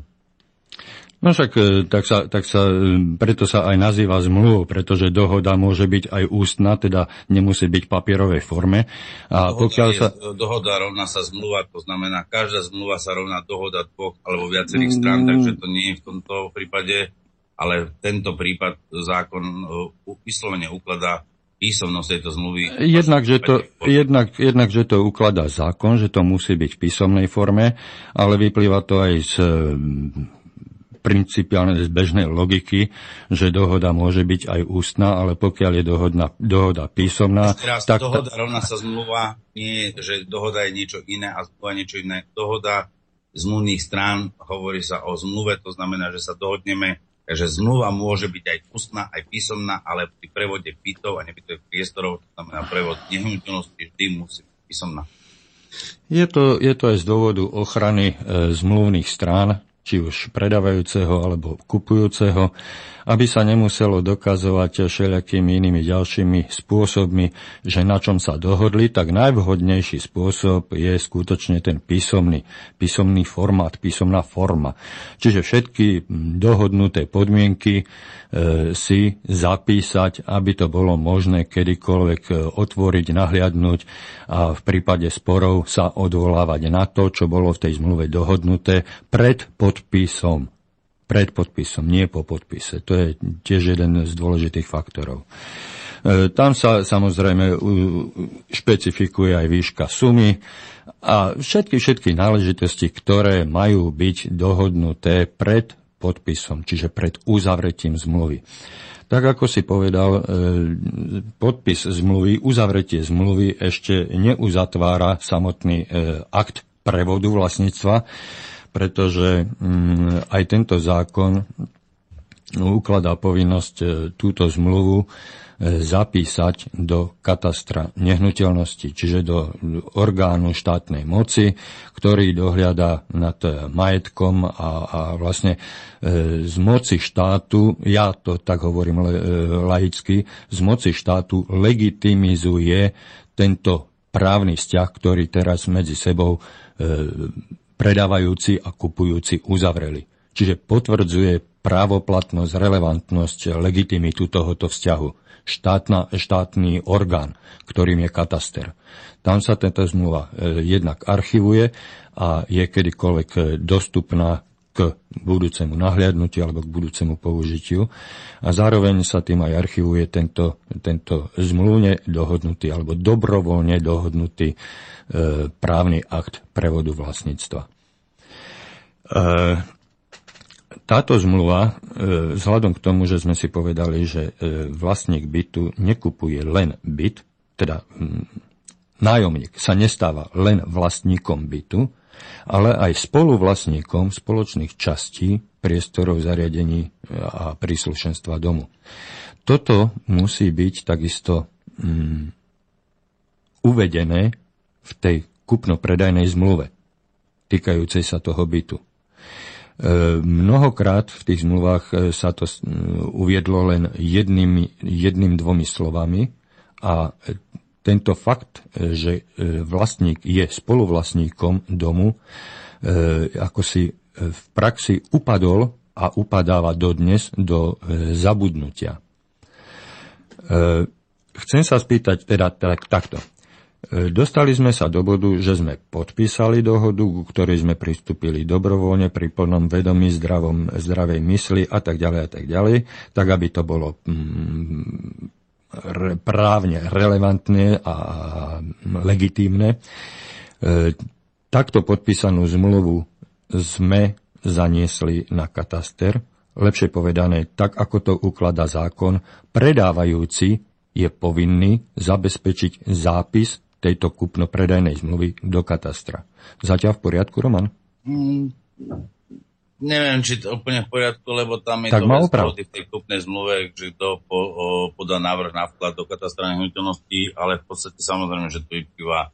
No 1.19 1.35
však 1.35 1.51
e, 1.59 1.63
tak 1.83 2.07
sa, 2.07 2.31
tak 2.31 2.47
sa, 2.47 2.71
e, 2.71 3.15
preto 3.19 3.43
sa 3.43 3.67
aj 3.67 3.75
nazýva 3.75 4.23
zmluvou, 4.23 4.63
pretože 4.63 5.11
dohoda 5.11 5.59
môže 5.59 5.83
byť 5.83 6.07
aj 6.07 6.23
ústna, 6.31 6.79
teda 6.79 7.11
nemusí 7.27 7.67
byť 7.67 7.83
v 7.87 7.91
papierovej 7.91 8.39
forme. 8.39 8.87
A 9.27 9.51
dohoda, 9.51 9.59
pokiaľ 9.67 9.89
sa... 9.99 10.07
je, 10.15 10.39
dohoda 10.39 10.79
rovná 10.79 11.03
sa 11.03 11.19
zmluva, 11.19 11.67
to 11.67 11.83
znamená, 11.83 12.23
každá 12.23 12.63
zmluva 12.63 12.95
sa 12.95 13.11
rovná 13.11 13.43
dohoda 13.43 13.83
dvoch 13.83 14.15
alebo 14.23 14.47
viacerých 14.47 14.95
strán, 14.95 15.23
mm. 15.23 15.27
takže 15.27 15.51
to 15.59 15.65
nie 15.67 15.91
je 15.91 15.99
v 15.99 16.03
tomto 16.07 16.55
prípade 16.55 17.11
ale 17.59 17.91
tento 17.99 18.39
prípad 18.39 18.79
zákon 18.87 19.43
uh, 19.43 19.91
vyslovene 20.23 20.71
ukladá 20.71 21.27
písomnosť 21.59 22.07
tejto 22.07 22.29
zmluvy. 22.31 22.87
Jednak 22.87 23.27
že, 23.27 23.43
to, 23.43 23.67
jednak, 23.83 24.31
jednak, 24.39 24.71
že 24.71 24.87
to 24.87 25.03
ukladá 25.03 25.51
zákon, 25.51 25.99
že 25.99 26.07
to 26.07 26.23
musí 26.23 26.55
byť 26.55 26.79
v 26.79 26.81
písomnej 26.87 27.27
forme, 27.27 27.75
ale 28.15 28.39
vyplýva 28.39 28.79
to 28.87 29.03
aj 29.03 29.13
z 29.19 29.33
principiálne 30.99 31.79
z 31.79 31.89
bežnej 31.89 32.27
logiky, 32.27 32.91
že 33.31 33.49
dohoda 33.49 33.95
môže 33.95 34.27
byť 34.27 34.41
aj 34.45 34.61
ústna, 34.67 35.19
ale 35.19 35.39
pokiaľ 35.39 35.71
je 35.79 35.83
dohodna, 35.83 36.25
dohoda 36.37 36.91
písomná... 36.91 37.55
Teraz 37.55 37.87
tak 37.87 38.03
dohoda 38.03 38.29
rovná 38.35 38.59
sa 38.59 38.75
zmluva, 38.75 39.39
nie 39.55 39.95
že 39.95 40.27
dohoda 40.27 40.67
je 40.67 40.71
niečo 40.75 40.99
iné 41.07 41.31
a 41.31 41.47
zmluva 41.47 41.71
niečo 41.73 41.97
iné. 42.03 42.27
Dohoda 42.35 42.91
zmluvných 43.33 43.81
strán 43.81 44.35
hovorí 44.37 44.83
sa 44.83 45.07
o 45.07 45.15
zmluve, 45.15 45.57
to 45.63 45.71
znamená, 45.71 46.11
že 46.11 46.19
sa 46.19 46.35
dohodneme 46.35 46.99
Takže 47.29 47.61
zmluva 47.61 47.93
môže 47.93 48.25
byť 48.25 48.41
aj 48.41 48.59
ústna, 48.73 49.05
aj 49.13 49.29
písomná, 49.29 49.85
ale 49.85 50.09
pri 50.09 50.33
prevode 50.33 50.73
bytov 50.73 51.21
a 51.21 51.25
nebytových 51.29 51.61
priestorov, 51.69 52.25
to 52.25 52.27
znamená 52.33 52.65
prevod 52.65 52.97
nehnuteľnosti, 53.13 53.77
vždy 53.77 54.05
musí 54.17 54.41
byť 54.41 54.59
písomná. 54.65 55.05
Je 56.09 56.25
to, 56.25 56.57
je 56.57 56.73
to 56.73 56.89
aj 56.89 56.97
z 56.97 57.05
dôvodu 57.05 57.45
ochrany 57.45 58.17
e, 58.17 58.49
zmluvných 58.57 59.05
strán, 59.05 59.61
či 59.89 59.97
už 60.05 60.29
predávajúceho 60.29 61.25
alebo 61.25 61.57
kupujúceho, 61.65 62.53
aby 63.09 63.25
sa 63.25 63.41
nemuselo 63.41 64.05
dokazovať 64.05 64.85
všelijakými 64.85 65.57
inými 65.57 65.81
ďalšími 65.81 66.45
spôsobmi, 66.45 67.33
že 67.65 67.81
na 67.81 67.97
čom 67.97 68.21
sa 68.21 68.37
dohodli, 68.37 68.93
tak 68.93 69.09
najvhodnejší 69.09 69.97
spôsob 69.97 70.77
je 70.77 70.93
skutočne 70.93 71.57
ten 71.57 71.81
písomný, 71.81 72.45
písomný 72.77 73.25
formát, 73.25 73.81
písomná 73.81 74.21
forma. 74.21 74.77
Čiže 75.17 75.41
všetky 75.41 76.05
dohodnuté 76.37 77.09
podmienky 77.09 77.81
e, 77.81 77.83
si 78.77 79.17
zapísať, 79.25 80.29
aby 80.29 80.51
to 80.53 80.69
bolo 80.69 80.93
možné 80.93 81.49
kedykoľvek 81.49 82.21
e, 82.29 82.33
otvoriť, 82.61 83.05
nahliadnúť 83.09 83.79
a 84.29 84.53
v 84.53 84.61
prípade 84.61 85.09
sporov 85.09 85.65
sa 85.65 85.89
odvolávať 85.89 86.61
na 86.69 86.85
to, 86.85 87.09
čo 87.09 87.25
bolo 87.25 87.57
v 87.57 87.61
tej 87.65 87.81
zmluve 87.81 88.05
dohodnuté 88.05 88.85
pred 89.09 89.49
podpisom 89.57 90.58
pred 91.09 91.33
podpisom, 91.33 91.89
nie 91.89 92.05
po 92.05 92.21
podpise. 92.21 92.85
To 92.85 92.93
je 92.93 93.07
tiež 93.41 93.73
jeden 93.73 94.05
z 94.05 94.13
dôležitých 94.13 94.69
faktorov. 94.69 95.25
E, 96.05 96.29
tam 96.29 96.53
sa 96.53 96.85
samozrejme 96.85 97.57
špecifikuje 98.53 99.33
aj 99.33 99.47
výška 99.49 99.85
sumy 99.89 100.37
a 101.01 101.33
všetky, 101.33 101.81
všetky 101.81 102.09
náležitosti, 102.13 102.93
ktoré 102.93 103.41
majú 103.49 103.89
byť 103.89 104.29
dohodnuté 104.29 105.25
pred 105.25 105.73
podpisom, 105.97 106.61
čiže 106.61 106.93
pred 106.93 107.17
uzavretím 107.25 107.97
zmluvy. 107.97 108.45
Tak 109.09 109.33
ako 109.33 109.49
si 109.49 109.65
povedal, 109.65 110.21
e, 110.21 110.21
podpis 111.41 111.89
zmluvy, 111.89 112.37
uzavretie 112.45 113.01
zmluvy 113.01 113.57
ešte 113.57 114.05
neuzatvára 114.13 115.17
samotný 115.17 115.77
e, 115.81 115.85
akt 116.29 116.61
prevodu 116.85 117.25
vlastníctva, 117.25 118.05
pretože 118.69 119.49
mm, 119.59 120.29
aj 120.29 120.43
tento 120.45 120.77
zákon 120.77 121.45
ukladá 122.57 123.13
povinnosť 123.13 123.75
e, 123.81 123.87
túto 124.17 124.49
zmluvu 124.49 125.05
e, 125.05 125.07
zapísať 125.85 126.73
do 126.73 127.13
katastra 127.21 127.93
nehnuteľnosti, 127.93 128.89
čiže 128.89 129.21
do 129.21 129.53
orgánu 129.93 130.57
štátnej 130.57 131.05
moci, 131.05 131.53
ktorý 131.93 132.33
dohliada 132.33 133.05
nad 133.13 133.37
majetkom 133.69 134.49
a, 134.49 134.69
a 134.89 135.01
vlastne 135.13 135.61
e, 136.01 136.47
z 136.49 136.55
moci 136.57 136.97
štátu, 136.97 137.77
ja 137.85 138.17
to 138.17 138.41
tak 138.41 138.65
hovorím 138.65 139.05
laicky, 139.69 140.25
z 140.49 140.59
moci 140.65 140.89
štátu 140.89 141.45
legitimizuje 141.53 142.97
tento 143.37 143.93
právny 144.09 144.57
vzťah, 144.57 144.89
ktorý 144.89 145.29
teraz 145.29 145.69
medzi 145.69 145.93
sebou 145.93 146.41
predávajúci 147.79 148.59
a 148.59 148.75
kupujúci 148.75 149.47
uzavreli. 149.47 150.03
Čiže 150.35 150.59
potvrdzuje 150.59 151.63
právoplatnosť, 151.63 152.51
relevantnosť, 152.59 153.55
legitimitu 153.55 154.27
tohoto 154.27 154.67
vzťahu. 154.67 155.09
Štátna, 155.47 156.11
štátny 156.11 156.85
orgán, 156.85 157.39
ktorým 157.65 158.05
je 158.05 158.09
kataster. 158.11 158.67
Tam 159.23 159.39
sa 159.39 159.57
tento 159.57 159.81
zmluva 159.87 160.29
e, 160.29 160.61
jednak 160.61 161.07
archivuje 161.07 161.71
a 162.19 162.43
je 162.45 162.63
kedykoľvek 162.67 163.57
dostupná 163.63 164.45
budúcemu 165.09 165.73
nahliadnutiu 165.73 166.45
alebo 166.45 166.61
k 166.61 166.69
budúcemu 166.69 167.17
použitiu 167.17 167.89
a 168.45 168.49
zároveň 168.53 169.01
sa 169.01 169.25
tým 169.25 169.41
aj 169.41 169.57
archivuje 169.57 170.05
tento, 170.05 170.61
tento 170.85 171.33
zmluvne 171.33 172.05
dohodnutý 172.05 172.69
alebo 172.69 172.93
dobrovoľne 172.93 173.81
dohodnutý 173.81 174.53
E, 175.09 175.49
právny 175.49 176.05
akt 176.05 176.45
prevodu 176.53 176.93
vlastníctva. 176.93 177.65
E, 177.65 177.67
táto 180.85 181.17
zmluva, 181.17 181.61
e, 181.65 182.37
vzhľadom 182.37 182.77
k 182.77 182.83
tomu, 182.85 183.09
že 183.09 183.17
sme 183.17 183.33
si 183.33 183.49
povedali, 183.49 184.05
že 184.05 184.37
vlastník 184.69 185.25
bytu 185.25 185.73
nekupuje 185.81 186.45
len 186.45 186.77
byt, 186.85 187.25
teda 187.57 187.81
nájomník 189.01 189.57
sa 189.57 189.73
nestáva 189.73 190.29
len 190.37 190.61
vlastníkom 190.61 191.49
bytu, 191.49 191.89
ale 192.47 192.73
aj 192.73 193.09
spoluvlastníkom 193.09 194.13
spoločných 194.13 194.75
častí, 194.75 195.39
priestorov, 195.59 196.23
zariadení 196.23 196.89
a 197.13 197.53
príslušenstva 197.55 198.39
domu. 198.39 198.71
Toto 199.43 199.91
musí 200.07 200.53
byť 200.53 200.75
takisto 200.87 201.49
mm, 201.81 202.23
uvedené 203.65 204.31
v 204.85 204.91
tej 204.97 205.17
kupno-predajnej 205.43 206.29
zmluve 206.29 206.71
týkajúcej 207.49 208.05
sa 208.05 208.21
toho 208.21 208.45
bytu. 208.45 208.77
mnohokrát 210.21 211.09
v 211.09 211.21
tých 211.25 211.41
zmluvách 211.41 212.13
sa 212.13 212.29
to 212.31 212.45
uviedlo 213.09 213.73
len 213.73 213.89
jedným, 213.97 214.69
jedným 214.85 215.33
dvomi 215.35 215.65
slovami 215.65 216.29
a 216.85 217.11
tento 217.89 218.13
fakt, 218.13 218.61
že 218.77 219.25
vlastník 219.65 220.21
je 220.21 220.45
spoluvlastníkom 220.45 221.65
domu, 221.65 222.21
ako 223.33 223.61
si 223.65 223.89
v 224.13 224.41
praxi 224.53 225.01
upadol 225.09 225.73
a 225.97 226.13
upadáva 226.13 226.77
dodnes 226.77 227.33
do 227.33 227.81
zabudnutia. 228.13 229.01
Chcem 231.39 231.63
sa 231.63 231.79
spýtať 231.79 232.27
teda 232.27 232.51
tak, 232.51 232.85
takto. 232.91 233.17
E, 233.79 234.11
dostali 234.11 234.51
sme 234.51 234.75
sa 234.75 234.91
do 234.91 234.99
bodu, 235.07 235.31
že 235.39 235.55
sme 235.55 235.79
podpísali 235.79 236.59
dohodu, 236.59 236.99
ku 236.99 237.23
ktorej 237.23 237.63
sme 237.63 237.79
pristúpili 237.79 238.43
dobrovoľne 238.43 239.07
pri 239.07 239.31
plnom 239.31 239.71
vedomí, 239.71 240.11
zdravom, 240.11 240.67
zdravej 240.75 241.19
mysli 241.23 241.63
a 241.63 241.79
tak 241.79 241.95
ďalej 241.95 242.19
a 242.19 242.29
tak 242.29 242.43
ďalej, 242.43 242.75
tak 243.15 243.27
aby 243.31 243.47
to 243.47 243.63
bolo 243.63 243.95
mm, 244.03 244.78
re, 245.89 246.15
právne 246.15 246.85
relevantné 246.87 247.81
a 247.81 247.95
legitímne. 248.85 249.75
E, 249.75 250.93
takto 251.49 251.81
podpísanú 251.81 252.45
zmluvu 252.45 253.03
sme 253.49 254.15
zaniesli 254.45 255.27
na 255.33 255.49
kataster, 255.49 256.21
lepšie 256.55 256.93
povedané, 256.93 257.49
tak 257.51 257.75
ako 257.75 257.97
to 257.99 258.13
ukladá 258.15 258.69
zákon, 258.69 259.19
predávajúci 259.51 260.61
je 260.93 261.07
povinný 261.09 261.85
zabezpečiť 261.97 262.89
zápis 262.89 263.61
tejto 263.79 264.11
kupno-predajnej 264.11 264.99
zmluvy 264.99 265.39
do 265.39 265.61
katastra. 265.63 266.27
Zatiaľ 266.59 266.99
v 266.99 267.03
poriadku, 267.03 267.37
Roman? 267.39 267.71
Mm, 268.03 268.51
neviem, 269.79 270.19
či 270.23 270.39
to 270.39 270.55
úplne 270.59 270.83
v 270.85 270.91
poriadku, 270.91 271.27
lebo 271.31 271.59
tam 271.63 271.87
je 271.87 271.95
tak 271.95 272.03
to 272.03 272.11
vec 272.11 272.67
v 272.67 272.71
tej 272.71 272.83
kupnej 272.91 273.19
zmluve, 273.23 273.71
že 273.75 273.95
kto 273.95 274.19
po, 274.27 274.39
o, 274.39 274.65
podá 274.91 275.19
návrh 275.19 275.51
na 275.55 275.67
vklad 275.71 275.95
do 275.95 276.03
katastra 276.03 276.51
nehnuteľností, 276.55 277.35
ale 277.35 277.59
v 277.59 277.65
podstate 277.67 277.99
samozrejme, 277.99 278.47
že 278.51 278.63
to 278.63 278.71
vyplýva 278.75 279.31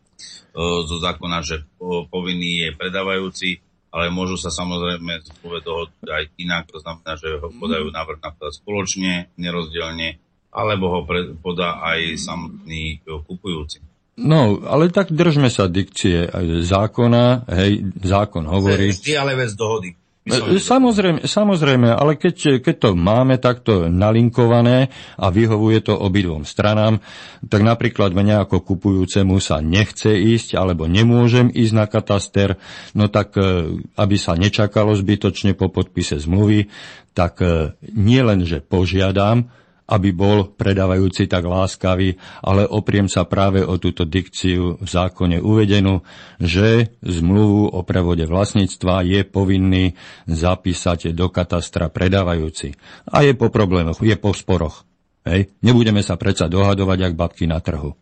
zo 0.56 0.96
zákona, 1.04 1.44
že 1.44 1.68
po, 1.76 2.08
povinný 2.08 2.70
je 2.70 2.70
predávajúci, 2.72 3.60
ale 3.92 4.12
môžu 4.12 4.40
sa 4.40 4.52
samozrejme 4.52 5.24
zmluve 5.24 5.60
dohodnúť 5.64 6.08
aj 6.08 6.24
inak, 6.40 6.64
to 6.72 6.80
znamená, 6.80 7.16
že 7.20 7.40
ho 7.40 7.48
podajú 7.52 7.92
návrh 7.92 8.20
na 8.24 8.30
vklad 8.32 8.54
spoločne, 8.56 9.14
nerozdielne, 9.36 10.20
alebo 10.56 10.86
ho 10.92 11.00
pre, 11.04 11.36
podá 11.36 11.84
aj 11.84 12.16
samotný 12.20 13.04
kupujúci. 13.04 13.84
No, 14.16 14.64
ale 14.64 14.88
tak 14.96 15.12
držme 15.12 15.52
sa 15.52 15.68
dikcie 15.68 16.32
zákona, 16.64 17.52
hej, 17.52 17.92
zákon 18.00 18.48
hovorí... 18.48 18.96
Vždy 18.96 19.12
ale 19.20 19.36
bez 19.36 19.60
dohody. 19.60 19.92
E, 20.26 20.58
samozrejme, 20.58 21.30
samozrejme, 21.30 21.94
ale 21.94 22.18
keď, 22.18 22.58
keď 22.58 22.76
to 22.82 22.90
máme 22.98 23.38
takto 23.38 23.86
nalinkované 23.86 24.90
a 25.22 25.30
vyhovuje 25.30 25.86
to 25.86 25.94
obidvom 25.94 26.50
stranám, 26.50 26.98
tak 27.46 27.62
napríklad 27.62 28.10
mňa 28.10 28.50
ako 28.50 28.66
kupujúcemu 28.66 29.38
sa 29.38 29.62
nechce 29.62 30.18
ísť 30.18 30.58
alebo 30.58 30.90
nemôžem 30.90 31.54
ísť 31.54 31.74
na 31.78 31.86
kataster, 31.86 32.58
no 32.98 33.06
tak 33.06 33.38
e, 33.38 33.78
aby 34.02 34.16
sa 34.18 34.34
nečakalo 34.34 34.98
zbytočne 34.98 35.54
po 35.54 35.70
podpise 35.70 36.18
zmluvy, 36.18 36.74
tak 37.14 37.46
e, 37.46 37.78
nie 37.94 38.26
len, 38.26 38.50
že 38.50 38.66
požiadam, 38.66 39.54
aby 39.86 40.10
bol 40.10 40.50
predávajúci 40.50 41.30
tak 41.30 41.46
láskavý, 41.46 42.18
ale 42.42 42.66
opriem 42.66 43.06
sa 43.06 43.30
práve 43.30 43.62
o 43.62 43.78
túto 43.78 44.02
dikciu 44.02 44.82
v 44.82 44.88
zákone 44.88 45.38
uvedenú, 45.38 46.02
že 46.42 46.98
zmluvu 47.06 47.70
o 47.70 47.80
prevode 47.86 48.26
vlastníctva 48.26 49.06
je 49.06 49.22
povinný 49.30 49.94
zapísať 50.26 51.14
do 51.14 51.30
katastra 51.30 51.94
predávajúci. 51.94 52.74
A 53.14 53.22
je 53.22 53.38
po 53.38 53.54
problémoch, 53.54 54.02
je 54.02 54.18
po 54.18 54.34
sporoch. 54.34 54.90
Hej? 55.22 55.54
Nebudeme 55.62 56.02
sa 56.02 56.18
predsa 56.18 56.50
dohadovať, 56.50 56.98
jak 57.06 57.14
babky 57.14 57.46
na 57.46 57.62
trhu. 57.62 57.94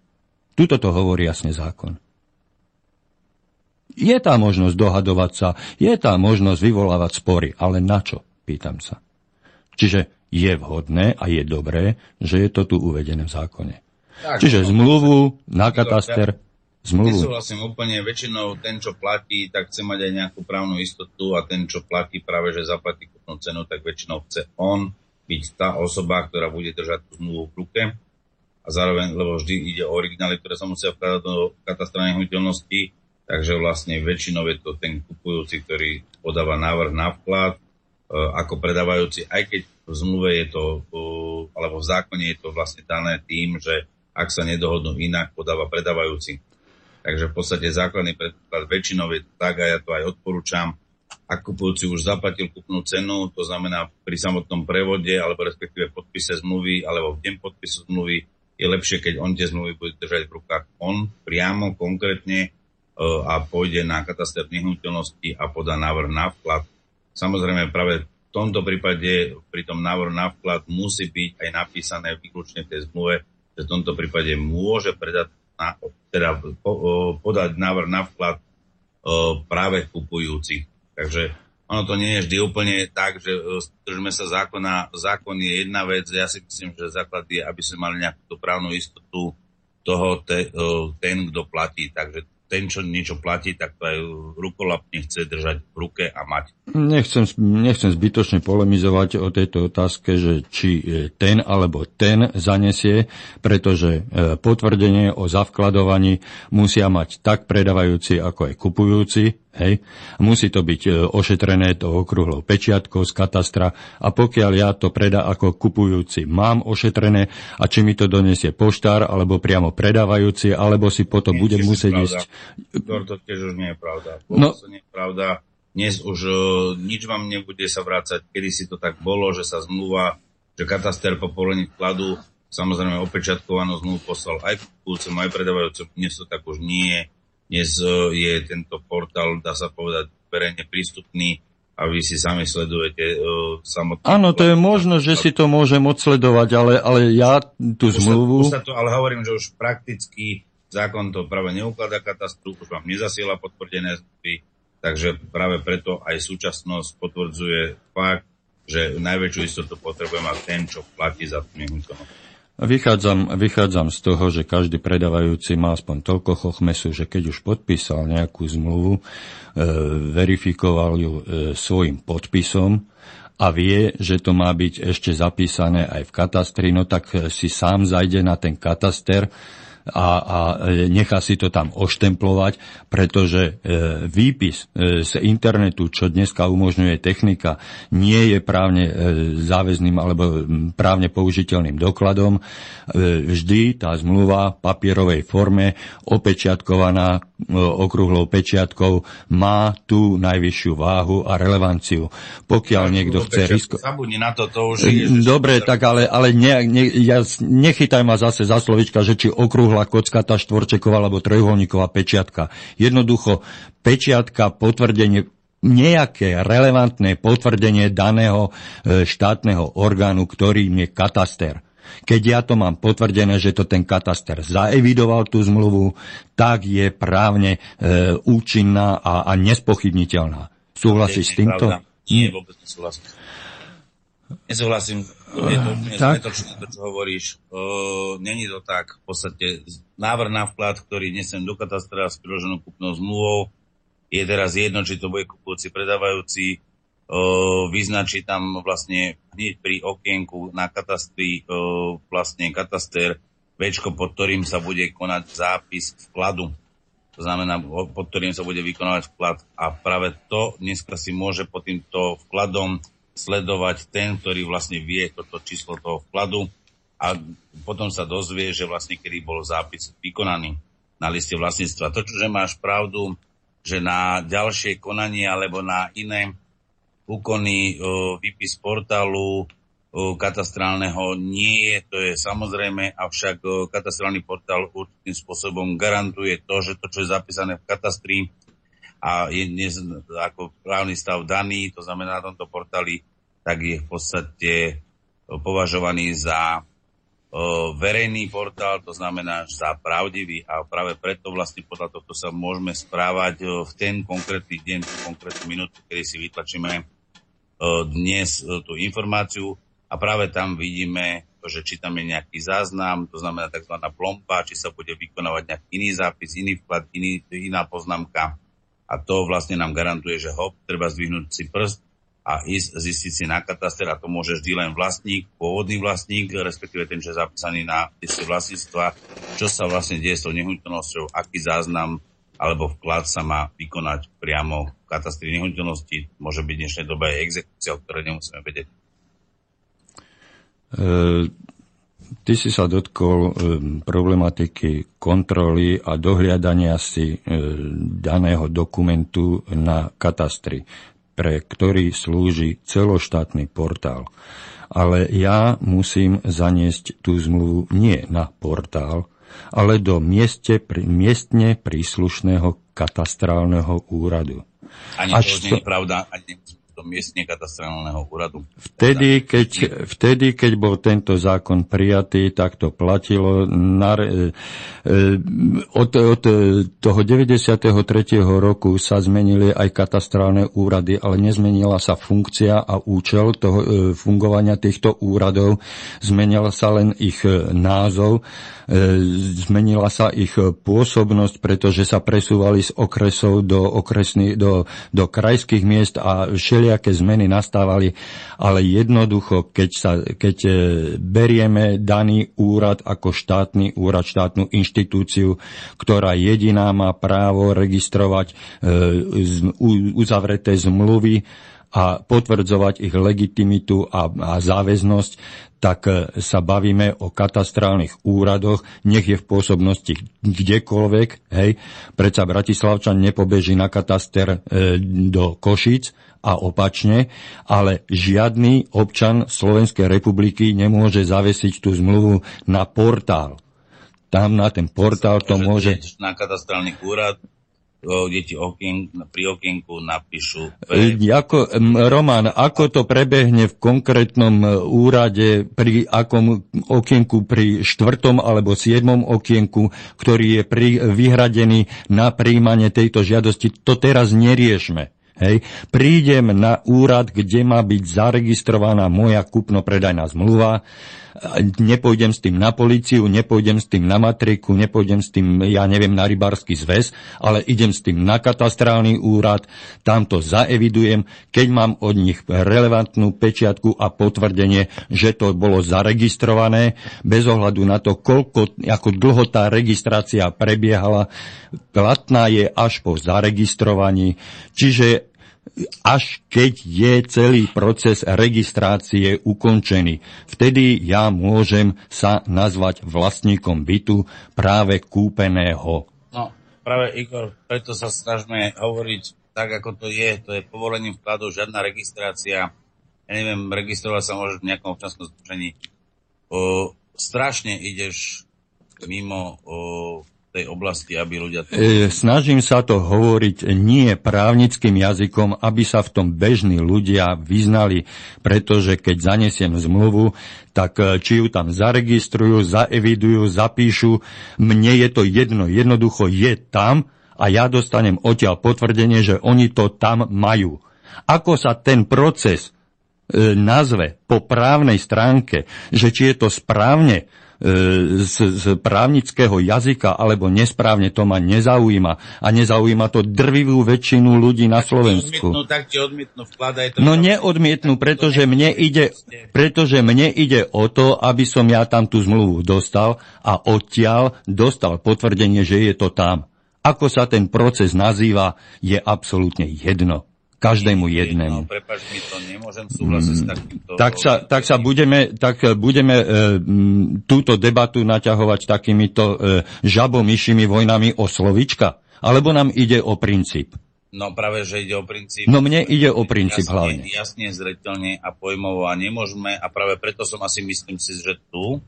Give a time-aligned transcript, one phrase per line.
[0.56, 2.00] Tuto to hovorí jasne zákon.
[3.93, 8.26] Je tá možnosť dohadovať sa, je tá možnosť vyvolávať spory, ale na čo?
[8.43, 9.04] Pýtam sa.
[9.78, 13.76] Čiže je vhodné a je dobré, že je to tu uvedené v zákone.
[14.26, 16.41] Tak, Čiže no, zmluvu na kataster,
[16.82, 17.22] zmluvu.
[17.22, 21.69] Nesúhlasím úplne, väčšinou ten, čo platí, tak chce mať aj nejakú právnu istotu a ten,
[21.69, 24.89] čo platí práve, že zaplatí kúpnu cenu, tak väčšinou chce on
[25.30, 27.84] byť tá osoba, ktorá bude držať tú zmluvu v ruke
[28.63, 32.96] a zároveň, lebo vždy ide o originály, ktoré sa musia vkladať do katastra nehnuteľností,
[33.28, 37.60] takže vlastne väčšinou je to ten kupujúci, ktorý podáva návrh na vklad,
[38.13, 40.99] ako predávajúci, aj keď v zmluve je to, e,
[41.58, 46.38] alebo v zákone je to vlastne dané tým, že ak sa nedohodnú inak, podáva predávajúci.
[47.04, 50.78] Takže v podstate základný predpoklad väčšinou je tak, a ja to aj odporúčam,
[51.26, 56.86] ak kupujúci už zaplatil kúpnu cenu, to znamená pri samotnom prevode, alebo respektíve podpise zmluvy,
[56.86, 60.63] alebo v deň podpisu zmluvy, je lepšie, keď on tie zmluvy bude držať v rukách
[60.78, 62.49] on priamo, konkrétne e,
[63.26, 66.69] a pôjde na kataster nehnuteľnosti a podá návrh na vklad
[67.13, 72.65] Samozrejme, práve v tomto prípade pri tom návrhu na vklad musí byť aj napísané výlučne
[72.65, 73.21] v tej zmluve,
[73.54, 75.78] že v tomto prípade môže predať na,
[76.10, 76.73] teda po,
[77.21, 78.41] podať návrh na vklad
[79.45, 80.65] práve kupujúci.
[80.97, 81.34] Takže
[81.69, 83.34] ono to nie je vždy úplne tak, že
[83.86, 84.93] držme sa zákona.
[84.93, 88.73] Zákon je jedna vec, ja si myslím, že základ je, aby sme mali nejakú právnu
[88.73, 89.34] istotu
[89.84, 90.49] toho, te,
[91.02, 91.91] ten, kto platí.
[91.91, 93.98] Takže ten, čo niečo platí, tak to aj
[94.38, 96.54] rukolapne chce držať v ruke a mať.
[96.78, 100.86] Nechcem, nechcem zbytočne polemizovať o tejto otázke, že či
[101.18, 103.10] ten alebo ten zanesie,
[103.42, 106.22] pretože e, potvrdenie o zavkladovaní
[106.54, 109.86] musia mať tak predávajúci ako aj kupujúci Hej.
[110.18, 113.70] Musí to byť e, ošetrené to okrúhlou pečiatkou z katastra
[114.02, 117.30] a pokiaľ ja to predá ako kupujúci mám ošetrené
[117.62, 122.20] a či mi to donesie poštár alebo priamo predávajúci, alebo si potom budem musieť ísť...
[122.82, 124.18] To tiež už nie je pravda.
[124.26, 125.46] No, to nie je pravda.
[125.74, 126.36] Dnes už uh,
[126.78, 130.18] nič vám nebude sa vrácať, kedy si to tak bolo, že sa zmluva,
[130.58, 132.18] že kataster po povolení vkladu
[132.54, 135.89] samozrejme opečiatkovanú zmluvu poslal aj kupujúcemu, aj predávajúcemu.
[135.98, 137.02] Dnes to tak už nie je
[137.48, 143.18] dnes e, je tento portál, dá sa povedať, verejne prístupný a vy si sami sledujete
[143.18, 144.06] uh, samotný...
[144.06, 147.42] Áno, to je možno, že si to môžem odsledovať, ale, ale ja
[147.78, 148.46] tú už zmluvu...
[148.46, 152.70] Sa, už sa to, ale hovorím, že už prakticky zákon to práve neukladá katastru, už
[152.70, 154.46] vám nezasiela potvrdené zmluvy,
[154.86, 157.62] takže práve preto aj súčasnosť potvrdzuje
[157.94, 158.26] fakt,
[158.70, 162.23] že najväčšiu istotu potrebuje mať ten, čo platí za nehnuteľnosť.
[162.54, 168.06] Vychádzam, vychádzam z toho, že každý predávajúci má aspoň toľko chochmesu, že keď už podpísal
[168.06, 169.02] nejakú zmluvu, e,
[170.13, 171.22] verifikoval ju e,
[171.58, 172.86] svojim podpisom
[173.42, 177.50] a vie, že to má byť ešte zapísané aj v katastri, no tak e, si
[177.50, 179.34] sám zajde na ten kataster,
[179.91, 180.38] a, a
[180.88, 182.56] nechá si to tam oštemplovať,
[182.88, 183.52] pretože e,
[184.08, 187.60] výpis e, z internetu, čo dneska umožňuje technika,
[187.91, 188.93] nie je právne e,
[189.43, 190.24] záväzným alebo
[190.80, 192.39] právne použiteľným dokladom.
[192.93, 195.76] Vždy tá zmluva v papierovej forme,
[196.08, 199.04] opečiatkovaná okrúhlou pečiatkou,
[199.36, 202.08] má tú najvyššiu váhu a relevanciu.
[202.48, 203.76] Pokiaľ tak, niekto chce risko...
[203.82, 205.10] Zabudni na to, to už je...
[205.24, 209.73] Dobre, tak ale, ale ne, ne, ja, nechytaj ma zase za slovička, že či okrúhla
[209.74, 212.54] okrúhla kocka, tá štvorčeková alebo trojuholníková pečiatka.
[212.78, 213.42] Jednoducho,
[213.82, 215.34] pečiatka, potvrdenie
[215.64, 218.52] nejaké relevantné potvrdenie daného
[218.84, 221.56] e, štátneho orgánu, ktorým je kataster.
[222.04, 225.96] Keď ja to mám potvrdené, že to ten kataster zaevidoval tú zmluvu,
[226.36, 227.60] tak je právne e,
[228.28, 230.52] účinná a, a nespochybniteľná.
[230.76, 231.66] Súhlasíš s týmto?
[231.72, 231.88] Pravda.
[232.12, 233.08] Nie, vôbec nesúhlasím.
[234.52, 236.22] Nesúhlasím je to úplne tak.
[236.22, 237.26] zmetočné, to, čo hovoríš.
[237.50, 239.02] Uh, Není to tak.
[239.02, 239.65] V podstate
[239.98, 243.50] návrh na vklad, ktorý nesem do katastra s priloženou kúpnou zmluvou,
[244.13, 246.62] je teraz jedno, či to bude kupujúci, predávajúci,
[247.10, 253.17] uh, vyznačí tam vlastne hneď pri okienku na katastri uh, vlastne kataster
[253.58, 256.54] večko, pod ktorým sa bude konať zápis vkladu.
[257.13, 257.62] To znamená,
[257.93, 259.38] pod ktorým sa bude vykonávať vklad.
[259.54, 262.82] A práve to dneska si môže pod týmto vkladom
[263.13, 266.49] sledovať ten, ktorý vlastne vie toto číslo toho vkladu
[266.97, 267.13] a
[267.65, 270.58] potom sa dozvie, že vlastne kedy bol zápis vykonaný
[270.97, 271.93] na liste vlastníctva.
[271.93, 273.13] To, že máš pravdu,
[273.62, 276.34] že na ďalšie konanie alebo na iné
[277.04, 277.78] úkony
[278.23, 279.45] výpis portálu
[279.93, 286.89] katastrálneho nie je, to je samozrejme, avšak katastrálny portál určitým spôsobom garantuje to, že to,
[286.89, 288.17] čo je zapísané v katastri,
[289.04, 289.76] a je dnes
[290.08, 293.04] ako právny stav daný, to znamená na tomto portáli,
[293.44, 294.74] tak je v podstate e,
[295.28, 297.44] považovaný za o, e,
[297.76, 303.44] verejný portál, to znamená za pravdivý a práve preto vlastne podľa tohto sa môžeme správať
[303.44, 306.88] o, e, v ten konkrétny deň, tú konkrétnu minútu, kedy si vytlačíme
[307.63, 309.56] dnes tú informáciu
[309.88, 313.76] a práve tam vidíme že či tam je nejaký záznam, to znamená tzv.
[313.96, 318.39] plomba, či sa bude vykonávať nejaký iný zápis, iný vklad, iný, iná poznámka
[318.94, 321.82] a to vlastne nám garantuje, že hop, treba zdvihnúť si prst
[322.24, 326.86] a ísť zistiť si na kataster a to môže vždy len vlastník, pôvodný vlastník, respektíve
[326.86, 328.96] ten, čo je zapísaný na liste vlastníctva,
[329.36, 332.00] čo sa vlastne deje s tou nehnuteľnosťou, aký záznam
[332.38, 336.16] alebo vklad sa má vykonať priamo v katastri nehnuteľnosti.
[336.20, 338.68] Môže byť v dnešnej dobe aj exekúcia, o ktorej nemusíme vedieť.
[340.74, 340.86] E,
[342.21, 343.34] Ty si sa dotkol
[343.82, 347.17] problematiky kontroly a dohliadania si
[347.97, 350.62] daného dokumentu na katastri,
[351.17, 354.06] pre ktorý slúži celoštátny portál.
[354.69, 359.10] Ale ja musím zaniesť tú zmluvu nie na portál,
[359.49, 364.45] ale do mieste, miestne príslušného katastrálneho úradu.
[364.97, 366.38] Ani to nie je pravda, ani
[366.74, 368.42] do miestne katastrálneho úradu.
[368.58, 369.50] Vtedy keď,
[369.86, 373.46] vtedy, keď bol tento zákon prijatý, tak to platilo.
[373.46, 374.34] Na, e,
[375.74, 376.24] od, od
[376.82, 377.70] toho 93.
[378.22, 384.58] roku sa zmenili aj katastrálne úrady, ale nezmenila sa funkcia a účel toho, e, fungovania
[384.58, 385.62] týchto úradov.
[386.02, 388.26] Zmenila sa len ich e, názov
[389.43, 394.64] zmenila sa ich pôsobnosť, pretože sa presúvali z okresov do, okresný, do,
[394.95, 397.95] do krajských miest a všelijaké zmeny nastávali,
[398.39, 400.51] ale jednoducho, keď, sa, keď e,
[400.97, 405.36] berieme daný úrad ako štátny úrad, štátnu inštitúciu,
[405.80, 408.36] ktorá jediná má právo registrovať e,
[409.93, 411.26] uzavreté zmluvy,
[411.74, 415.11] a potvrdzovať ich legitimitu a, a záväznosť,
[415.57, 421.57] tak e, sa bavíme o katastrálnych úradoch, nech je v pôsobnosti kdekoľvek, hej.
[421.97, 424.78] Predsa Bratislavčan nepobeží na kataster e,
[425.09, 427.09] do Košic a opačne,
[427.49, 433.41] ale žiadny občan Slovenskej republiky nemôže zavesiť tú zmluvu na portál.
[434.13, 435.97] Tam na ten portál to môže...
[435.97, 437.17] Na katastrálny úrad
[438.08, 440.66] deti okien, pri okienku napíšu...
[440.72, 441.52] E, ako,
[441.92, 449.04] Roman, ako to prebehne v konkrétnom e, úrade pri akom okienku, pri štvrtom alebo siedmom
[449.04, 449.70] okienku,
[450.00, 454.96] ktorý je pri, vyhradený na príjmanie tejto žiadosti, to teraz neriešme.
[455.14, 455.46] Hej.
[455.70, 460.66] Prídem na úrad, kde má byť zaregistrovaná moja kupno-predajná zmluva,
[461.61, 465.93] nepôjdem s tým na policiu, nepôjdem s tým na matriku, nepôjdem s tým, ja neviem,
[465.93, 466.89] na rybársky zväz,
[467.22, 469.45] ale idem s tým na katastrálny úrad,
[469.86, 476.76] tam to zaevidujem, keď mám od nich relevantnú pečiatku a potvrdenie, že to bolo zaregistrované,
[477.05, 481.14] bez ohľadu na to, koľko, ako dlho tá registrácia prebiehala,
[481.70, 484.18] platná je až po zaregistrovaní.
[484.57, 485.12] Čiže
[485.86, 490.02] až keď je celý proces registrácie ukončený.
[490.26, 495.86] Vtedy ja môžem sa nazvať vlastníkom bytu práve kúpeného.
[496.10, 496.24] No,
[496.66, 500.22] práve Igor, preto sa snažíme hovoriť tak, ako to je.
[500.26, 502.54] To je povolením vkladu, žiadna registrácia.
[503.04, 505.58] Ja neviem, registrovať sa môžeš v nejakom občanskom združení.
[506.98, 508.26] strašne ideš
[508.88, 509.58] mimo o,
[510.34, 511.46] tej oblasti, aby ľudia...
[511.46, 511.54] To...
[511.54, 517.86] E, snažím sa to hovoriť nie právnickým jazykom, aby sa v tom bežní ľudia vyznali,
[518.26, 520.18] pretože keď zanesiem zmluvu,
[520.50, 524.02] tak e, či ju tam zaregistrujú, zaevidujú, zapíšu,
[524.42, 529.70] mne je to jedno, jednoducho je tam a ja dostanem odtiaľ potvrdenie, že oni to
[529.70, 530.66] tam majú.
[531.06, 537.06] Ako sa ten proces e, nazve po právnej stránke, že či je to správne
[537.42, 542.22] z, z právnického jazyka alebo nesprávne, to ma nezaujíma.
[542.24, 545.34] A nezaujíma to drvivú väčšinu ľudí na Slovensku.
[545.34, 546.78] Odmietnú, tak ti odmietnú, vkladaj to.
[546.80, 548.96] No neodmietnú, pretože mne, ide,
[549.36, 554.80] pretože mne ide o to, aby som ja tam tú zmluvu dostal a odtiaľ dostal
[554.80, 556.32] potvrdenie, že je to tam.
[556.64, 560.08] Ako sa ten proces nazýva, je absolútne jedno
[560.44, 561.48] každému jednému.
[561.48, 563.80] No, mm.
[563.80, 566.06] Tak sa, tak sa budeme, tak budeme e,
[567.08, 569.16] túto debatu naťahovať takýmito e,
[569.64, 571.80] žabomyšimi vojnami o slovička?
[572.04, 573.56] Alebo nám ide o princíp?
[573.94, 575.32] No práve, že ide o princíp.
[575.32, 576.84] No mne ide o princíp jasne, hlavne.
[576.89, 581.64] Jasne, zretelne a pojmovo a nemôžeme a práve preto som asi myslím si, že tu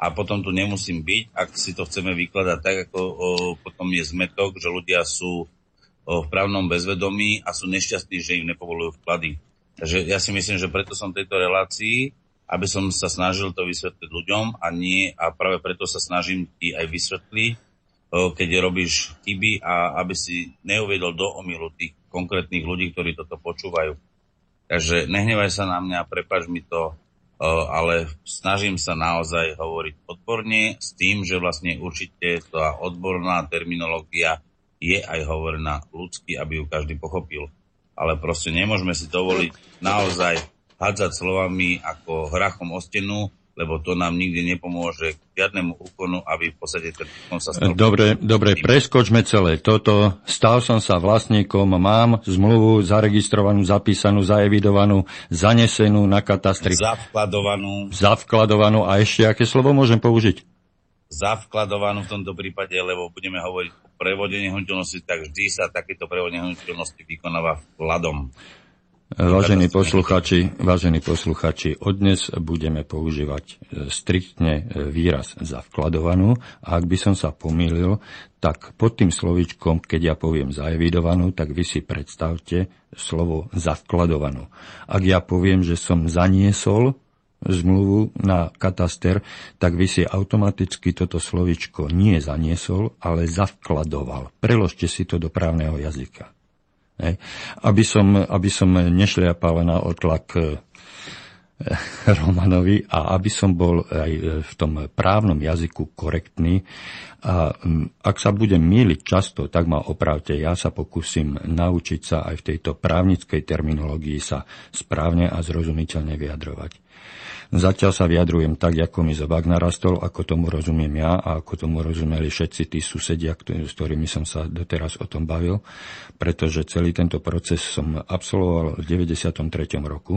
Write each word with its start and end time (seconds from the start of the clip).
a 0.00 0.10
potom 0.10 0.42
tu 0.42 0.50
nemusím 0.50 1.04
byť, 1.04 1.24
ak 1.30 1.48
si 1.54 1.76
to 1.78 1.86
chceme 1.86 2.10
vykladať 2.16 2.58
tak, 2.58 2.76
ako 2.90 2.98
o, 2.98 3.28
potom 3.54 3.86
je 3.94 4.02
zmetok, 4.02 4.58
že 4.58 4.66
ľudia 4.66 5.06
sú 5.06 5.46
v 6.02 6.26
právnom 6.28 6.66
bezvedomí 6.66 7.46
a 7.46 7.54
sú 7.54 7.70
nešťastní, 7.70 8.18
že 8.18 8.38
im 8.42 8.50
nepovolujú 8.50 8.98
vklady. 9.02 9.38
Takže 9.78 10.04
ja 10.04 10.18
si 10.18 10.34
myslím, 10.34 10.58
že 10.58 10.72
preto 10.72 10.92
som 10.98 11.14
v 11.14 11.22
tejto 11.22 11.38
relácii, 11.38 12.10
aby 12.50 12.66
som 12.68 12.90
sa 12.92 13.08
snažil 13.08 13.54
to 13.56 13.64
vysvetliť 13.64 14.10
ľuďom 14.10 14.60
a 14.60 14.66
nie, 14.74 15.14
a 15.16 15.32
práve 15.32 15.62
preto 15.62 15.88
sa 15.88 16.02
snažím 16.02 16.50
ti 16.60 16.76
aj 16.76 16.84
vysvetliť, 16.90 17.54
keď 18.12 18.48
robíš 18.60 19.16
chyby 19.24 19.64
a 19.64 19.96
aby 20.04 20.12
si 20.12 20.52
neuviedol 20.60 21.16
do 21.16 21.24
omilu 21.32 21.72
tých 21.72 21.96
konkrétnych 22.12 22.60
ľudí, 22.60 22.92
ktorí 22.92 23.16
toto 23.16 23.40
počúvajú. 23.40 23.96
Takže 24.68 25.08
nehnevaj 25.08 25.48
sa 25.48 25.64
na 25.64 25.80
mňa, 25.80 26.04
prepač 26.04 26.44
mi 26.44 26.60
to, 26.60 26.92
ale 27.72 28.12
snažím 28.28 28.76
sa 28.76 28.92
naozaj 28.92 29.56
hovoriť 29.56 29.94
odborne 30.04 30.76
s 30.76 30.92
tým, 30.92 31.24
že 31.24 31.40
vlastne 31.40 31.80
určite 31.80 32.44
tá 32.52 32.76
odborná 32.76 33.48
terminológia 33.48 34.44
je 34.82 34.98
aj 34.98 35.20
hovorená 35.30 35.86
ľudsky, 35.94 36.34
aby 36.34 36.58
ju 36.58 36.64
každý 36.66 36.98
pochopil. 36.98 37.46
Ale 37.94 38.18
proste 38.18 38.50
nemôžeme 38.50 38.98
si 38.98 39.06
dovoliť 39.06 39.78
naozaj 39.78 40.42
hádzať 40.82 41.10
slovami 41.14 41.78
ako 41.78 42.34
hrachom 42.34 42.74
o 42.74 42.82
stenu, 42.82 43.30
lebo 43.52 43.78
to 43.84 43.92
nám 43.92 44.16
nikdy 44.16 44.42
nepomôže 44.48 45.14
k 45.14 45.20
žiadnemu 45.36 45.76
úkonu, 45.76 46.24
aby 46.24 46.50
v 46.50 46.56
podstate 46.56 46.88
ten 46.90 47.04
úkon 47.06 47.38
sa 47.38 47.52
stal. 47.52 47.76
Dobre, 47.76 48.16
dobre, 48.16 48.56
preskočme 48.56 49.22
celé 49.28 49.60
toto. 49.60 50.18
Stal 50.24 50.64
som 50.64 50.80
sa 50.80 50.96
vlastníkom, 50.96 51.68
mám 51.76 52.24
zmluvu 52.24 52.80
zaregistrovanú, 52.80 53.60
zapísanú, 53.62 54.24
zaevidovanú, 54.24 55.04
zanesenú 55.28 56.08
na 56.08 56.24
katastri. 56.24 56.74
Zavkladovanú. 56.74 57.92
Zavkladovanú. 57.92 58.88
A 58.88 59.04
ešte 59.04 59.28
aké 59.28 59.44
slovo 59.44 59.76
môžem 59.76 60.00
použiť? 60.00 60.51
Zavkladovanú 61.12 62.08
v 62.08 62.12
tomto 62.16 62.32
prípade, 62.32 62.72
lebo 62.72 63.12
budeme 63.12 63.36
hovoriť 63.36 64.00
prevode 64.00 64.40
nehnuteľnosti, 64.40 65.04
tak 65.04 65.28
vždy 65.28 65.44
sa 65.52 65.68
takéto 65.68 66.08
prevod 66.08 66.32
nehnuteľnosti 66.32 67.04
vykonáva 67.04 67.60
vkladom. 67.76 68.32
Vážení 69.12 69.68
posluchači, 69.68 70.56
vážení 70.56 71.04
posluchači, 71.04 71.76
odnes 71.84 72.32
budeme 72.32 72.80
používať 72.80 73.44
e, 73.44 73.54
striktne 73.92 74.64
e, 74.64 74.88
výraz 74.88 75.36
za 75.36 75.60
vkladovanú 75.60 76.40
a 76.64 76.80
ak 76.80 76.88
by 76.88 76.96
som 76.96 77.12
sa 77.12 77.28
pomýlil, 77.28 78.00
tak 78.40 78.72
pod 78.80 78.96
tým 78.96 79.12
slovičkom, 79.12 79.84
keď 79.84 80.00
ja 80.00 80.14
poviem 80.16 80.48
zaevidovanú, 80.48 81.36
tak 81.36 81.52
vy 81.52 81.60
si 81.60 81.84
predstavte 81.84 82.72
slovo 82.96 83.52
za 83.52 83.76
vkladovanú. 83.76 84.48
Ak 84.88 85.04
ja 85.04 85.20
poviem, 85.20 85.60
že 85.60 85.76
som 85.76 86.08
zaniesol 86.08 86.96
zmluvu 87.46 88.14
na 88.22 88.50
kataster, 88.54 89.20
tak 89.58 89.74
vy 89.74 89.86
si 89.90 90.02
automaticky 90.06 90.94
toto 90.94 91.18
slovičko 91.18 91.90
nie 91.90 92.22
zaniesol, 92.22 92.94
ale 93.02 93.26
zavkladoval. 93.26 94.30
Preložte 94.38 94.86
si 94.86 95.02
to 95.04 95.18
do 95.18 95.28
právneho 95.28 95.74
jazyka. 95.78 96.30
Hej. 97.02 97.18
Aby, 97.66 97.82
som, 97.82 98.14
aby 98.14 98.50
som 98.52 98.70
nešliapal 98.72 99.66
na 99.66 99.82
otlak 99.82 100.26
eh, 100.38 100.60
Romanovi 102.20 102.86
a 102.86 103.14
aby 103.16 103.30
som 103.30 103.54
bol 103.54 103.82
aj 103.86 104.12
v 104.42 104.52
tom 104.54 104.86
právnom 104.92 105.38
jazyku 105.38 105.94
korektný. 105.98 106.62
A 107.22 107.54
mm, 107.54 108.02
ak 108.02 108.16
sa 108.18 108.34
budem 108.34 108.62
míliť 108.62 109.00
často, 109.06 109.46
tak 109.46 109.70
ma 109.70 109.78
opravte. 109.78 110.34
Ja 110.34 110.58
sa 110.58 110.74
pokúsim 110.74 111.38
naučiť 111.38 112.00
sa 112.02 112.26
aj 112.26 112.42
v 112.42 112.46
tejto 112.54 112.74
právnickej 112.74 113.46
terminológii 113.46 114.18
sa 114.18 114.42
správne 114.74 115.30
a 115.30 115.38
zrozumiteľne 115.38 116.18
vyjadrovať. 116.18 116.82
Zatiaľ 117.52 117.92
sa 117.92 118.08
vyjadrujem 118.08 118.56
tak, 118.56 118.80
ako 118.80 119.04
mi 119.04 119.12
zobák 119.12 119.44
narastol, 119.44 120.00
ako 120.00 120.24
tomu 120.24 120.48
rozumiem 120.48 121.04
ja 121.04 121.20
a 121.20 121.36
ako 121.36 121.68
tomu 121.68 121.84
rozumeli 121.84 122.32
všetci 122.32 122.72
tí 122.72 122.80
susedia, 122.80 123.36
s 123.36 123.72
ktorými 123.76 124.08
som 124.08 124.24
sa 124.24 124.48
doteraz 124.48 124.96
o 124.96 125.04
tom 125.04 125.28
bavil, 125.28 125.60
pretože 126.16 126.64
celý 126.64 126.96
tento 126.96 127.20
proces 127.20 127.60
som 127.60 128.00
absolvoval 128.00 128.80
v 128.80 128.84
93. 128.88 129.44
roku 129.84 130.16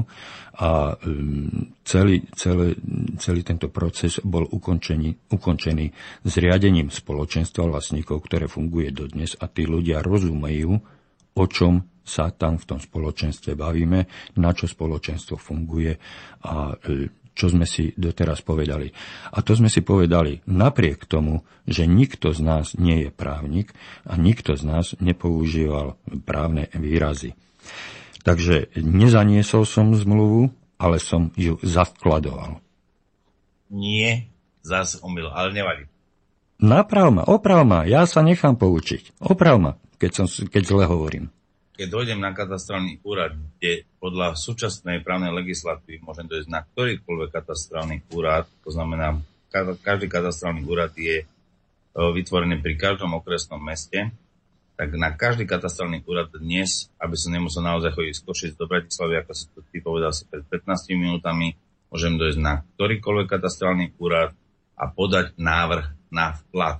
a 0.55 0.95
mm, 0.95 1.83
celý, 1.83 2.23
celý, 2.39 2.71
celý 3.19 3.43
tento 3.43 3.67
proces 3.67 4.23
bol 4.23 4.47
ukončený, 4.47 5.35
ukončený 5.35 5.91
zriadením 6.23 6.87
spoločenstva 6.95 7.67
vlastníkov, 7.67 8.23
ktoré 8.23 8.47
funguje 8.47 8.95
dodnes 8.95 9.35
a 9.37 9.51
tí 9.51 9.67
ľudia 9.67 9.99
rozumejú, 9.99 10.71
o 11.35 11.45
čom 11.51 11.83
sa 12.05 12.29
tam 12.31 12.61
v 12.61 12.65
tom 12.69 12.79
spoločenstve 12.79 13.57
bavíme, 13.57 14.07
na 14.37 14.51
čo 14.53 14.69
spoločenstvo 14.69 15.35
funguje 15.35 15.97
a 16.45 16.77
e, 16.77 17.09
čo 17.35 17.51
sme 17.51 17.67
si 17.67 17.91
doteraz 17.97 18.45
povedali. 18.45 18.87
A 19.35 19.43
to 19.43 19.57
sme 19.57 19.67
si 19.67 19.83
povedali 19.83 20.39
napriek 20.47 21.03
tomu, 21.03 21.43
že 21.67 21.83
nikto 21.83 22.31
z 22.31 22.39
nás 22.45 22.79
nie 22.79 23.09
je 23.09 23.11
právnik 23.11 23.75
a 24.07 24.15
nikto 24.15 24.55
z 24.55 24.63
nás 24.63 24.95
nepoužíval 25.03 25.99
právne 26.23 26.71
výrazy. 26.71 27.35
Takže 28.23 28.73
nezaniesol 28.79 29.67
som 29.67 29.91
zmluvu, 29.91 30.49
ale 30.79 30.97
som 31.03 31.29
ju 31.35 31.59
zavkladoval. 31.59 32.63
Nie, 33.69 34.31
zase 34.63 35.01
omyl, 35.03 35.29
ale 35.29 35.51
nevadí. 35.51 35.83
Naprav 36.55 37.11
ma, 37.11 37.23
oprav 37.27 37.67
ma, 37.67 37.83
ja 37.83 38.07
sa 38.07 38.23
nechám 38.23 38.55
poučiť. 38.55 39.19
Oprav 39.19 39.59
ma, 39.59 39.71
keď, 39.99 40.11
som, 40.23 40.25
keď 40.27 40.63
zle 40.63 40.83
hovorím. 40.87 41.27
keď 41.75 41.87
dojdem 41.91 42.19
na 42.23 42.31
katastrálny 42.31 43.03
úrad, 43.03 43.35
kde 43.59 43.83
podľa 43.99 44.39
súčasnej 44.39 45.03
právnej 45.03 45.35
legislatívy 45.35 45.99
môžem 45.99 46.23
dojsť 46.23 46.47
na 46.47 46.63
ktorýkoľvek 46.63 47.29
katastrálny 47.35 48.07
úrad, 48.15 48.47
to 48.63 48.71
znamená, 48.71 49.19
každý 49.83 50.07
katastrálny 50.07 50.63
úrad 50.63 50.95
je 50.95 51.23
e, 51.23 51.25
vytvorený 51.95 52.63
pri 52.63 52.79
každom 52.79 53.19
okresnom 53.19 53.59
meste, 53.59 54.15
tak 54.79 54.95
na 54.95 55.11
každý 55.11 55.43
katastrálny 55.43 56.03
úrad 56.07 56.31
dnes, 56.31 56.87
aby 56.99 57.15
som 57.19 57.35
nemusel 57.35 57.63
naozaj 57.63 57.91
chodiť 57.95 58.13
z 58.15 58.23
Košic 58.23 58.51
do 58.55 58.67
Bratislavy, 58.67 59.19
ako 59.19 59.31
si 59.35 59.45
to 59.51 59.59
ty 59.71 59.83
povedal 59.83 60.15
si 60.15 60.23
pred 60.27 60.43
15 60.47 60.95
minútami, 60.95 61.59
môžem 61.91 62.15
dojsť 62.15 62.39
na 62.39 62.63
ktorýkoľvek 62.75 63.27
katastrálny 63.27 63.95
úrad 63.99 64.31
a 64.75 64.91
podať 64.91 65.35
návrh 65.39 66.04
na 66.15 66.39
vklad. 66.39 66.79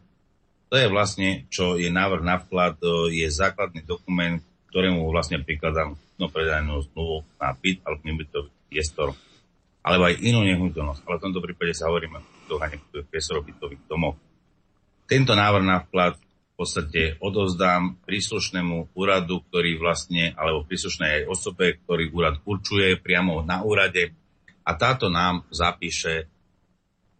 To 0.71 0.79
je 0.79 0.88
vlastne, 0.88 1.43
čo 1.51 1.75
je 1.75 1.91
návrh 1.91 2.23
na 2.23 2.39
vklad, 2.39 2.79
e, 2.79 3.19
je 3.19 3.27
základný 3.27 3.83
dokument, 3.83 4.39
ktorému 4.71 5.03
vlastne 5.11 5.43
prikladám 5.43 5.99
no 6.15 6.31
predajnú 6.31 6.79
zmluvu 6.91 7.27
na 7.36 7.51
byt 7.51 7.83
alebo 7.83 8.01
nebytový 8.07 8.49
priestor, 8.71 9.11
alebo 9.83 10.07
aj 10.07 10.15
inú 10.23 10.47
nehnuteľnosť. 10.47 11.03
Ale 11.03 11.19
v 11.19 11.23
tomto 11.27 11.43
prípade 11.43 11.75
sa 11.75 11.91
hovoríme 11.91 12.23
o 12.23 12.55
nebytových 12.55 13.09
priestorov 13.11 13.43
bytových 13.43 13.83
domov. 13.91 14.15
Tento 15.05 15.36
návrh 15.36 15.63
na 15.67 15.83
vklad 15.83 16.15
v 16.17 16.53
podstate 16.55 17.19
odovzdám 17.19 17.99
príslušnému 18.07 18.95
úradu, 18.95 19.43
ktorý 19.51 19.75
vlastne, 19.75 20.31
alebo 20.39 20.63
príslušnej 20.63 21.23
aj 21.23 21.23
osobe, 21.27 21.83
ktorý 21.83 22.15
úrad 22.15 22.39
určuje 22.47 22.95
priamo 23.03 23.43
na 23.43 23.59
úrade 23.59 24.15
a 24.63 24.71
táto 24.73 25.11
nám 25.11 25.43
zapíše 25.51 26.31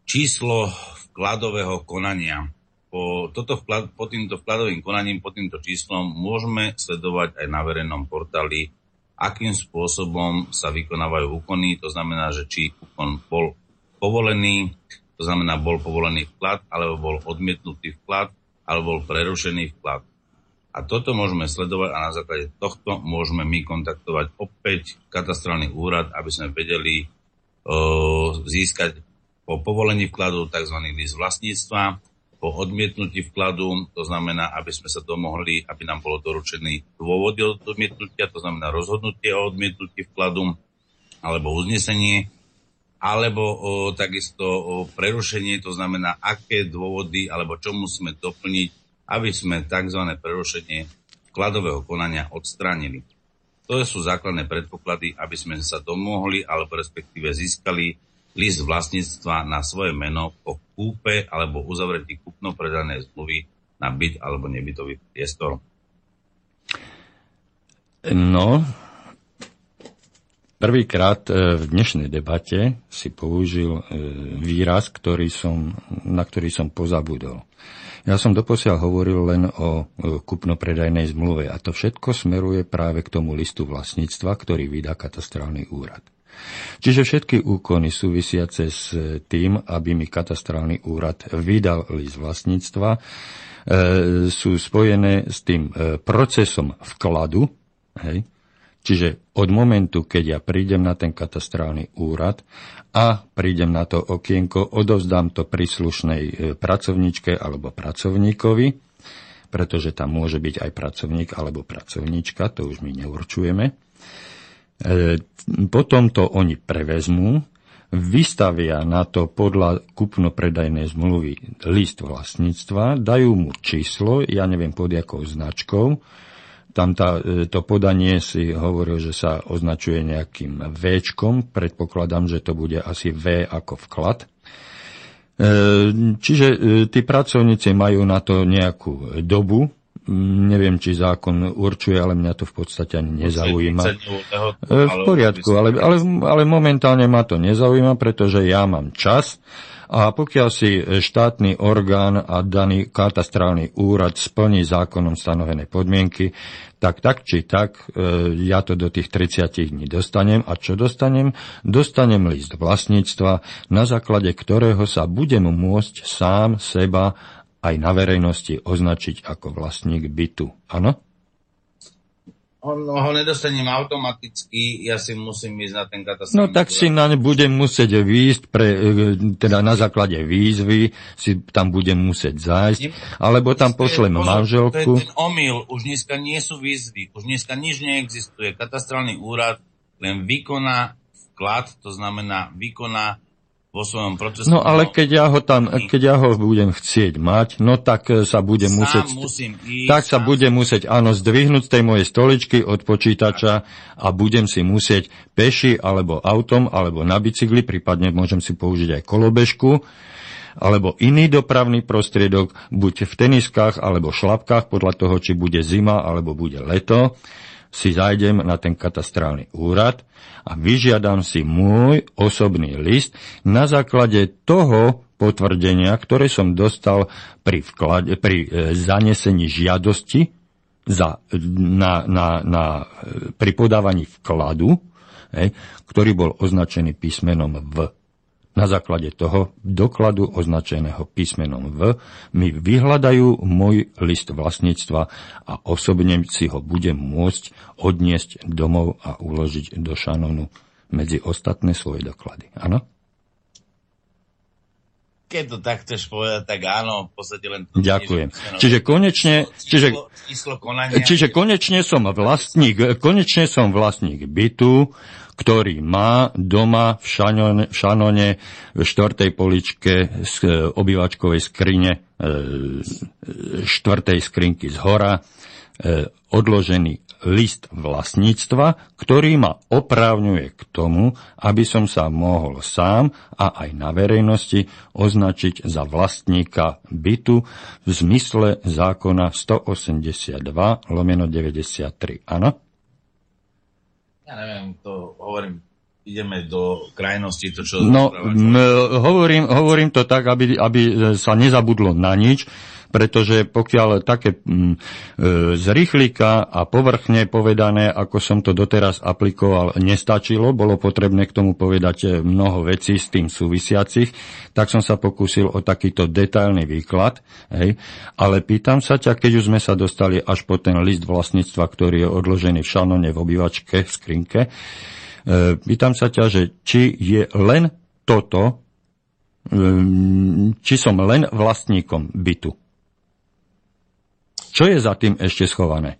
číslo 0.08 0.72
vkladového 1.16 1.88
konania 1.88 2.52
po, 2.96 3.28
toto 3.32 3.60
vklad, 3.60 3.92
po 3.92 4.08
týmto 4.08 4.40
vkladovým 4.40 4.80
konaním, 4.80 5.20
po 5.20 5.32
týmto 5.32 5.60
číslom 5.60 6.16
môžeme 6.16 6.76
sledovať 6.80 7.36
aj 7.40 7.48
na 7.52 7.60
verejnom 7.64 8.08
portáli, 8.08 8.72
akým 9.20 9.52
spôsobom 9.52 10.52
sa 10.56 10.72
vykonávajú 10.72 11.44
úkony. 11.44 11.76
To 11.84 11.92
znamená, 11.92 12.32
že 12.32 12.48
či 12.48 12.72
úkon 12.72 13.20
bol 13.28 13.52
povolený, 14.00 14.72
to 15.20 15.28
znamená, 15.28 15.60
bol 15.60 15.76
povolený 15.80 16.28
vklad, 16.36 16.64
alebo 16.72 16.96
bol 16.96 17.16
odmietnutý 17.28 18.00
vklad, 18.00 18.32
alebo 18.64 18.96
bol 18.96 19.00
prerušený 19.04 19.76
vklad. 19.76 20.08
A 20.76 20.84
toto 20.84 21.12
môžeme 21.12 21.48
sledovať 21.52 21.90
a 21.92 22.00
na 22.00 22.12
základe 22.12 22.52
tohto 22.60 23.00
môžeme 23.00 23.44
my 23.44 23.64
kontaktovať 23.64 24.40
opäť 24.40 25.00
katastrálny 25.08 25.72
úrad, 25.72 26.12
aby 26.12 26.32
sme 26.32 26.52
vedeli 26.52 27.08
uh, 27.08 28.40
získať 28.44 29.00
po 29.46 29.62
povolení 29.62 30.10
vkladu 30.10 30.50
tzv. 30.50 30.78
list 30.98 31.16
vlastníctva, 31.16 32.02
po 32.42 32.52
odmietnutí 32.52 33.26
vkladu, 33.32 33.90
to 33.96 34.06
znamená, 34.06 34.52
aby 34.60 34.70
sme 34.70 34.90
sa 34.92 35.02
domohli, 35.02 35.66
aby 35.66 35.82
nám 35.88 36.04
bolo 36.04 36.22
doručený 36.22 36.98
dôvody 37.00 37.42
od 37.42 37.64
odmietnutia, 37.64 38.30
to 38.30 38.42
znamená 38.42 38.70
rozhodnutie 38.70 39.32
o 39.34 39.50
odmietnutí 39.50 40.06
vkladu 40.12 40.54
alebo 41.26 41.58
uznesenie, 41.58 42.30
alebo 43.02 43.42
o, 43.42 43.72
takisto 43.94 44.46
o 44.46 44.76
prerušenie, 44.90 45.62
to 45.62 45.74
znamená, 45.74 46.18
aké 46.22 46.66
dôvody 46.66 47.30
alebo 47.30 47.58
čo 47.58 47.74
musíme 47.74 48.18
doplniť, 48.18 48.70
aby 49.10 49.30
sme 49.30 49.66
tzv. 49.66 50.02
prerušenie 50.18 50.86
vkladového 51.34 51.86
konania 51.86 52.30
odstránili. 52.30 53.06
To 53.66 53.82
sú 53.82 54.06
základné 54.06 54.46
predpoklady, 54.46 55.18
aby 55.18 55.34
sme 55.34 55.58
sa 55.66 55.82
domohli 55.82 56.46
alebo 56.46 56.78
respektíve 56.78 57.34
získali 57.34 57.98
list 58.36 58.62
vlastníctva 58.68 59.48
na 59.48 59.64
svoje 59.64 59.96
meno 59.96 60.36
po 60.44 60.60
kúpe 60.76 61.24
alebo 61.32 61.64
uzavretí 61.64 62.20
kúpno-predanej 62.20 63.08
zmluvy 63.10 63.48
na 63.80 63.90
byt 63.92 64.20
alebo 64.20 64.52
nebytový 64.52 65.00
priestor. 65.12 65.64
No, 68.06 68.62
prvýkrát 70.62 71.26
e, 71.32 71.58
v 71.58 71.64
dnešnej 71.74 72.08
debate 72.12 72.78
si 72.92 73.10
použil 73.10 73.82
e, 73.82 73.84
výraz, 74.38 74.94
ktorý 74.94 75.26
som, 75.32 75.74
na 76.06 76.22
ktorý 76.22 76.54
som 76.54 76.70
pozabudol. 76.70 77.42
Ja 78.06 78.22
som 78.22 78.38
doposiaľ 78.38 78.78
hovoril 78.86 79.20
len 79.26 79.44
o 79.50 79.90
kupno-predajnej 79.98 81.10
zmluve 81.10 81.50
a 81.50 81.58
to 81.58 81.74
všetko 81.74 82.14
smeruje 82.14 82.62
práve 82.62 83.02
k 83.02 83.10
tomu 83.10 83.34
listu 83.34 83.66
vlastníctva, 83.66 84.38
ktorý 84.38 84.70
vydá 84.70 84.94
katastrálny 84.94 85.74
úrad. 85.74 86.06
Čiže 86.80 87.02
všetky 87.04 87.38
úkony 87.44 87.90
súvisiace 87.90 88.68
s 88.68 88.96
tým, 89.26 89.60
aby 89.60 89.98
mi 89.98 90.08
katastrálny 90.10 90.86
úrad 90.86 91.28
vydal 91.34 91.90
list 91.96 92.20
vlastníctva, 92.20 92.90
e, 92.96 93.00
sú 94.30 94.56
spojené 94.58 95.30
s 95.32 95.42
tým 95.42 95.72
e, 95.72 95.98
procesom 96.02 96.76
vkladu, 96.80 97.48
hej, 98.04 98.26
Čiže 98.86 99.34
od 99.42 99.50
momentu, 99.50 100.06
keď 100.06 100.24
ja 100.38 100.38
prídem 100.38 100.86
na 100.86 100.94
ten 100.94 101.10
katastrálny 101.10 101.98
úrad 101.98 102.46
a 102.94 103.18
prídem 103.18 103.74
na 103.74 103.90
to 103.90 103.98
okienko, 103.98 104.62
odovzdám 104.62 105.34
to 105.34 105.50
príslušnej 105.50 106.22
e, 106.22 106.34
pracovníčke 106.54 107.34
alebo 107.34 107.74
pracovníkovi, 107.74 108.68
pretože 109.50 109.90
tam 109.90 110.14
môže 110.14 110.38
byť 110.38 110.70
aj 110.70 110.72
pracovník 110.78 111.30
alebo 111.34 111.66
pracovníčka, 111.66 112.54
to 112.54 112.70
už 112.70 112.86
my 112.86 112.94
neurčujeme. 112.94 113.74
E, 114.76 115.16
potom 115.72 116.12
to 116.12 116.28
oni 116.28 116.60
prevezmú, 116.60 117.40
vystavia 117.96 118.84
na 118.84 119.08
to 119.08 119.32
podľa 119.32 119.88
kupno-predajnej 119.96 120.92
zmluvy 120.92 121.64
list 121.72 122.04
vlastníctva, 122.04 123.00
dajú 123.00 123.32
mu 123.40 123.52
číslo, 123.56 124.20
ja 124.26 124.44
neviem 124.50 124.76
pod 124.76 124.92
jakou 124.92 125.24
značkou, 125.24 126.04
tam 126.76 126.92
tá, 126.92 127.24
e, 127.24 127.48
to 127.48 127.64
podanie 127.64 128.20
si 128.20 128.52
hovoril, 128.52 129.00
že 129.00 129.16
sa 129.16 129.40
označuje 129.48 130.04
nejakým 130.04 130.76
V, 130.76 130.84
predpokladám, 131.56 132.28
že 132.28 132.44
to 132.44 132.52
bude 132.52 132.76
asi 132.84 133.16
V 133.16 133.48
ako 133.48 133.80
vklad. 133.88 134.28
E, 134.28 134.28
čiže 136.20 136.48
tí 136.92 137.00
pracovníci 137.00 137.72
majú 137.72 138.04
na 138.04 138.20
to 138.20 138.44
nejakú 138.44 139.24
dobu, 139.24 139.72
neviem, 140.12 140.78
či 140.78 140.94
zákon 140.94 141.56
určuje, 141.56 141.98
ale 141.98 142.14
mňa 142.14 142.34
to 142.38 142.46
v 142.46 142.54
podstate 142.54 143.02
ani 143.02 143.26
nezaujíma. 143.26 143.84
E, 143.86 143.96
v 144.70 144.96
poriadku, 145.06 145.50
ale, 145.58 145.74
ale, 145.78 145.98
ale 146.26 146.42
momentálne 146.46 147.10
ma 147.10 147.26
to 147.26 147.42
nezaujíma, 147.42 147.98
pretože 147.98 148.46
ja 148.46 148.70
mám 148.70 148.94
čas 148.94 149.42
a 149.86 150.10
pokiaľ 150.10 150.48
si 150.50 150.82
štátny 150.82 151.62
orgán 151.62 152.18
a 152.18 152.42
daný 152.42 152.90
katastrálny 152.90 153.78
úrad 153.78 154.18
splní 154.18 154.66
zákonom 154.66 155.14
stanovené 155.14 155.70
podmienky, 155.70 156.34
tak 156.82 157.02
tak 157.02 157.22
či 157.26 157.46
tak 157.46 157.82
e, 157.94 158.34
ja 158.46 158.62
to 158.66 158.74
do 158.74 158.90
tých 158.90 159.10
30 159.10 159.74
dní 159.74 159.86
dostanem. 159.86 160.42
A 160.46 160.58
čo 160.58 160.74
dostanem? 160.78 161.34
Dostanem 161.62 162.26
list 162.30 162.58
vlastníctva, 162.58 163.42
na 163.70 163.84
základe 163.86 164.30
ktorého 164.34 164.86
sa 164.90 165.06
budem 165.06 165.46
môcť 165.50 166.06
sám 166.06 166.58
seba 166.58 167.18
aj 167.66 167.76
na 167.82 167.92
verejnosti 167.98 168.62
označiť 168.62 169.26
ako 169.26 169.58
vlastník 169.58 170.06
bytu. 170.06 170.54
Áno? 170.70 171.02
On 172.66 172.82
ho 172.82 173.12
nedostanem 173.14 173.70
automaticky, 173.70 174.90
ja 174.90 174.98
si 174.98 175.14
musím 175.14 175.62
ísť 175.62 175.76
na 175.78 175.86
ten 175.86 176.02
katastrofálny. 176.02 176.50
No 176.50 176.50
tak 176.50 176.74
si 176.74 176.90
na 176.90 177.06
ne 177.06 177.14
budem 177.14 177.54
musieť 177.54 178.02
výjsť, 178.02 178.44
pre, 178.50 178.68
e, 178.74 178.90
teda 179.38 179.62
na 179.62 179.78
základe 179.78 180.18
výzvy 180.26 180.90
si 181.14 181.46
tam 181.54 181.70
budem 181.70 181.94
musieť 181.94 182.42
zájsť, 182.42 182.82
alebo 183.22 183.54
tam 183.54 183.78
pošlem 183.78 184.18
manželku. 184.18 184.98
To 184.98 184.98
je 184.98 185.06
ten 185.06 185.14
omyl, 185.14 185.62
už 185.70 185.86
dneska 185.86 186.18
nie 186.18 186.42
sú 186.42 186.58
výzvy, 186.58 187.14
už 187.14 187.30
dneska 187.30 187.54
nič 187.54 187.86
neexistuje. 187.86 188.58
Katastrálny 188.58 189.22
úrad 189.22 189.62
len 190.02 190.26
vykoná 190.26 190.98
vklad, 191.38 191.70
to 191.86 191.94
znamená 191.94 192.50
vykoná 192.58 193.22
vo 193.76 193.84
svojom 193.84 194.16
procese. 194.16 194.48
No 194.48 194.64
ale 194.64 194.88
keď 194.88 195.10
ja 195.12 195.26
ho 195.28 195.44
tam, 195.44 195.68
keď 195.68 196.02
ja 196.02 196.16
ho 196.16 196.32
budem 196.40 196.72
chcieť 196.72 197.20
mať, 197.20 197.60
no 197.60 197.76
tak 197.76 198.08
e, 198.08 198.24
sa 198.24 198.40
budem 198.40 198.72
sám 198.72 198.80
musieť, 198.80 199.08
ísť, 199.12 199.88
tak 199.92 200.08
sa 200.08 200.24
budem 200.24 200.56
musieť, 200.56 200.88
áno, 200.88 201.12
zdvihnúť 201.12 201.68
z 201.68 201.72
tej 201.76 201.84
mojej 201.84 202.08
stoličky 202.08 202.64
od 202.64 202.88
počítača 202.88 203.68
a 204.00 204.08
budem 204.16 204.48
si 204.48 204.64
musieť 204.64 205.12
peši 205.36 205.76
alebo 205.76 206.24
autom 206.24 206.72
alebo 206.72 207.04
na 207.04 207.20
bicykli, 207.20 207.68
prípadne 207.68 208.16
môžem 208.16 208.40
si 208.40 208.56
použiť 208.56 208.96
aj 208.96 209.02
kolobežku, 209.04 209.84
alebo 210.56 210.96
iný 211.04 211.28
dopravný 211.28 211.84
prostriedok, 211.84 212.56
buď 212.72 213.12
v 213.12 213.14
teniskách 213.20 213.76
alebo 213.76 214.16
šlapkách, 214.16 214.72
podľa 214.72 214.96
toho, 214.96 215.16
či 215.20 215.36
bude 215.36 215.60
zima 215.60 216.00
alebo 216.00 216.32
bude 216.32 216.64
leto, 216.64 217.20
si 217.76 217.92
zajdem 217.92 218.40
na 218.40 218.56
ten 218.56 218.80
katastrálny 218.80 219.52
úrad 219.52 220.08
a 220.48 220.56
vyžiadam 220.56 221.20
si 221.20 221.44
môj 221.44 222.08
osobný 222.16 222.80
list 222.80 223.12
na 223.44 223.68
základe 223.68 224.32
toho 224.48 225.04
potvrdenia, 225.20 225.92
ktoré 226.00 226.32
som 226.32 226.56
dostal 226.56 227.12
pri, 227.44 227.60
vklade, 227.60 228.16
pri 228.16 228.48
e, 228.48 228.48
zanesení 228.76 229.52
žiadosti 229.52 230.32
za, 230.88 231.20
na, 231.56 232.08
na, 232.08 232.28
na, 232.46 232.64
pri 233.36 233.52
podávaní 233.58 234.08
vkladu, 234.08 234.80
hej, 235.36 235.52
ktorý 235.92 236.12
bol 236.16 236.32
označený 236.40 236.96
písmenom 236.96 237.60
V. 237.74 238.05
Na 238.56 238.72
základe 238.72 239.12
toho 239.12 239.52
dokladu 239.62 240.32
označeného 240.32 241.04
písmenom 241.12 241.76
V 241.76 242.00
mi 242.32 242.56
vyhľadajú 242.56 243.44
môj 243.44 243.92
list 244.00 244.32
vlastníctva 244.32 245.12
a 245.44 245.54
osobne 245.68 246.24
si 246.32 246.48
ho 246.48 246.64
budem 246.64 246.96
môcť 246.96 247.52
odniesť 247.84 248.48
domov 248.48 248.96
a 249.04 249.20
uložiť 249.20 249.76
do 249.76 249.92
šanonu 249.92 250.48
medzi 250.88 251.20
ostatné 251.20 251.76
svoje 251.76 252.08
doklady. 252.08 252.48
Áno? 252.56 252.88
keď 255.36 255.46
to 255.52 255.58
tak 255.60 255.78
chceš 255.84 256.08
povedať, 256.08 256.48
tak 256.48 256.62
áno, 256.64 257.10
v 257.10 257.12
podstate 257.12 257.46
len 257.52 257.62
to... 257.68 257.84
Ďakujem. 257.84 258.30
Čiže 258.62 258.78
konečne, 258.80 259.36
čiže, 259.60 259.92
čiže 261.04 261.28
konečne 261.34 261.84
som 261.84 262.08
vlastník, 262.08 263.02
konečne 263.04 263.50
som 263.50 263.76
vlastník 263.76 264.24
bytu, 264.30 264.96
ktorý 265.36 265.84
má 265.84 266.32
doma 266.36 266.96
v 267.00 267.08
šanone, 267.08 267.64
v 267.68 267.76
šanone 267.76 268.28
v 268.72 268.82
štvrtej 268.82 269.30
poličke 269.36 269.94
z 270.24 270.36
e, 270.44 270.50
obývačkovej 270.72 271.42
skrine 271.44 271.92
e, 271.96 272.00
štvrtej 273.68 274.20
skrinky 274.24 274.72
z 274.72 274.78
hora 274.80 275.20
e, 275.20 276.08
odložený 276.32 277.06
list 277.26 277.68
vlastníctva, 277.74 278.96
ktorý 279.00 279.40
ma 279.42 279.58
oprávňuje 279.72 280.46
k 280.54 280.62
tomu, 280.70 281.18
aby 281.42 281.64
som 281.66 281.90
sa 281.90 282.08
mohol 282.08 282.62
sám 282.62 283.12
a 283.36 283.66
aj 283.66 283.70
na 283.74 283.90
verejnosti 283.92 284.70
označiť 284.94 285.66
za 285.66 285.84
vlastníka 285.84 286.80
bytu 286.88 287.42
v 287.84 287.90
zmysle 287.90 288.62
zákona 288.62 289.34
182 289.34 290.38
lomeno 290.94 291.26
93. 291.26 292.30
Áno? 292.30 292.65
Ja 294.26 294.34
neviem, 294.42 294.74
to 294.82 295.14
hovorím 295.22 295.62
ideme 296.06 296.46
do 296.46 296.94
krajnosti, 296.94 297.50
to 297.50 297.62
čo... 297.66 297.82
No, 297.82 298.14
m, 298.14 298.54
hovorím, 299.02 299.50
hovorím 299.50 299.90
to 299.90 300.06
tak, 300.06 300.30
aby, 300.30 300.54
aby 300.54 300.82
sa 301.18 301.34
nezabudlo 301.34 301.98
na 301.98 302.14
nič, 302.14 302.46
pretože 302.92 303.46
pokiaľ 303.48 304.06
také 304.06 304.38
mm, 304.38 304.74
e, 304.74 304.78
z 305.58 305.66
rýchlika 305.72 306.46
a 306.46 306.66
povrchne 306.68 307.26
povedané, 307.30 307.90
ako 307.90 308.18
som 308.20 308.40
to 308.42 308.52
doteraz 308.52 309.02
aplikoval, 309.02 309.78
nestačilo, 309.80 310.56
bolo 310.56 310.76
potrebné 310.78 311.28
k 311.30 311.36
tomu 311.36 311.54
povedať 311.54 311.98
e, 312.04 312.08
mnoho 312.22 312.66
vecí 312.66 312.98
s 312.98 313.10
tým 313.14 313.32
súvisiacich, 313.32 314.12
tak 314.52 314.72
som 314.72 314.80
sa 314.80 314.96
pokúsil 314.96 315.50
o 315.50 315.60
takýto 315.62 316.08
detailný 316.10 316.66
výklad. 316.66 317.22
Hej. 317.52 317.78
Ale 318.16 318.42
pýtam 318.42 318.80
sa 318.80 318.98
ťa, 318.98 319.18
keď 319.18 319.32
už 319.44 319.48
sme 319.52 319.60
sa 319.60 319.74
dostali 319.78 320.22
až 320.22 320.44
po 320.48 320.58
ten 320.58 320.78
list 320.82 321.04
vlastníctva, 321.04 321.64
ktorý 321.68 322.06
je 322.06 322.10
odložený 322.10 322.62
v 322.64 322.72
šanone 322.72 323.10
v 323.12 323.18
obývačke, 323.18 323.86
v 323.86 323.92
skrinke, 323.92 324.42
e, 324.46 324.50
pýtam 325.60 325.94
sa 325.94 326.10
ťa, 326.10 326.24
že 326.32 326.42
či 326.66 326.90
je 326.94 327.28
len 327.36 327.72
toto, 328.06 328.66
či 330.66 330.76
som 330.78 330.98
len 331.06 331.30
vlastníkom 331.30 332.10
bytu. 332.18 332.65
Čo 334.56 334.72
je 334.72 334.80
za 334.80 334.96
tým 334.96 335.20
ešte 335.20 335.44
schované? 335.52 336.00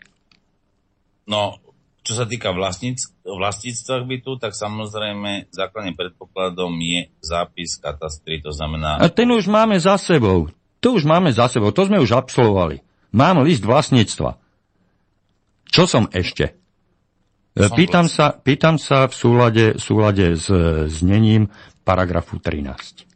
No, 1.28 1.60
čo 2.08 2.16
sa 2.16 2.24
týka 2.24 2.56
vlastníctva 2.56 4.08
bytu, 4.08 4.40
tak 4.40 4.56
samozrejme 4.56 5.52
základným 5.52 6.00
predpokladom 6.00 6.72
je 6.80 7.12
zápis 7.20 7.76
katastry, 7.76 8.40
to 8.40 8.56
znamená... 8.56 9.04
A 9.04 9.12
ten 9.12 9.28
už 9.28 9.52
máme 9.52 9.76
za 9.76 10.00
sebou. 10.00 10.48
To 10.80 10.88
už 10.96 11.04
máme 11.04 11.36
za 11.36 11.52
sebou, 11.52 11.76
to 11.76 11.84
sme 11.84 12.00
už 12.00 12.16
absolvovali. 12.16 12.80
Mám 13.12 13.44
list 13.44 13.68
vlastníctva. 13.68 14.40
Čo 15.68 15.84
som 15.84 16.08
ešte? 16.16 16.56
Som 17.60 17.76
pýtam, 17.76 18.08
sa, 18.08 18.36
pýtam 18.40 18.80
sa 18.80 19.12
v 19.12 19.16
súlade, 19.16 19.66
súlade 19.82 20.40
s 20.40 20.48
znením 20.92 21.52
paragrafu 21.84 22.40
13 22.40 23.15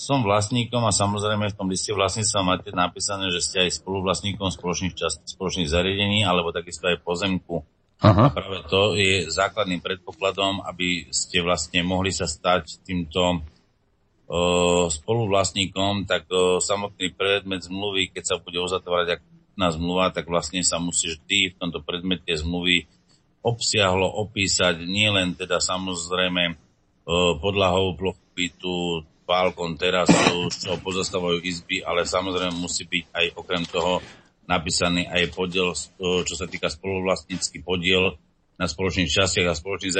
som 0.00 0.24
vlastníkom 0.24 0.80
a 0.88 0.96
samozrejme 0.96 1.52
v 1.52 1.58
tom 1.60 1.68
liste 1.68 1.92
vlastníctva 1.92 2.40
máte 2.40 2.72
napísané, 2.72 3.28
že 3.28 3.44
ste 3.44 3.56
aj 3.68 3.84
spoluvlastníkom 3.84 4.48
spoločných 4.48 4.96
častí, 4.96 5.36
spoločných 5.36 5.68
zariadení 5.68 6.24
alebo 6.24 6.56
takisto 6.56 6.88
aj 6.88 7.04
pozemku. 7.04 7.60
Aha. 8.00 8.32
A 8.32 8.34
práve 8.34 8.64
to 8.72 8.96
je 8.96 9.28
základným 9.28 9.84
predpokladom, 9.84 10.64
aby 10.64 11.12
ste 11.12 11.44
vlastne 11.44 11.84
mohli 11.84 12.16
sa 12.16 12.24
stať 12.24 12.80
týmto 12.80 13.44
uh, 13.44 14.88
spoluvlastníkom, 14.88 16.08
tak 16.08 16.24
uh, 16.32 16.56
samotný 16.64 17.12
predmet 17.12 17.60
zmluvy, 17.60 18.08
keď 18.08 18.24
sa 18.24 18.36
bude 18.40 18.56
uzatvárať 18.56 19.20
na 19.52 19.68
zmluva, 19.68 20.08
tak 20.16 20.32
vlastne 20.32 20.64
sa 20.64 20.80
musí 20.80 21.12
vždy 21.12 21.52
v 21.52 21.58
tomto 21.60 21.84
predmete 21.84 22.32
zmluvy 22.40 22.88
obsiahlo 23.44 24.08
opísať 24.24 24.80
nielen 24.80 25.36
teda 25.36 25.60
samozrejme 25.60 26.56
uh, 26.56 27.36
podlahovú 27.36 28.00
plochu 28.00 28.20
bytu, 29.30 29.38
balkón, 29.38 29.78
terasu, 29.78 30.50
čo 30.50 30.74
pozostávajú 30.82 31.38
izby, 31.46 31.86
ale 31.86 32.02
samozrejme 32.02 32.58
musí 32.58 32.82
byť 32.82 33.04
aj 33.14 33.26
okrem 33.38 33.62
toho 33.62 34.02
napísaný 34.50 35.06
aj 35.06 35.30
podiel, 35.30 35.70
čo 36.02 36.34
sa 36.34 36.50
týka 36.50 36.66
spoluvlastnícky 36.66 37.62
podiel 37.62 38.18
na 38.58 38.66
spoločných 38.66 39.06
častiach 39.06 39.46
a 39.46 39.54
spoločných 39.54 39.94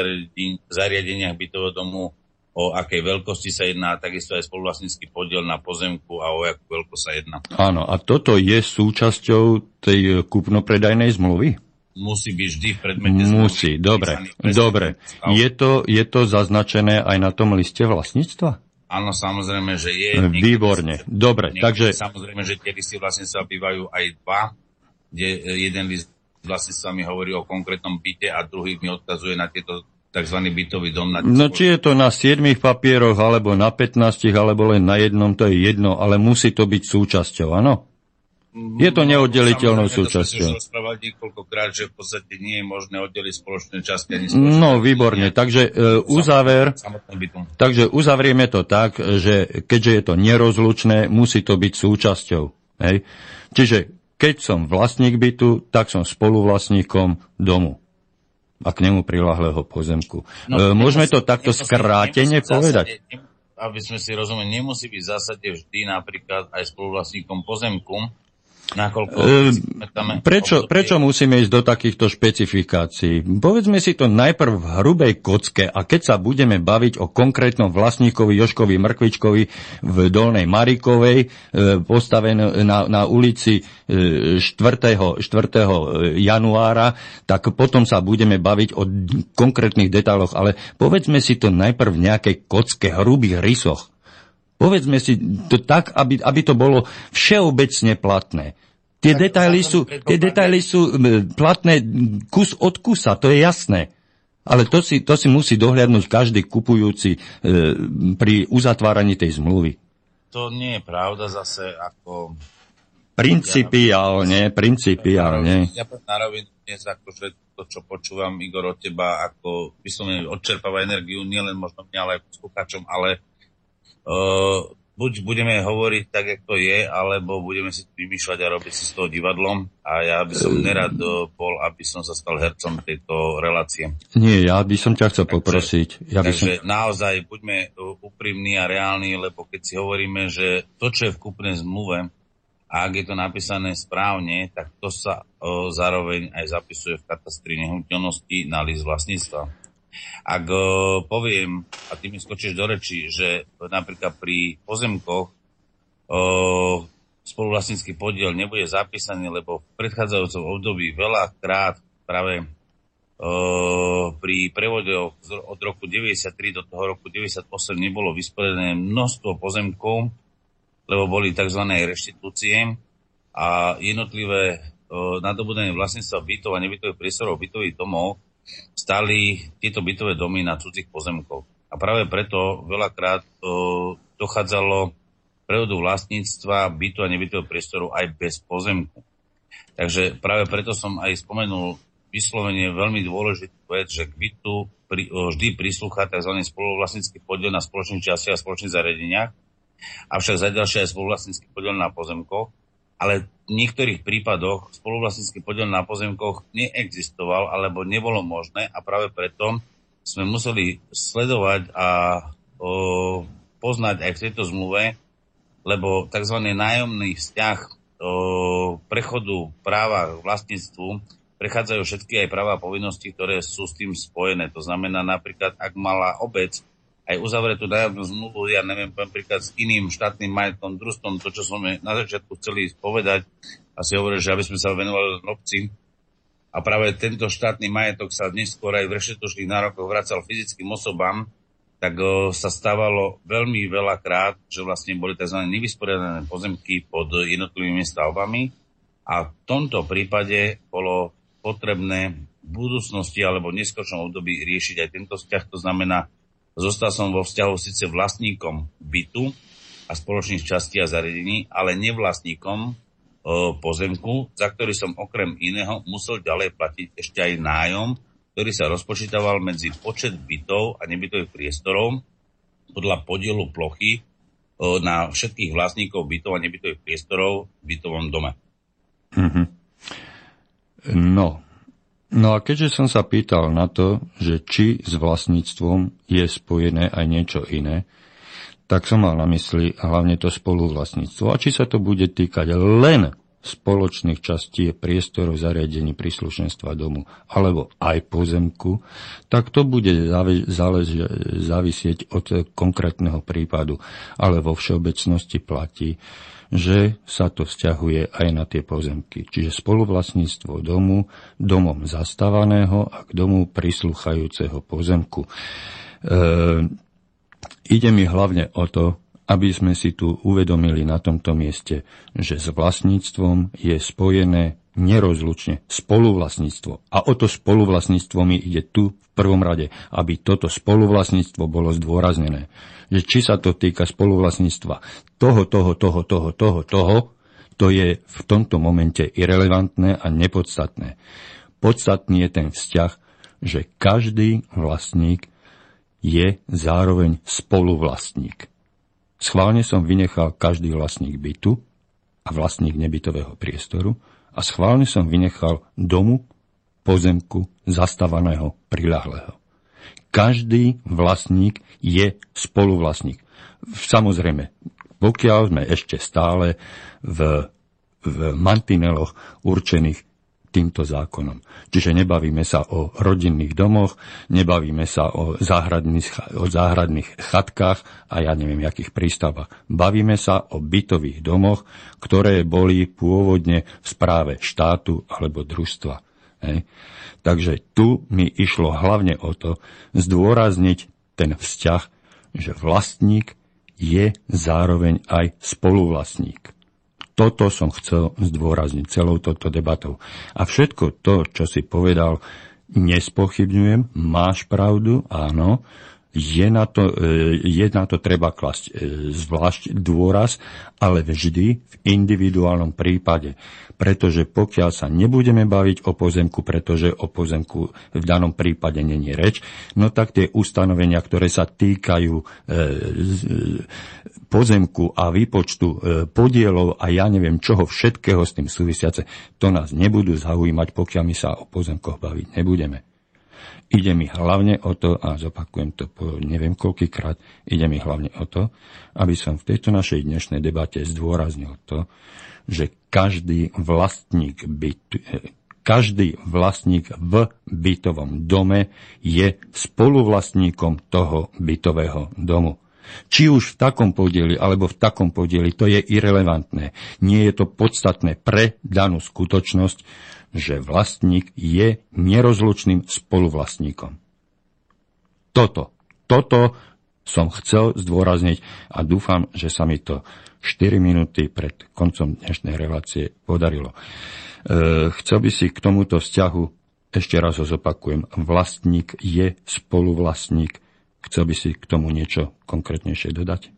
zariadeniach 0.67 1.39
bytového 1.39 1.71
domu, 1.71 2.11
o 2.51 2.75
akej 2.75 3.07
veľkosti 3.07 3.55
sa 3.55 3.63
jedná, 3.71 3.95
takisto 4.03 4.35
aj 4.35 4.51
spoluvlastnícky 4.51 5.07
podiel 5.15 5.47
na 5.47 5.63
pozemku 5.63 6.19
a 6.19 6.35
o 6.35 6.43
akú 6.43 6.67
veľkosť 6.67 7.03
sa 7.07 7.13
jedná. 7.15 7.39
Áno, 7.55 7.87
a 7.87 7.95
toto 8.03 8.35
je 8.35 8.59
súčasťou 8.59 9.79
tej 9.79 10.27
kúpno-predajnej 10.27 11.15
zmluvy? 11.15 11.57
Musí 11.95 12.35
byť 12.35 12.49
vždy 12.51 12.69
v 12.75 12.79
predmete 12.83 13.23
Musí, 13.31 13.79
dobre, 13.79 14.35
dobre. 14.43 14.99
Je 15.31 15.49
to, 15.55 15.87
je 15.87 16.03
to 16.03 16.27
zaznačené 16.27 16.99
aj 16.99 17.17
na 17.23 17.31
tom 17.31 17.55
liste 17.55 17.87
vlastníctva? 17.87 18.59
Áno, 18.91 19.15
samozrejme, 19.15 19.79
že 19.79 19.95
je. 19.95 20.19
Výborne. 20.27 20.99
Niekedy, 20.99 21.15
Dobre, 21.15 21.55
niekedy, 21.55 21.63
takže... 21.63 21.87
Samozrejme, 21.95 22.43
že 22.43 22.59
tie 22.59 22.75
listy 22.75 22.99
vlastníctva 22.99 23.47
bývajú 23.47 23.83
aj 23.87 24.05
dva, 24.19 24.43
kde 25.15 25.29
jeden 25.71 25.87
list 25.87 26.11
vlastníctva 26.43 26.91
mi 26.97 27.03
hovorí 27.07 27.31
o 27.37 27.47
konkrétnom 27.47 28.01
byte 28.01 28.33
a 28.33 28.43
druhý 28.43 28.81
mi 28.81 28.89
odkazuje 28.89 29.37
na 29.37 29.47
tieto 29.53 29.85
tzv. 30.11 30.39
bytový 30.51 30.91
dom. 30.91 31.15
Na 31.15 31.21
no 31.23 31.47
či 31.53 31.71
je 31.71 31.79
to 31.79 31.93
na 31.95 32.11
7 32.11 32.43
papieroch, 32.59 33.19
alebo 33.21 33.55
na 33.55 33.71
15, 33.71 34.27
alebo 34.35 34.75
len 34.75 34.83
na 34.83 34.99
jednom, 34.99 35.37
to 35.39 35.47
je 35.47 35.71
jedno, 35.71 36.01
ale 36.01 36.19
musí 36.19 36.51
to 36.51 36.67
byť 36.67 36.83
súčasťou, 36.83 37.55
áno? 37.55 37.90
Je 38.51 38.91
to 38.91 39.07
neoddeliteľnou 39.07 39.87
súčasťou. 39.87 40.59
Niekoľkokrát, 40.75 41.71
že 41.71 41.87
v 41.87 41.93
podstate 41.95 42.35
nie 42.43 42.59
je 42.59 42.67
možné 42.67 42.99
oddeliť 43.07 43.35
spoločné 43.39 43.79
časti 43.87 44.19
ani 44.19 44.27
spoločné 44.27 44.59
No, 44.59 44.83
výborne. 44.83 45.31
Takže 45.31 45.71
uh, 45.71 46.03
uzáver, 46.11 46.75
takže 47.55 47.87
uzavrieme 47.87 48.51
to 48.51 48.67
tak, 48.67 48.99
že 48.99 49.65
keďže 49.71 49.91
je 49.95 50.03
to 50.03 50.15
nerozlučné, 50.19 51.07
musí 51.07 51.47
to 51.47 51.55
byť 51.55 51.73
súčasťou. 51.79 52.45
Hej? 52.83 53.07
Čiže 53.55 53.79
keď 54.19 54.35
som 54.43 54.67
vlastník 54.67 55.15
bytu, 55.15 55.71
tak 55.71 55.87
som 55.87 56.03
spoluvlastníkom 56.03 57.23
domu 57.39 57.79
a 58.67 58.75
k 58.75 58.83
nemu 58.83 59.07
prilahlého 59.07 59.63
pozemku. 59.63 60.27
No, 60.51 60.57
uh, 60.59 60.75
Môžeme 60.75 61.07
to 61.07 61.23
takto 61.23 61.55
skrátene 61.55 62.43
povedať? 62.43 62.99
aby 63.61 63.79
sme 63.79 64.01
si 64.01 64.17
rozumeli, 64.17 64.57
nemusí 64.57 64.89
byť 64.89 65.03
v 65.05 65.11
zásade 65.13 65.47
vždy 65.53 65.85
napríklad 65.85 66.49
aj 66.49 66.73
spoluvlastníkom 66.73 67.45
pozemku, 67.45 68.09
Nakoľko 68.71 69.17
e, 69.19 70.23
prečo, 70.23 70.71
prečo 70.71 71.03
musíme 71.03 71.43
ísť 71.43 71.51
do 71.51 71.63
takýchto 71.67 72.07
špecifikácií? 72.07 73.27
Povedzme 73.43 73.83
si 73.83 73.99
to 73.99 74.07
najprv 74.07 74.53
v 74.63 74.67
hrubej 74.79 75.13
kocke 75.19 75.67
a 75.67 75.83
keď 75.83 76.01
sa 76.07 76.15
budeme 76.23 76.63
baviť 76.63 77.03
o 77.03 77.11
konkrétnom 77.11 77.75
vlastníkovi 77.75 78.39
Joškovi 78.39 78.79
Mrkvičkovi 78.79 79.43
v 79.83 79.97
Dolnej 80.15 80.47
Marikovej, 80.47 81.19
e, 81.19 81.27
postavené 81.83 82.63
na, 82.63 82.87
na 82.87 83.03
ulici 83.11 83.67
4. 83.91 84.39
E, 84.39 85.19
4. 85.19 86.19
januára, 86.23 86.95
tak 87.27 87.51
potom 87.59 87.83
sa 87.83 87.99
budeme 87.99 88.39
baviť 88.39 88.79
o 88.79 88.87
konkrétnych 89.35 89.91
detailoch, 89.91 90.39
ale 90.39 90.55
povedzme 90.79 91.19
si 91.19 91.35
to 91.35 91.51
najprv 91.51 91.91
v 91.91 92.03
nejakej 92.07 92.35
kocke, 92.47 92.89
hrubých 92.95 93.43
rysoch. 93.43 93.91
Povedzme 94.61 95.01
si 95.01 95.17
to 95.49 95.57
tak, 95.65 95.97
aby, 95.97 96.21
aby 96.21 96.41
to 96.45 96.53
bolo 96.53 96.85
všeobecne 97.17 97.97
platné. 97.97 98.53
Tie 99.01 99.17
detaily, 99.17 99.65
sú, 99.65 99.89
tie 99.89 100.21
detaily 100.21 100.61
sú 100.61 101.01
platné 101.33 101.81
kus 102.29 102.53
od 102.61 102.77
kusa, 102.85 103.17
to 103.17 103.33
je 103.33 103.41
jasné. 103.41 103.89
Ale 104.45 104.69
to 104.69 104.85
si, 104.85 105.01
to 105.01 105.17
si 105.17 105.33
musí 105.33 105.57
dohľadnúť 105.57 106.05
každý 106.05 106.45
kupujúci 106.45 107.17
e, 107.17 107.19
pri 108.21 108.45
uzatváraní 108.53 109.17
tej 109.17 109.41
zmluvy. 109.41 109.81
To 110.37 110.53
nie 110.53 110.77
je 110.77 110.83
pravda 110.85 111.33
zase 111.33 111.73
ako... 111.81 112.37
Principiálne, 113.17 114.49
principiálne. 114.49 115.69
Ja 115.77 115.85
na 115.85 116.17
rovinu 116.25 116.49
dnes 116.65 116.85
akože 116.89 117.37
to, 117.53 117.69
čo 117.69 117.85
počúvam 117.85 118.41
Igor 118.41 118.73
od 118.73 118.81
teba, 118.81 119.21
ako 119.29 119.77
vyslovene 119.85 120.25
odčerpáva 120.25 120.81
energiu 120.81 121.21
nielen 121.29 121.53
možno 121.53 121.85
mňa, 121.85 122.01
ale 122.01 122.13
aj 122.17 122.25
poslucháčom, 122.33 122.89
ale 122.89 123.21
Uh, 124.05 124.73
buď 125.01 125.25
budeme 125.25 125.65
hovoriť 125.65 126.05
tak, 126.13 126.25
jak 126.29 126.41
to 126.45 126.61
je, 126.61 126.85
alebo 126.85 127.41
budeme 127.41 127.73
si 127.73 127.89
vymýšľať 127.89 128.39
a 128.45 128.53
robiť 128.53 128.73
si 128.77 128.85
z 128.85 128.93
toho 128.93 129.09
divadlom. 129.09 129.65
A 129.81 130.05
ja 130.05 130.19
by 130.29 130.35
som 130.37 130.61
nerad 130.61 130.93
eh, 130.93 131.25
bol, 131.33 131.57
aby 131.65 131.81
som 131.81 132.05
sa 132.05 132.13
stal 132.13 132.37
hercom 132.37 132.85
tejto 132.85 133.41
relácie. 133.41 133.97
Nie, 134.13 134.45
ja 134.45 134.61
by 134.61 134.77
som 134.77 134.93
ťa 134.93 135.09
chcel 135.09 135.25
takže, 135.25 135.37
poprosiť. 135.41 135.89
Ja 136.13 136.21
by 136.21 136.29
takže 136.29 136.61
som... 136.61 136.69
naozaj 136.69 137.25
buďme 137.25 137.57
eh, 137.65 138.05
úprimní 138.05 138.61
a 138.61 138.69
reálni, 138.69 139.17
lebo 139.17 139.49
keď 139.49 139.61
si 139.65 139.75
hovoríme, 139.81 140.29
že 140.29 140.69
to, 140.77 140.93
čo 140.93 141.09
je 141.09 141.15
v 141.17 141.23
kúpnej 141.23 141.57
zmluve, 141.57 142.13
a 142.71 142.87
ak 142.87 143.03
je 143.03 143.05
to 143.11 143.19
napísané 143.19 143.75
správne, 143.75 144.47
tak 144.55 144.71
to 144.79 144.95
sa 144.95 145.27
o, 145.43 145.75
zároveň 145.75 146.31
aj 146.31 146.55
zapisuje 146.55 147.03
v 147.03 147.07
katastri 147.11 147.59
nehnuteľnosti 147.59 148.47
na 148.47 148.63
list 148.63 148.87
vlastníctva. 148.87 149.51
Ak 150.23 150.45
o, 150.47 151.03
poviem, 151.07 151.67
a 151.91 151.99
ty 151.99 152.09
mi 152.09 152.23
skočíš 152.23 152.55
do 152.55 152.67
reči, 152.71 153.11
že 153.11 153.47
napríklad 153.59 154.17
pri 154.19 154.59
pozemkoch 154.63 155.27
o, 155.29 156.19
spoluvlastnícky 157.27 157.95
podiel 157.99 158.35
nebude 158.35 158.67
zapísaný, 158.67 159.31
lebo 159.31 159.63
v 159.63 159.67
predchádzajúcom 159.79 160.43
období 160.47 160.95
veľakrát 160.95 161.83
práve 162.07 162.47
o, 163.19 164.15
pri 164.15 164.51
prevode 164.55 164.95
od 165.27 165.59
roku 165.59 165.91
93 165.91 166.57
do 166.57 166.63
toho 166.67 166.95
roku 166.95 167.11
98 167.11 167.47
nebolo 167.75 168.15
vysporiadané 168.15 168.79
množstvo 168.79 169.39
pozemkov, 169.43 170.11
lebo 170.91 171.05
boli 171.07 171.35
tzv. 171.35 171.63
reštitúcie 171.67 172.79
a 173.31 173.79
jednotlivé 173.79 174.59
nadobudenie 175.23 175.71
vlastníctva 175.71 176.19
bytov 176.19 176.59
a 176.59 176.63
nebytových 176.63 176.99
priestorov 176.99 177.39
bytových 177.39 177.79
domov 177.79 178.19
stali 178.75 179.51
tieto 179.61 179.85
bytové 179.85 180.17
domy 180.17 180.41
na 180.41 180.57
cudzích 180.57 180.89
pozemkov. 180.89 181.45
A 181.71 181.79
práve 181.79 182.11
preto 182.11 182.67
veľakrát 182.67 183.23
o, 183.41 183.95
dochádzalo 184.19 184.91
prevodu 185.47 185.75
vlastníctva 185.75 186.71
bytu 186.75 187.03
a 187.03 187.11
nebytového 187.11 187.47
priestoru 187.47 187.91
aj 187.95 188.15
bez 188.19 188.43
pozemku. 188.43 189.03
Takže 189.75 190.19
práve 190.19 190.47
preto 190.51 190.75
som 190.75 190.99
aj 190.99 191.23
spomenul 191.23 191.79
vyslovene 192.11 192.75
veľmi 192.75 193.07
dôležitú 193.07 193.71
vec, 193.71 193.87
že 193.87 194.11
k 194.11 194.15
bytu 194.19 194.67
pri, 194.91 195.07
o, 195.15 195.31
vždy 195.31 195.55
prislúcha 195.55 196.11
tzv. 196.11 196.35
spoluvlastnícky 196.43 197.23
podiel 197.23 197.55
na 197.55 197.63
spoločných 197.63 198.03
častiach 198.03 198.35
a 198.35 198.43
spoločných 198.43 198.75
zariadeniach, 198.75 199.31
avšak 200.11 200.37
za 200.37 200.51
ďalšie 200.51 200.79
aj 200.85 200.89
spoluvlastnícky 200.91 201.47
podiel 201.55 201.79
na 201.79 201.95
pozemkoch, 201.95 202.51
ale 203.01 203.25
v 203.49 203.57
niektorých 203.57 204.05
prípadoch 204.05 204.71
spoluvlastnícky 204.77 205.41
podiel 205.41 205.67
na 205.67 205.83
pozemkoch 205.83 206.45
neexistoval 206.53 207.49
alebo 207.51 207.83
nebolo 207.83 208.21
možné 208.21 208.69
a 208.69 208.79
práve 208.85 209.09
preto 209.11 209.59
sme 210.05 210.29
museli 210.29 210.79
sledovať 210.93 211.73
a 211.73 211.89
o, 212.61 213.25
poznať 213.59 214.05
aj 214.05 214.13
v 214.13 214.23
tejto 214.29 214.43
zmluve, 214.47 214.95
lebo 215.65 216.07
tzv. 216.13 216.37
nájomný 216.53 217.17
vzťah 217.17 217.59
o, 217.65 217.71
prechodu 218.87 219.49
práva 219.65 220.13
k 220.13 220.21
vlastníctvu 220.21 220.89
prechádzajú 221.41 221.83
všetky 221.89 222.15
aj 222.21 222.29
práva 222.29 222.61
a 222.61 222.63
povinnosti, 222.63 223.17
ktoré 223.17 223.41
sú 223.41 223.65
s 223.65 223.73
tým 223.73 223.97
spojené. 223.97 224.53
To 224.53 224.61
znamená 224.61 225.01
napríklad, 225.01 225.57
ak 225.57 225.73
mala 225.73 226.21
obec 226.21 226.61
aj 227.11 227.19
uzavretú 227.19 227.67
nájomnú 227.67 228.07
zmluvu, 228.07 228.55
ja 228.55 228.63
neviem, 228.63 228.95
poviem 228.95 229.11
príklad 229.11 229.43
s 229.43 229.51
iným 229.59 229.91
štátnym 229.91 230.31
majetkom, 230.31 230.79
družstvom, 230.79 231.19
to, 231.19 231.35
čo 231.35 231.43
sme 231.43 231.83
na 231.83 231.99
začiatku 231.99 232.39
chceli 232.39 232.71
povedať, 232.79 233.27
asi 233.75 233.99
hovorili, 233.99 234.23
že 234.23 234.31
aby 234.31 234.47
sme 234.47 234.59
sa 234.63 234.71
venovali 234.79 235.19
obci. 235.27 235.75
A 236.55 236.63
práve 236.63 236.95
tento 236.95 237.27
štátny 237.27 237.67
majetok 237.67 238.15
sa 238.15 238.31
neskôr 238.31 238.79
aj 238.79 238.87
v 238.87 238.95
rešetučných 238.95 239.51
nárokoch 239.51 239.91
vracal 239.91 240.23
fyzickým 240.23 240.71
osobám, 240.71 241.27
tak 241.83 241.99
sa 242.37 242.53
stávalo 242.53 243.19
veľmi 243.27 243.67
veľa 243.67 243.99
krát, 243.99 244.37
že 244.47 244.63
vlastne 244.63 244.95
boli 244.95 245.19
tzv. 245.19 245.41
nevysporiadané 245.51 246.29
pozemky 246.31 246.87
pod 246.87 247.11
jednotlivými 247.11 247.83
stavbami 247.83 248.53
a 249.09 249.27
v 249.27 249.31
tomto 249.49 249.83
prípade 249.89 250.61
bolo 250.69 251.17
potrebné 251.41 252.21
v 252.45 252.49
budúcnosti 252.53 253.25
alebo 253.25 253.49
v 253.49 253.65
neskôršom 253.65 254.13
období 254.13 254.45
riešiť 254.45 254.77
aj 254.85 254.89
tento 254.93 255.15
vzťah, 255.17 255.43
to 255.49 255.57
znamená 255.57 256.07
Zostal 256.59 256.91
som 256.91 257.15
vo 257.15 257.23
vzťahu 257.23 257.55
síce 257.57 257.87
vlastníkom 257.87 258.67
bytu 258.83 259.31
a 259.87 259.93
spoločných 259.95 260.43
častí 260.43 260.79
a 260.83 260.91
zariadení, 260.91 261.51
ale 261.51 261.79
nevlastníkom 261.79 262.59
e, 262.67 262.73
pozemku, 263.59 264.31
za 264.35 264.51
ktorý 264.51 264.75
som 264.75 264.95
okrem 264.95 265.35
iného 265.39 265.83
musel 265.87 266.23
ďalej 266.23 266.55
platiť 266.55 266.89
ešte 266.95 267.19
aj 267.23 267.33
nájom, 267.43 267.89
ktorý 268.35 268.51
sa 268.55 268.71
rozpočítaval 268.71 269.43
medzi 269.43 269.75
počet 269.75 270.15
bytov 270.15 270.79
a 270.79 270.87
nebytových 270.87 271.31
priestorov 271.31 272.03
podľa 272.71 273.03
podielu 273.03 273.51
plochy 273.51 273.99
e, 273.99 274.01
na 274.83 275.11
všetkých 275.11 275.51
vlastníkov 275.51 276.07
bytov 276.07 276.39
a 276.39 276.43
nebytových 276.43 276.83
priestorov 276.83 277.51
v 277.63 277.75
bytovom 277.75 278.11
dome. 278.11 278.35
Mm-hmm. 279.15 279.47
No, 280.97 281.43
No 282.11 282.35
a 282.35 282.43
keďže 282.43 282.75
som 282.75 282.87
sa 282.91 283.07
pýtal 283.07 283.55
na 283.55 283.71
to, 283.71 284.03
že 284.19 284.43
či 284.43 284.83
s 284.83 284.99
vlastníctvom 284.99 286.11
je 286.11 286.27
spojené 286.27 286.91
aj 286.91 287.05
niečo 287.07 287.41
iné, 287.47 287.87
tak 288.67 288.87
som 288.87 289.07
mal 289.07 289.15
na 289.15 289.27
mysli 289.31 289.79
hlavne 289.79 290.19
to 290.19 290.31
spoluvlastníctvo. 290.31 291.31
A 291.31 291.39
či 291.39 291.55
sa 291.55 291.71
to 291.71 291.79
bude 291.79 292.11
týkať 292.11 292.55
len 292.55 293.15
spoločných 293.41 294.21
častí 294.21 294.69
priestorov 294.77 295.41
zariadení 295.41 295.97
príslušenstva 295.97 296.77
domu 296.77 297.09
alebo 297.33 297.73
aj 297.81 298.05
pozemku, 298.13 298.85
tak 299.33 299.49
to 299.49 299.65
bude 299.65 299.89
závisieť 301.41 302.13
od 302.13 302.53
konkrétneho 302.53 303.25
prípadu. 303.25 303.81
Ale 304.21 304.45
vo 304.45 304.53
všeobecnosti 304.53 305.41
platí, 305.41 305.97
že 306.51 306.99
sa 307.07 307.31
to 307.31 307.47
vzťahuje 307.47 308.11
aj 308.11 308.29
na 308.35 308.45
tie 308.45 308.67
pozemky. 308.67 309.25
Čiže 309.25 309.55
spoluvlastníctvo 309.55 310.61
domu, 310.61 311.07
domom 311.39 311.87
zastávaného 311.87 312.91
a 312.91 313.07
k 313.07 313.11
domu 313.15 313.47
prislúchajúceho 313.47 314.59
pozemku. 314.61 315.25
E, 315.25 315.29
ide 317.71 317.91
mi 317.95 318.05
hlavne 318.05 318.51
o 318.59 318.67
to, 318.67 318.99
aby 319.31 319.55
sme 319.55 319.79
si 319.79 319.95
tu 319.95 320.19
uvedomili 320.27 320.83
na 320.83 320.99
tomto 320.99 321.39
mieste, 321.39 321.87
že 322.13 322.37
s 322.37 322.51
vlastníctvom 322.51 323.55
je 323.55 323.79
spojené 323.79 324.60
nerozlučne 324.79 325.67
spoluvlastníctvo. 325.67 326.93
A 326.95 326.99
o 327.07 327.13
to 327.19 327.27
spoluvlastníctvo 327.27 328.21
mi 328.23 328.39
ide 328.39 328.67
tu 328.67 328.95
v 328.95 329.07
prvom 329.17 329.43
rade, 329.43 329.73
aby 329.91 330.21
toto 330.23 330.47
spoluvlastníctvo 330.47 331.51
bolo 331.51 331.75
zdôraznené 331.75 332.47
že 332.91 333.07
či 333.07 333.19
sa 333.23 333.39
to 333.39 333.55
týka 333.55 333.87
spoluvlastníctva 333.87 334.83
toho, 335.17 335.47
toho, 335.47 335.73
toho, 335.79 336.01
toho, 336.03 336.31
toho, 336.35 336.61
toho, 336.67 336.97
to 337.55 337.71
je 337.71 338.03
v 338.03 338.21
tomto 338.27 338.59
momente 338.59 339.05
irrelevantné 339.07 339.95
a 339.95 340.07
nepodstatné. 340.11 340.99
Podstatný 341.63 342.27
je 342.27 342.31
ten 342.33 342.49
vzťah, 342.51 342.93
že 343.41 343.71
každý 343.79 344.43
vlastník 344.53 345.31
je 346.01 346.41
zároveň 346.49 347.21
spoluvlastník. 347.29 348.49
Schválne 349.21 349.61
som 349.61 349.85
vynechal 349.85 350.33
každý 350.33 350.73
vlastník 350.73 351.21
bytu 351.21 351.61
a 352.25 352.33
vlastník 352.33 352.81
nebytového 352.81 353.37
priestoru 353.37 354.01
a 354.31 354.41
schválne 354.41 354.87
som 354.87 355.11
vynechal 355.11 355.63
domu, 355.75 356.27
pozemku, 356.87 357.47
zastavaného, 357.67 358.57
prilahlého 358.73 359.41
každý 360.11 360.83
vlastník 360.85 361.63
je 361.79 362.19
spoluvlastník. 362.35 363.23
Samozrejme, 363.71 364.51
pokiaľ 364.99 365.41
sme 365.49 365.63
ešte 365.65 365.97
stále 365.97 366.59
v, 367.01 367.49
v 368.05 368.19
mantineloch 368.35 369.15
určených 369.47 370.05
týmto 370.51 370.83
zákonom. 370.83 371.41
Čiže 371.71 371.95
nebavíme 371.95 372.43
sa 372.43 372.67
o 372.67 372.91
rodinných 372.99 373.55
domoch, 373.55 373.95
nebavíme 374.35 374.83
sa 374.85 375.09
o 375.15 375.39
záhradných, 375.39 376.37
o 376.37 376.51
záhradných 376.51 377.09
chatkách 377.19 378.11
a 378.11 378.17
ja 378.21 378.35
neviem, 378.35 378.67
akých 378.67 378.91
prístavách. 378.91 379.49
Bavíme 379.71 380.19
sa 380.19 380.43
o 380.51 380.59
bytových 380.59 381.23
domoch, 381.23 381.63
ktoré 382.03 382.43
boli 382.43 382.91
pôvodne 382.91 383.63
v 383.63 383.87
správe 383.87 384.43
štátu 384.43 385.07
alebo 385.07 385.47
družstva. 385.47 386.03
Hej. 386.43 386.67
Takže 387.21 387.61
tu 387.77 388.05
mi 388.11 388.27
išlo 388.27 388.73
hlavne 388.75 389.15
o 389.21 389.37
to 389.37 389.61
zdôrazniť 389.93 390.79
ten 391.15 391.37
vzťah, 391.37 391.83
že 392.33 392.57
vlastník 392.57 393.37
je 393.81 394.13
zároveň 394.29 395.05
aj 395.09 395.37
spoluvlastník. 395.41 396.60
Toto 397.15 397.53
som 397.53 397.69
chcel 397.75 398.17
zdôrazniť 398.17 398.87
celou 398.89 399.21
touto 399.21 399.53
debatou. 399.53 400.01
A 400.33 400.47
všetko 400.49 401.03
to, 401.05 401.27
čo 401.29 401.45
si 401.45 401.61
povedal, 401.63 402.23
nespochybňujem, 402.71 403.93
máš 403.99 404.47
pravdu, 404.47 405.03
áno, 405.11 405.67
je 406.11 406.47
na 406.51 406.67
to, 406.67 406.91
e, 406.91 407.39
je 407.39 407.67
na 407.71 407.87
to 407.87 408.03
treba 408.03 408.35
klasť 408.35 408.65
e, 408.67 408.73
zvlášť 409.15 409.71
dôraz, 409.79 410.43
ale 410.83 411.07
vždy 411.07 411.63
v 411.63 411.75
individuálnom 411.87 412.75
prípade. 412.75 413.39
Pretože 413.79 414.27
pokiaľ 414.27 414.71
sa 414.75 414.91
nebudeme 414.91 415.47
baviť 415.47 415.87
o 415.87 415.95
pozemku, 415.95 416.43
pretože 416.43 416.91
o 416.93 417.07
pozemku 417.09 417.71
v 417.95 418.05
danom 418.05 418.35
prípade 418.35 418.83
není 418.83 419.15
reč, 419.15 419.41
no 419.79 419.89
tak 419.89 420.13
tie 420.13 420.29
ustanovenia, 420.35 420.99
ktoré 420.99 421.31
sa 421.31 421.47
týkajú 421.47 422.15
e, 422.19 422.25
pozemku 424.31 424.95
a 424.95 425.11
výpočtu 425.11 425.69
podielov 426.15 426.79
a 426.79 426.87
ja 426.87 427.11
neviem 427.11 427.43
čoho 427.43 427.67
všetkého 427.67 428.23
s 428.23 428.39
tým 428.39 428.47
súvisiace, 428.47 429.07
to 429.43 429.51
nás 429.51 429.75
nebudú 429.75 430.15
zaujímať, 430.15 430.71
pokiaľ 430.71 431.03
my 431.03 431.15
sa 431.19 431.35
o 431.35 431.51
pozemkoch 431.51 431.99
baviť 431.99 432.39
nebudeme. 432.39 432.90
Ide 433.71 433.95
mi 433.95 434.11
hlavne 434.11 434.59
o 434.67 434.75
to, 434.75 434.99
a 434.99 435.15
zopakujem 435.15 435.71
to 435.79 435.87
po 435.87 436.19
neviem 436.19 436.59
koľkýkrát, 436.59 437.15
ide 437.47 437.71
mi 437.71 437.79
hlavne 437.79 438.11
o 438.19 438.27
to, 438.27 438.51
aby 438.99 439.15
som 439.15 439.39
v 439.39 439.47
tejto 439.55 439.71
našej 439.71 440.03
dnešnej 440.03 440.43
debate 440.43 440.83
zdôraznil 440.83 441.55
to, 441.71 441.87
že 442.51 442.75
každý 442.91 443.55
vlastník 443.55 444.43
bytu, 444.43 444.99
e, 445.07 445.31
každý 445.63 446.19
vlastník 446.27 446.91
v 446.99 447.31
bytovom 447.47 448.27
dome 448.27 448.75
je 449.07 449.39
spoluvlastníkom 449.55 450.91
toho 450.91 451.31
bytového 451.39 452.11
domu. 452.19 452.59
Či 453.07 453.31
už 453.31 453.55
v 453.55 453.59
takom 453.71 453.95
podieli 453.95 454.35
alebo 454.35 454.67
v 454.67 454.75
takom 454.83 455.15
podieli, 455.15 455.55
to 455.55 455.71
je 455.71 455.79
irrelevantné. 455.79 456.75
Nie 457.07 457.31
je 457.31 457.35
to 457.39 457.47
podstatné 457.47 458.19
pre 458.19 458.59
danú 458.67 458.99
skutočnosť, 458.99 459.79
že 460.31 460.63
vlastník 460.63 461.35
je 461.35 461.83
nerozlučným 461.95 462.87
spoluvlastníkom. 462.87 463.99
Toto, 465.31 465.75
toto 466.07 466.55
som 467.07 467.31
chcel 467.31 467.75
zdôrazniť 467.75 468.39
a 468.71 468.87
dúfam, 468.87 469.27
že 469.35 469.51
sa 469.51 469.67
mi 469.67 469.83
to 469.83 470.07
4 470.41 470.81
minúty 470.81 471.29
pred 471.29 471.69
koncom 471.75 472.17
dnešnej 472.17 472.55
relácie 472.57 473.13
podarilo. 473.27 473.75
E, 473.75 474.89
chcel 475.03 475.19
by 475.21 475.31
si 475.31 475.53
k 475.53 475.59
tomuto 475.59 476.01
vzťahu, 476.01 476.43
ešte 476.91 477.17
raz 477.23 477.39
ho 477.39 477.47
zopakujem, 477.47 478.09
vlastník 478.19 478.99
je 478.99 479.39
spoluvlastník. 479.47 480.59
Chcel 481.07 481.25
by 481.31 481.35
si 481.39 481.51
k 481.55 481.65
tomu 481.65 481.95
niečo 481.95 482.35
konkrétnejšie 482.45 483.15
dodať? 483.15 483.55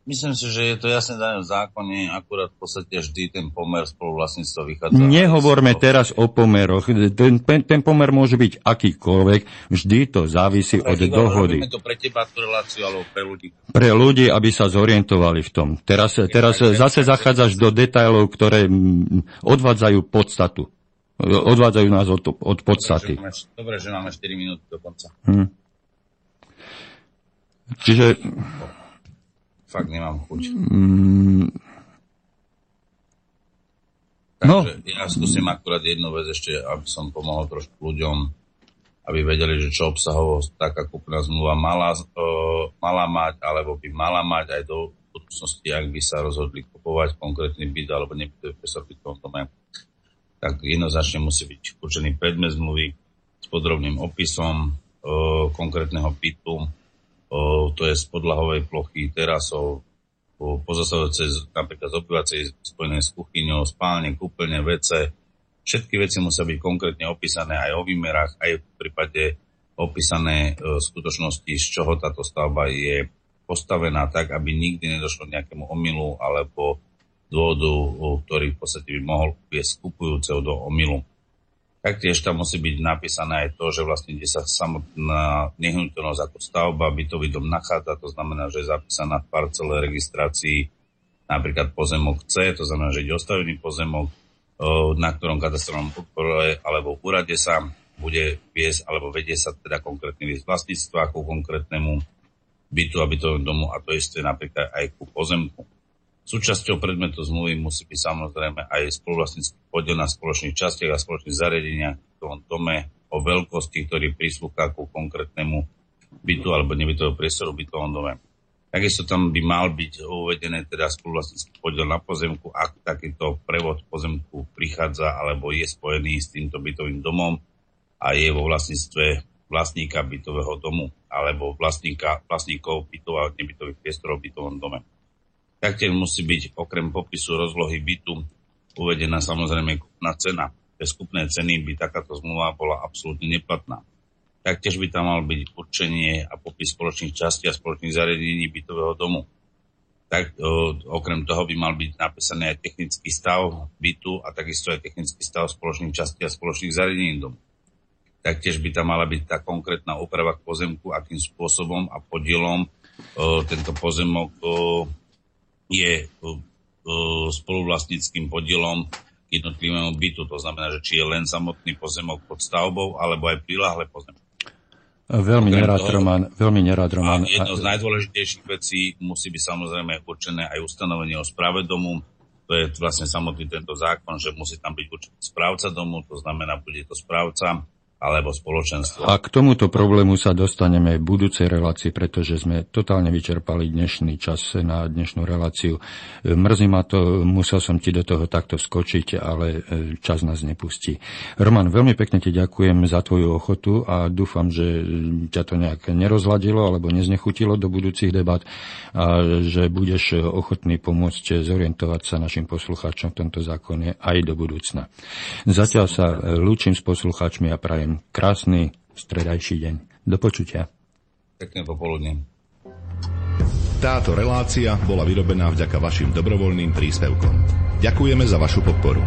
Mm, 0.00 0.10
Myslím 0.10 0.32
si, 0.32 0.48
že 0.48 0.74
je 0.74 0.76
to 0.80 0.88
jasne 0.88 1.20
dané 1.20 1.38
v 1.38 1.46
zákone, 1.46 2.08
akurát 2.10 2.48
v 2.50 2.58
podstate 2.58 2.98
vždy 2.98 3.30
ten 3.30 3.46
pomer 3.52 3.84
spoluvlastníctva 3.84 4.62
vychádza. 4.64 4.96
Nehovorme 4.96 5.76
teraz 5.76 6.10
o 6.16 6.26
pomeroch. 6.26 6.88
Ten, 6.88 7.38
ten 7.44 7.80
pomer 7.84 8.08
môže 8.08 8.40
byť 8.40 8.64
akýkoľvek, 8.64 9.40
vždy 9.68 9.98
to 10.08 10.24
závisí 10.24 10.80
pre 10.80 10.96
od 10.96 11.00
dohody. 11.04 11.62
to 11.68 11.78
pre 11.84 12.00
teba 12.00 12.24
tú 12.26 12.42
reláciu, 12.42 12.88
alebo 12.88 13.04
pre 13.12 13.22
ľudí? 13.22 13.52
Pre 13.70 13.90
ľudí, 13.92 14.26
aby 14.32 14.48
sa 14.48 14.72
zorientovali 14.72 15.44
v 15.44 15.50
tom. 15.52 15.68
Teraz, 15.84 16.16
teraz 16.32 16.58
zase 16.58 17.04
zachádzaš 17.04 17.60
do 17.60 17.68
detajlov, 17.68 18.32
ktoré 18.32 18.66
odvádzajú 19.44 19.98
podstatu. 20.08 20.72
Odvádzajú 21.20 21.88
nás 21.92 22.08
od, 22.08 22.24
od 22.40 22.58
podstaty. 22.64 23.20
Dobre, 23.20 23.28
že 23.30 23.44
máme, 23.44 23.54
dobre, 23.60 23.76
že 23.76 23.88
máme 23.92 24.10
4 24.10 24.32
minúty 24.32 24.64
do 24.72 24.80
konca. 24.80 25.12
Hm. 25.28 25.46
Čiže 27.84 28.18
fakt 29.70 29.86
nemám 29.86 30.18
chuť. 30.26 30.40
Mm. 30.50 31.48
No. 34.40 34.64
Takže 34.66 34.90
ja 34.90 35.06
skúsim 35.06 35.46
akurát 35.46 35.84
jednu 35.84 36.10
vec 36.10 36.26
ešte, 36.32 36.58
aby 36.58 36.88
som 36.88 37.14
pomohol 37.14 37.46
trošku 37.46 37.76
ľuďom, 37.78 38.16
aby 39.06 39.20
vedeli, 39.22 39.60
že 39.62 39.70
čo 39.70 39.92
obsahovo 39.92 40.40
taká 40.56 40.88
kúpna 40.88 41.20
zmluva 41.22 41.54
mala, 41.54 41.92
uh, 41.92 42.72
mala 42.82 43.04
mať, 43.04 43.38
alebo 43.44 43.76
by 43.76 43.88
mala 43.92 44.24
mať 44.24 44.58
aj 44.58 44.62
do 44.64 44.96
budúcnosti, 45.12 45.68
ak 45.70 45.92
by 45.92 46.00
sa 46.00 46.24
rozhodli 46.24 46.64
kupovať 46.66 47.20
konkrétny 47.20 47.68
byt 47.68 47.88
alebo 47.92 48.16
nebyt 48.16 48.56
v 48.64 49.02
tom 49.04 49.20
dome, 49.20 49.50
tak 50.40 50.56
jednoznačne 50.64 51.20
musí 51.20 51.44
byť 51.44 51.76
určený 51.84 52.16
predmet 52.16 52.56
zmluvy 52.56 52.96
s 53.44 53.46
podrobným 53.52 54.00
opisom 54.00 54.72
uh, 54.72 55.52
konkrétneho 55.52 56.16
bytu, 56.16 56.79
to 57.74 57.82
je 57.86 57.94
z 57.94 58.04
podlahovej 58.10 58.66
plochy, 58.66 59.14
terasov, 59.14 59.86
pozastavujúce 60.40 61.52
napríklad 61.52 61.88
z 61.92 61.96
obyvacej 62.00 62.40
spojené 62.64 62.98
s 63.04 63.12
kuchyňou, 63.12 63.62
spálne, 63.68 64.16
kúpeľne, 64.16 64.64
vece. 64.64 65.12
Všetky 65.60 66.00
veci 66.00 66.18
musia 66.18 66.48
byť 66.48 66.58
konkrétne 66.58 67.06
opísané 67.12 67.60
aj 67.60 67.76
o 67.76 67.82
výmerách, 67.84 68.40
aj 68.40 68.50
v 68.58 68.64
prípade 68.80 69.36
opísané 69.76 70.56
v 70.56 70.76
e, 70.76 70.80
skutočnosti, 70.80 71.52
z 71.56 71.66
čoho 71.72 71.96
táto 72.00 72.24
stavba 72.24 72.68
je 72.72 73.08
postavená 73.44 74.08
tak, 74.08 74.32
aby 74.32 74.56
nikdy 74.56 74.96
nedošlo 74.96 75.28
k 75.28 75.40
nejakému 75.40 75.68
omilu 75.68 76.16
alebo 76.20 76.80
dôvodu, 77.30 77.72
ktorý 78.26 78.46
v 78.54 78.58
podstate 78.58 78.88
by 78.98 79.00
mohol 79.06 79.28
viesť 79.50 79.82
kupujúceho 79.82 80.42
do 80.42 80.54
omilu. 80.66 81.06
Taktiež 81.80 82.20
tam 82.20 82.44
musí 82.44 82.60
byť 82.60 82.76
napísané 82.84 83.48
aj 83.48 83.56
to, 83.56 83.72
že 83.72 83.88
vlastne 83.88 84.12
kde 84.12 84.28
sa 84.28 84.44
samotná 84.44 85.56
nehnuteľnosť 85.56 86.20
ako 86.28 86.36
stavba 86.36 86.92
bytový 86.92 87.32
dom 87.32 87.48
nachádza, 87.48 87.96
to 87.96 88.12
znamená, 88.12 88.52
že 88.52 88.60
je 88.60 88.68
zapísaná 88.68 89.24
v 89.24 89.30
parcele 89.32 89.80
registrácii 89.88 90.68
napríklad 91.24 91.72
pozemok 91.72 92.28
C, 92.28 92.52
to 92.52 92.68
znamená, 92.68 92.92
že 92.92 93.00
ide 93.00 93.16
ostavený 93.16 93.56
pozemok, 93.56 94.12
na 95.00 95.08
ktorom 95.16 95.40
katastrofálnom 95.40 95.96
podpore 95.96 96.60
alebo 96.60 97.00
v 97.00 97.02
úrade 97.06 97.32
sa 97.40 97.64
bude 97.96 98.36
viesť, 98.52 98.84
alebo 98.84 99.08
vedie 99.08 99.36
sa 99.40 99.56
teda 99.56 99.80
konkrétne 99.80 100.24
viesť 100.28 100.44
vlastníctva 100.44 101.12
ku 101.16 101.24
konkrétnemu 101.24 101.96
bytu 102.68 102.96
a 103.00 103.08
bytovému 103.08 103.44
domu 103.44 103.72
a 103.72 103.80
to 103.80 103.96
isté 103.96 104.20
napríklad 104.20 104.68
aj 104.68 105.00
ku 105.00 105.08
pozemku. 105.08 105.64
Súčasťou 106.24 106.78
predmetu 106.78 107.26
zmluvy 107.26 107.58
musí 107.58 107.88
byť 107.88 108.00
samozrejme 108.06 108.60
aj 108.70 109.02
spoluvlastnícky 109.02 109.58
podiel 109.72 109.98
na 109.98 110.06
spoločných 110.06 110.54
častiach 110.54 110.92
a 110.94 111.02
spoločných 111.02 111.36
zariadeniach 111.36 111.96
v 111.96 112.16
tom 112.20 112.44
dome 112.46 112.92
o 113.10 113.18
veľkosti, 113.18 113.90
ktorý 113.90 114.14
prísluchá 114.14 114.70
ku 114.70 114.86
konkrétnemu 114.86 115.66
bytu 116.22 116.48
alebo 116.54 116.78
nebytového 116.78 117.18
priestoru 117.18 117.50
bytovom 117.54 117.90
dome. 117.90 118.12
Takisto 118.70 119.02
tam 119.02 119.34
by 119.34 119.42
mal 119.42 119.74
byť 119.74 120.06
uvedené 120.06 120.62
teda 120.70 120.86
spoluvlastnícky 120.86 121.58
podiel 121.58 121.90
na 121.90 121.98
pozemku, 121.98 122.54
ak 122.54 122.86
takýto 122.86 123.42
prevod 123.42 123.82
pozemku 123.90 124.46
prichádza 124.54 125.10
alebo 125.18 125.50
je 125.50 125.66
spojený 125.66 126.22
s 126.22 126.30
týmto 126.30 126.62
bytovým 126.62 127.02
domom 127.02 127.34
a 127.98 128.14
je 128.14 128.30
vo 128.30 128.46
vlastníctve 128.46 129.26
vlastníka 129.50 130.06
bytového 130.06 130.62
domu 130.62 130.94
alebo 131.10 131.58
vlastníka, 131.58 132.22
vlastníkov 132.30 132.86
bytov 132.86 133.14
a 133.18 133.34
nebytových 133.34 133.78
priestorov 133.82 134.22
v 134.22 134.30
bytovom 134.30 134.62
dome. 134.62 134.86
Taktiež 135.60 135.92
musí 135.92 136.24
byť 136.24 136.56
okrem 136.56 136.88
popisu 136.88 137.36
rozlohy 137.36 137.84
bytu 137.84 138.24
uvedená 138.80 139.20
samozrejme 139.20 139.76
kúpna 139.76 140.16
cena. 140.16 140.48
Bez 140.80 140.96
kúpnej 140.96 141.28
ceny 141.28 141.60
by 141.60 141.76
takáto 141.76 142.16
zmluva 142.16 142.56
bola 142.56 142.80
absolútne 142.80 143.28
neplatná. 143.28 143.84
Taktiež 144.40 144.80
by 144.80 144.88
tam 144.88 145.04
mal 145.04 145.20
byť 145.20 145.52
určenie 145.52 146.24
a 146.24 146.40
popis 146.40 146.72
spoločných 146.72 147.12
častí 147.12 147.44
a 147.44 147.52
spoločných 147.52 147.92
zariadení 147.92 148.48
bytového 148.48 148.96
domu. 148.96 149.28
Tak, 150.08 150.40
o, 150.40 150.80
okrem 150.96 151.28
toho 151.28 151.44
by 151.44 151.54
mal 151.60 151.76
byť 151.76 152.00
napísaný 152.00 152.50
aj 152.50 152.56
technický 152.64 153.12
stav 153.12 153.68
bytu 153.76 154.24
a 154.24 154.32
takisto 154.32 154.72
aj 154.72 154.80
technický 154.80 155.22
stav 155.22 155.52
spoločných 155.52 155.92
častí 155.92 156.24
a 156.24 156.32
spoločných 156.32 156.72
zariadení 156.72 157.20
domu. 157.20 157.36
Taktiež 158.24 158.64
by 158.64 158.72
tam 158.72 158.90
mala 158.90 159.04
byť 159.04 159.22
tá 159.28 159.36
konkrétna 159.44 160.00
úprava 160.00 160.34
k 160.34 160.44
pozemku, 160.44 160.88
akým 160.96 161.20
spôsobom 161.20 161.92
a 161.92 162.00
podielom 162.00 162.64
o, 162.64 163.44
tento 163.44 163.76
pozemok 163.76 164.32
o, 164.40 164.88
je 165.70 166.10
spoluvlastníckým 167.30 168.26
podielom 168.26 168.90
k 169.30 169.38
jednotlivému 169.38 169.94
bytu. 169.94 170.26
To 170.26 170.36
znamená, 170.42 170.74
že 170.74 170.82
či 170.82 170.98
je 170.98 171.06
len 171.06 171.22
samotný 171.22 171.78
pozemok 171.78 172.26
pod 172.26 172.42
stavbou, 172.42 172.98
alebo 172.98 173.30
aj 173.30 173.46
priláhle 173.46 173.86
pozemok. 173.86 174.18
Veľmi 175.10 175.50
nerád, 175.50 175.82
toho, 175.82 176.02
Roman, 176.02 176.30
veľmi 176.34 176.62
nerád, 176.66 176.90
Roman. 176.94 177.26
A 177.26 177.30
jedno 177.30 177.58
z 177.58 177.66
najdôležitejších 177.66 178.46
vecí 178.46 178.94
musí 179.02 179.30
byť 179.30 179.42
samozrejme 179.42 180.06
určené 180.06 180.46
aj 180.46 180.62
ustanovenie 180.62 181.18
o 181.18 181.26
správe 181.26 181.66
domu. 181.66 182.02
To 182.46 182.54
je 182.54 182.70
vlastne 182.78 183.10
samotný 183.10 183.46
tento 183.46 183.74
zákon, 183.74 184.18
že 184.18 184.34
musí 184.34 184.58
tam 184.58 184.74
byť 184.74 184.86
určený 184.86 185.18
správca 185.18 185.70
domu, 185.70 186.02
to 186.06 186.18
znamená, 186.18 186.58
bude 186.62 186.82
to 186.86 186.94
správca 186.98 187.62
alebo 188.00 188.32
spoločenstvo. 188.32 189.04
A 189.04 189.20
k 189.20 189.28
tomuto 189.28 189.68
problému 189.68 190.16
sa 190.16 190.32
dostaneme 190.32 190.96
v 190.96 191.04
budúcej 191.04 191.52
relácii, 191.52 191.92
pretože 191.92 192.40
sme 192.40 192.64
totálne 192.64 193.12
vyčerpali 193.12 193.68
dnešný 193.68 194.16
čas 194.16 194.56
na 194.56 194.88
dnešnú 194.88 195.28
reláciu. 195.28 195.76
Mrzí 196.24 196.64
ma 196.64 196.80
to, 196.80 197.28
musel 197.28 197.60
som 197.60 197.76
ti 197.76 197.92
do 197.92 198.00
toho 198.00 198.24
takto 198.24 198.56
skočiť, 198.56 199.20
ale 199.20 199.46
e, 199.52 199.60
čas 200.00 200.24
nás 200.24 200.40
nepustí. 200.40 200.96
Roman, 201.36 201.68
veľmi 201.68 201.92
pekne 201.92 202.24
ti 202.24 202.32
ďakujem 202.32 202.88
za 202.88 203.04
tvoju 203.04 203.36
ochotu 203.36 203.84
a 203.84 204.08
dúfam, 204.08 204.48
že 204.48 204.80
ťa 205.28 205.42
to 205.44 205.54
nejak 205.60 205.92
nerozladilo 205.92 206.64
alebo 206.64 206.88
neznechutilo 206.88 207.60
do 207.60 207.68
budúcich 207.68 208.16
debat 208.16 208.40
a 208.96 209.20
že 209.44 209.68
budeš 209.68 210.16
ochotný 210.24 210.80
pomôcť 210.80 211.44
zorientovať 211.44 212.00
sa 212.08 212.16
našim 212.16 212.48
poslucháčom 212.48 213.12
v 213.12 213.18
tomto 213.28 213.44
zákone 213.44 214.00
aj 214.00 214.16
do 214.24 214.32
budúcna. 214.32 214.88
Zatiaľ 215.44 215.86
sa 215.90 216.06
lúčim 216.40 216.72
s 216.72 216.80
poslucháčmi 216.80 217.52
a 217.52 217.60
prajem 217.60 217.89
prajem 217.90 218.06
krásny 218.14 218.60
stredajší 218.94 219.56
deň. 219.66 219.74
Do 220.06 220.16
počutia. 220.22 220.70
Pekné 221.40 221.66
popoludne. 221.66 222.22
Táto 223.80 224.12
relácia 224.12 224.76
bola 224.84 225.08
vyrobená 225.08 225.48
vďaka 225.50 225.80
vašim 225.80 226.12
dobrovoľným 226.12 226.70
príspevkom. 226.76 227.34
Ďakujeme 227.80 228.24
za 228.28 228.36
vašu 228.36 228.60
podporu. 228.60 229.00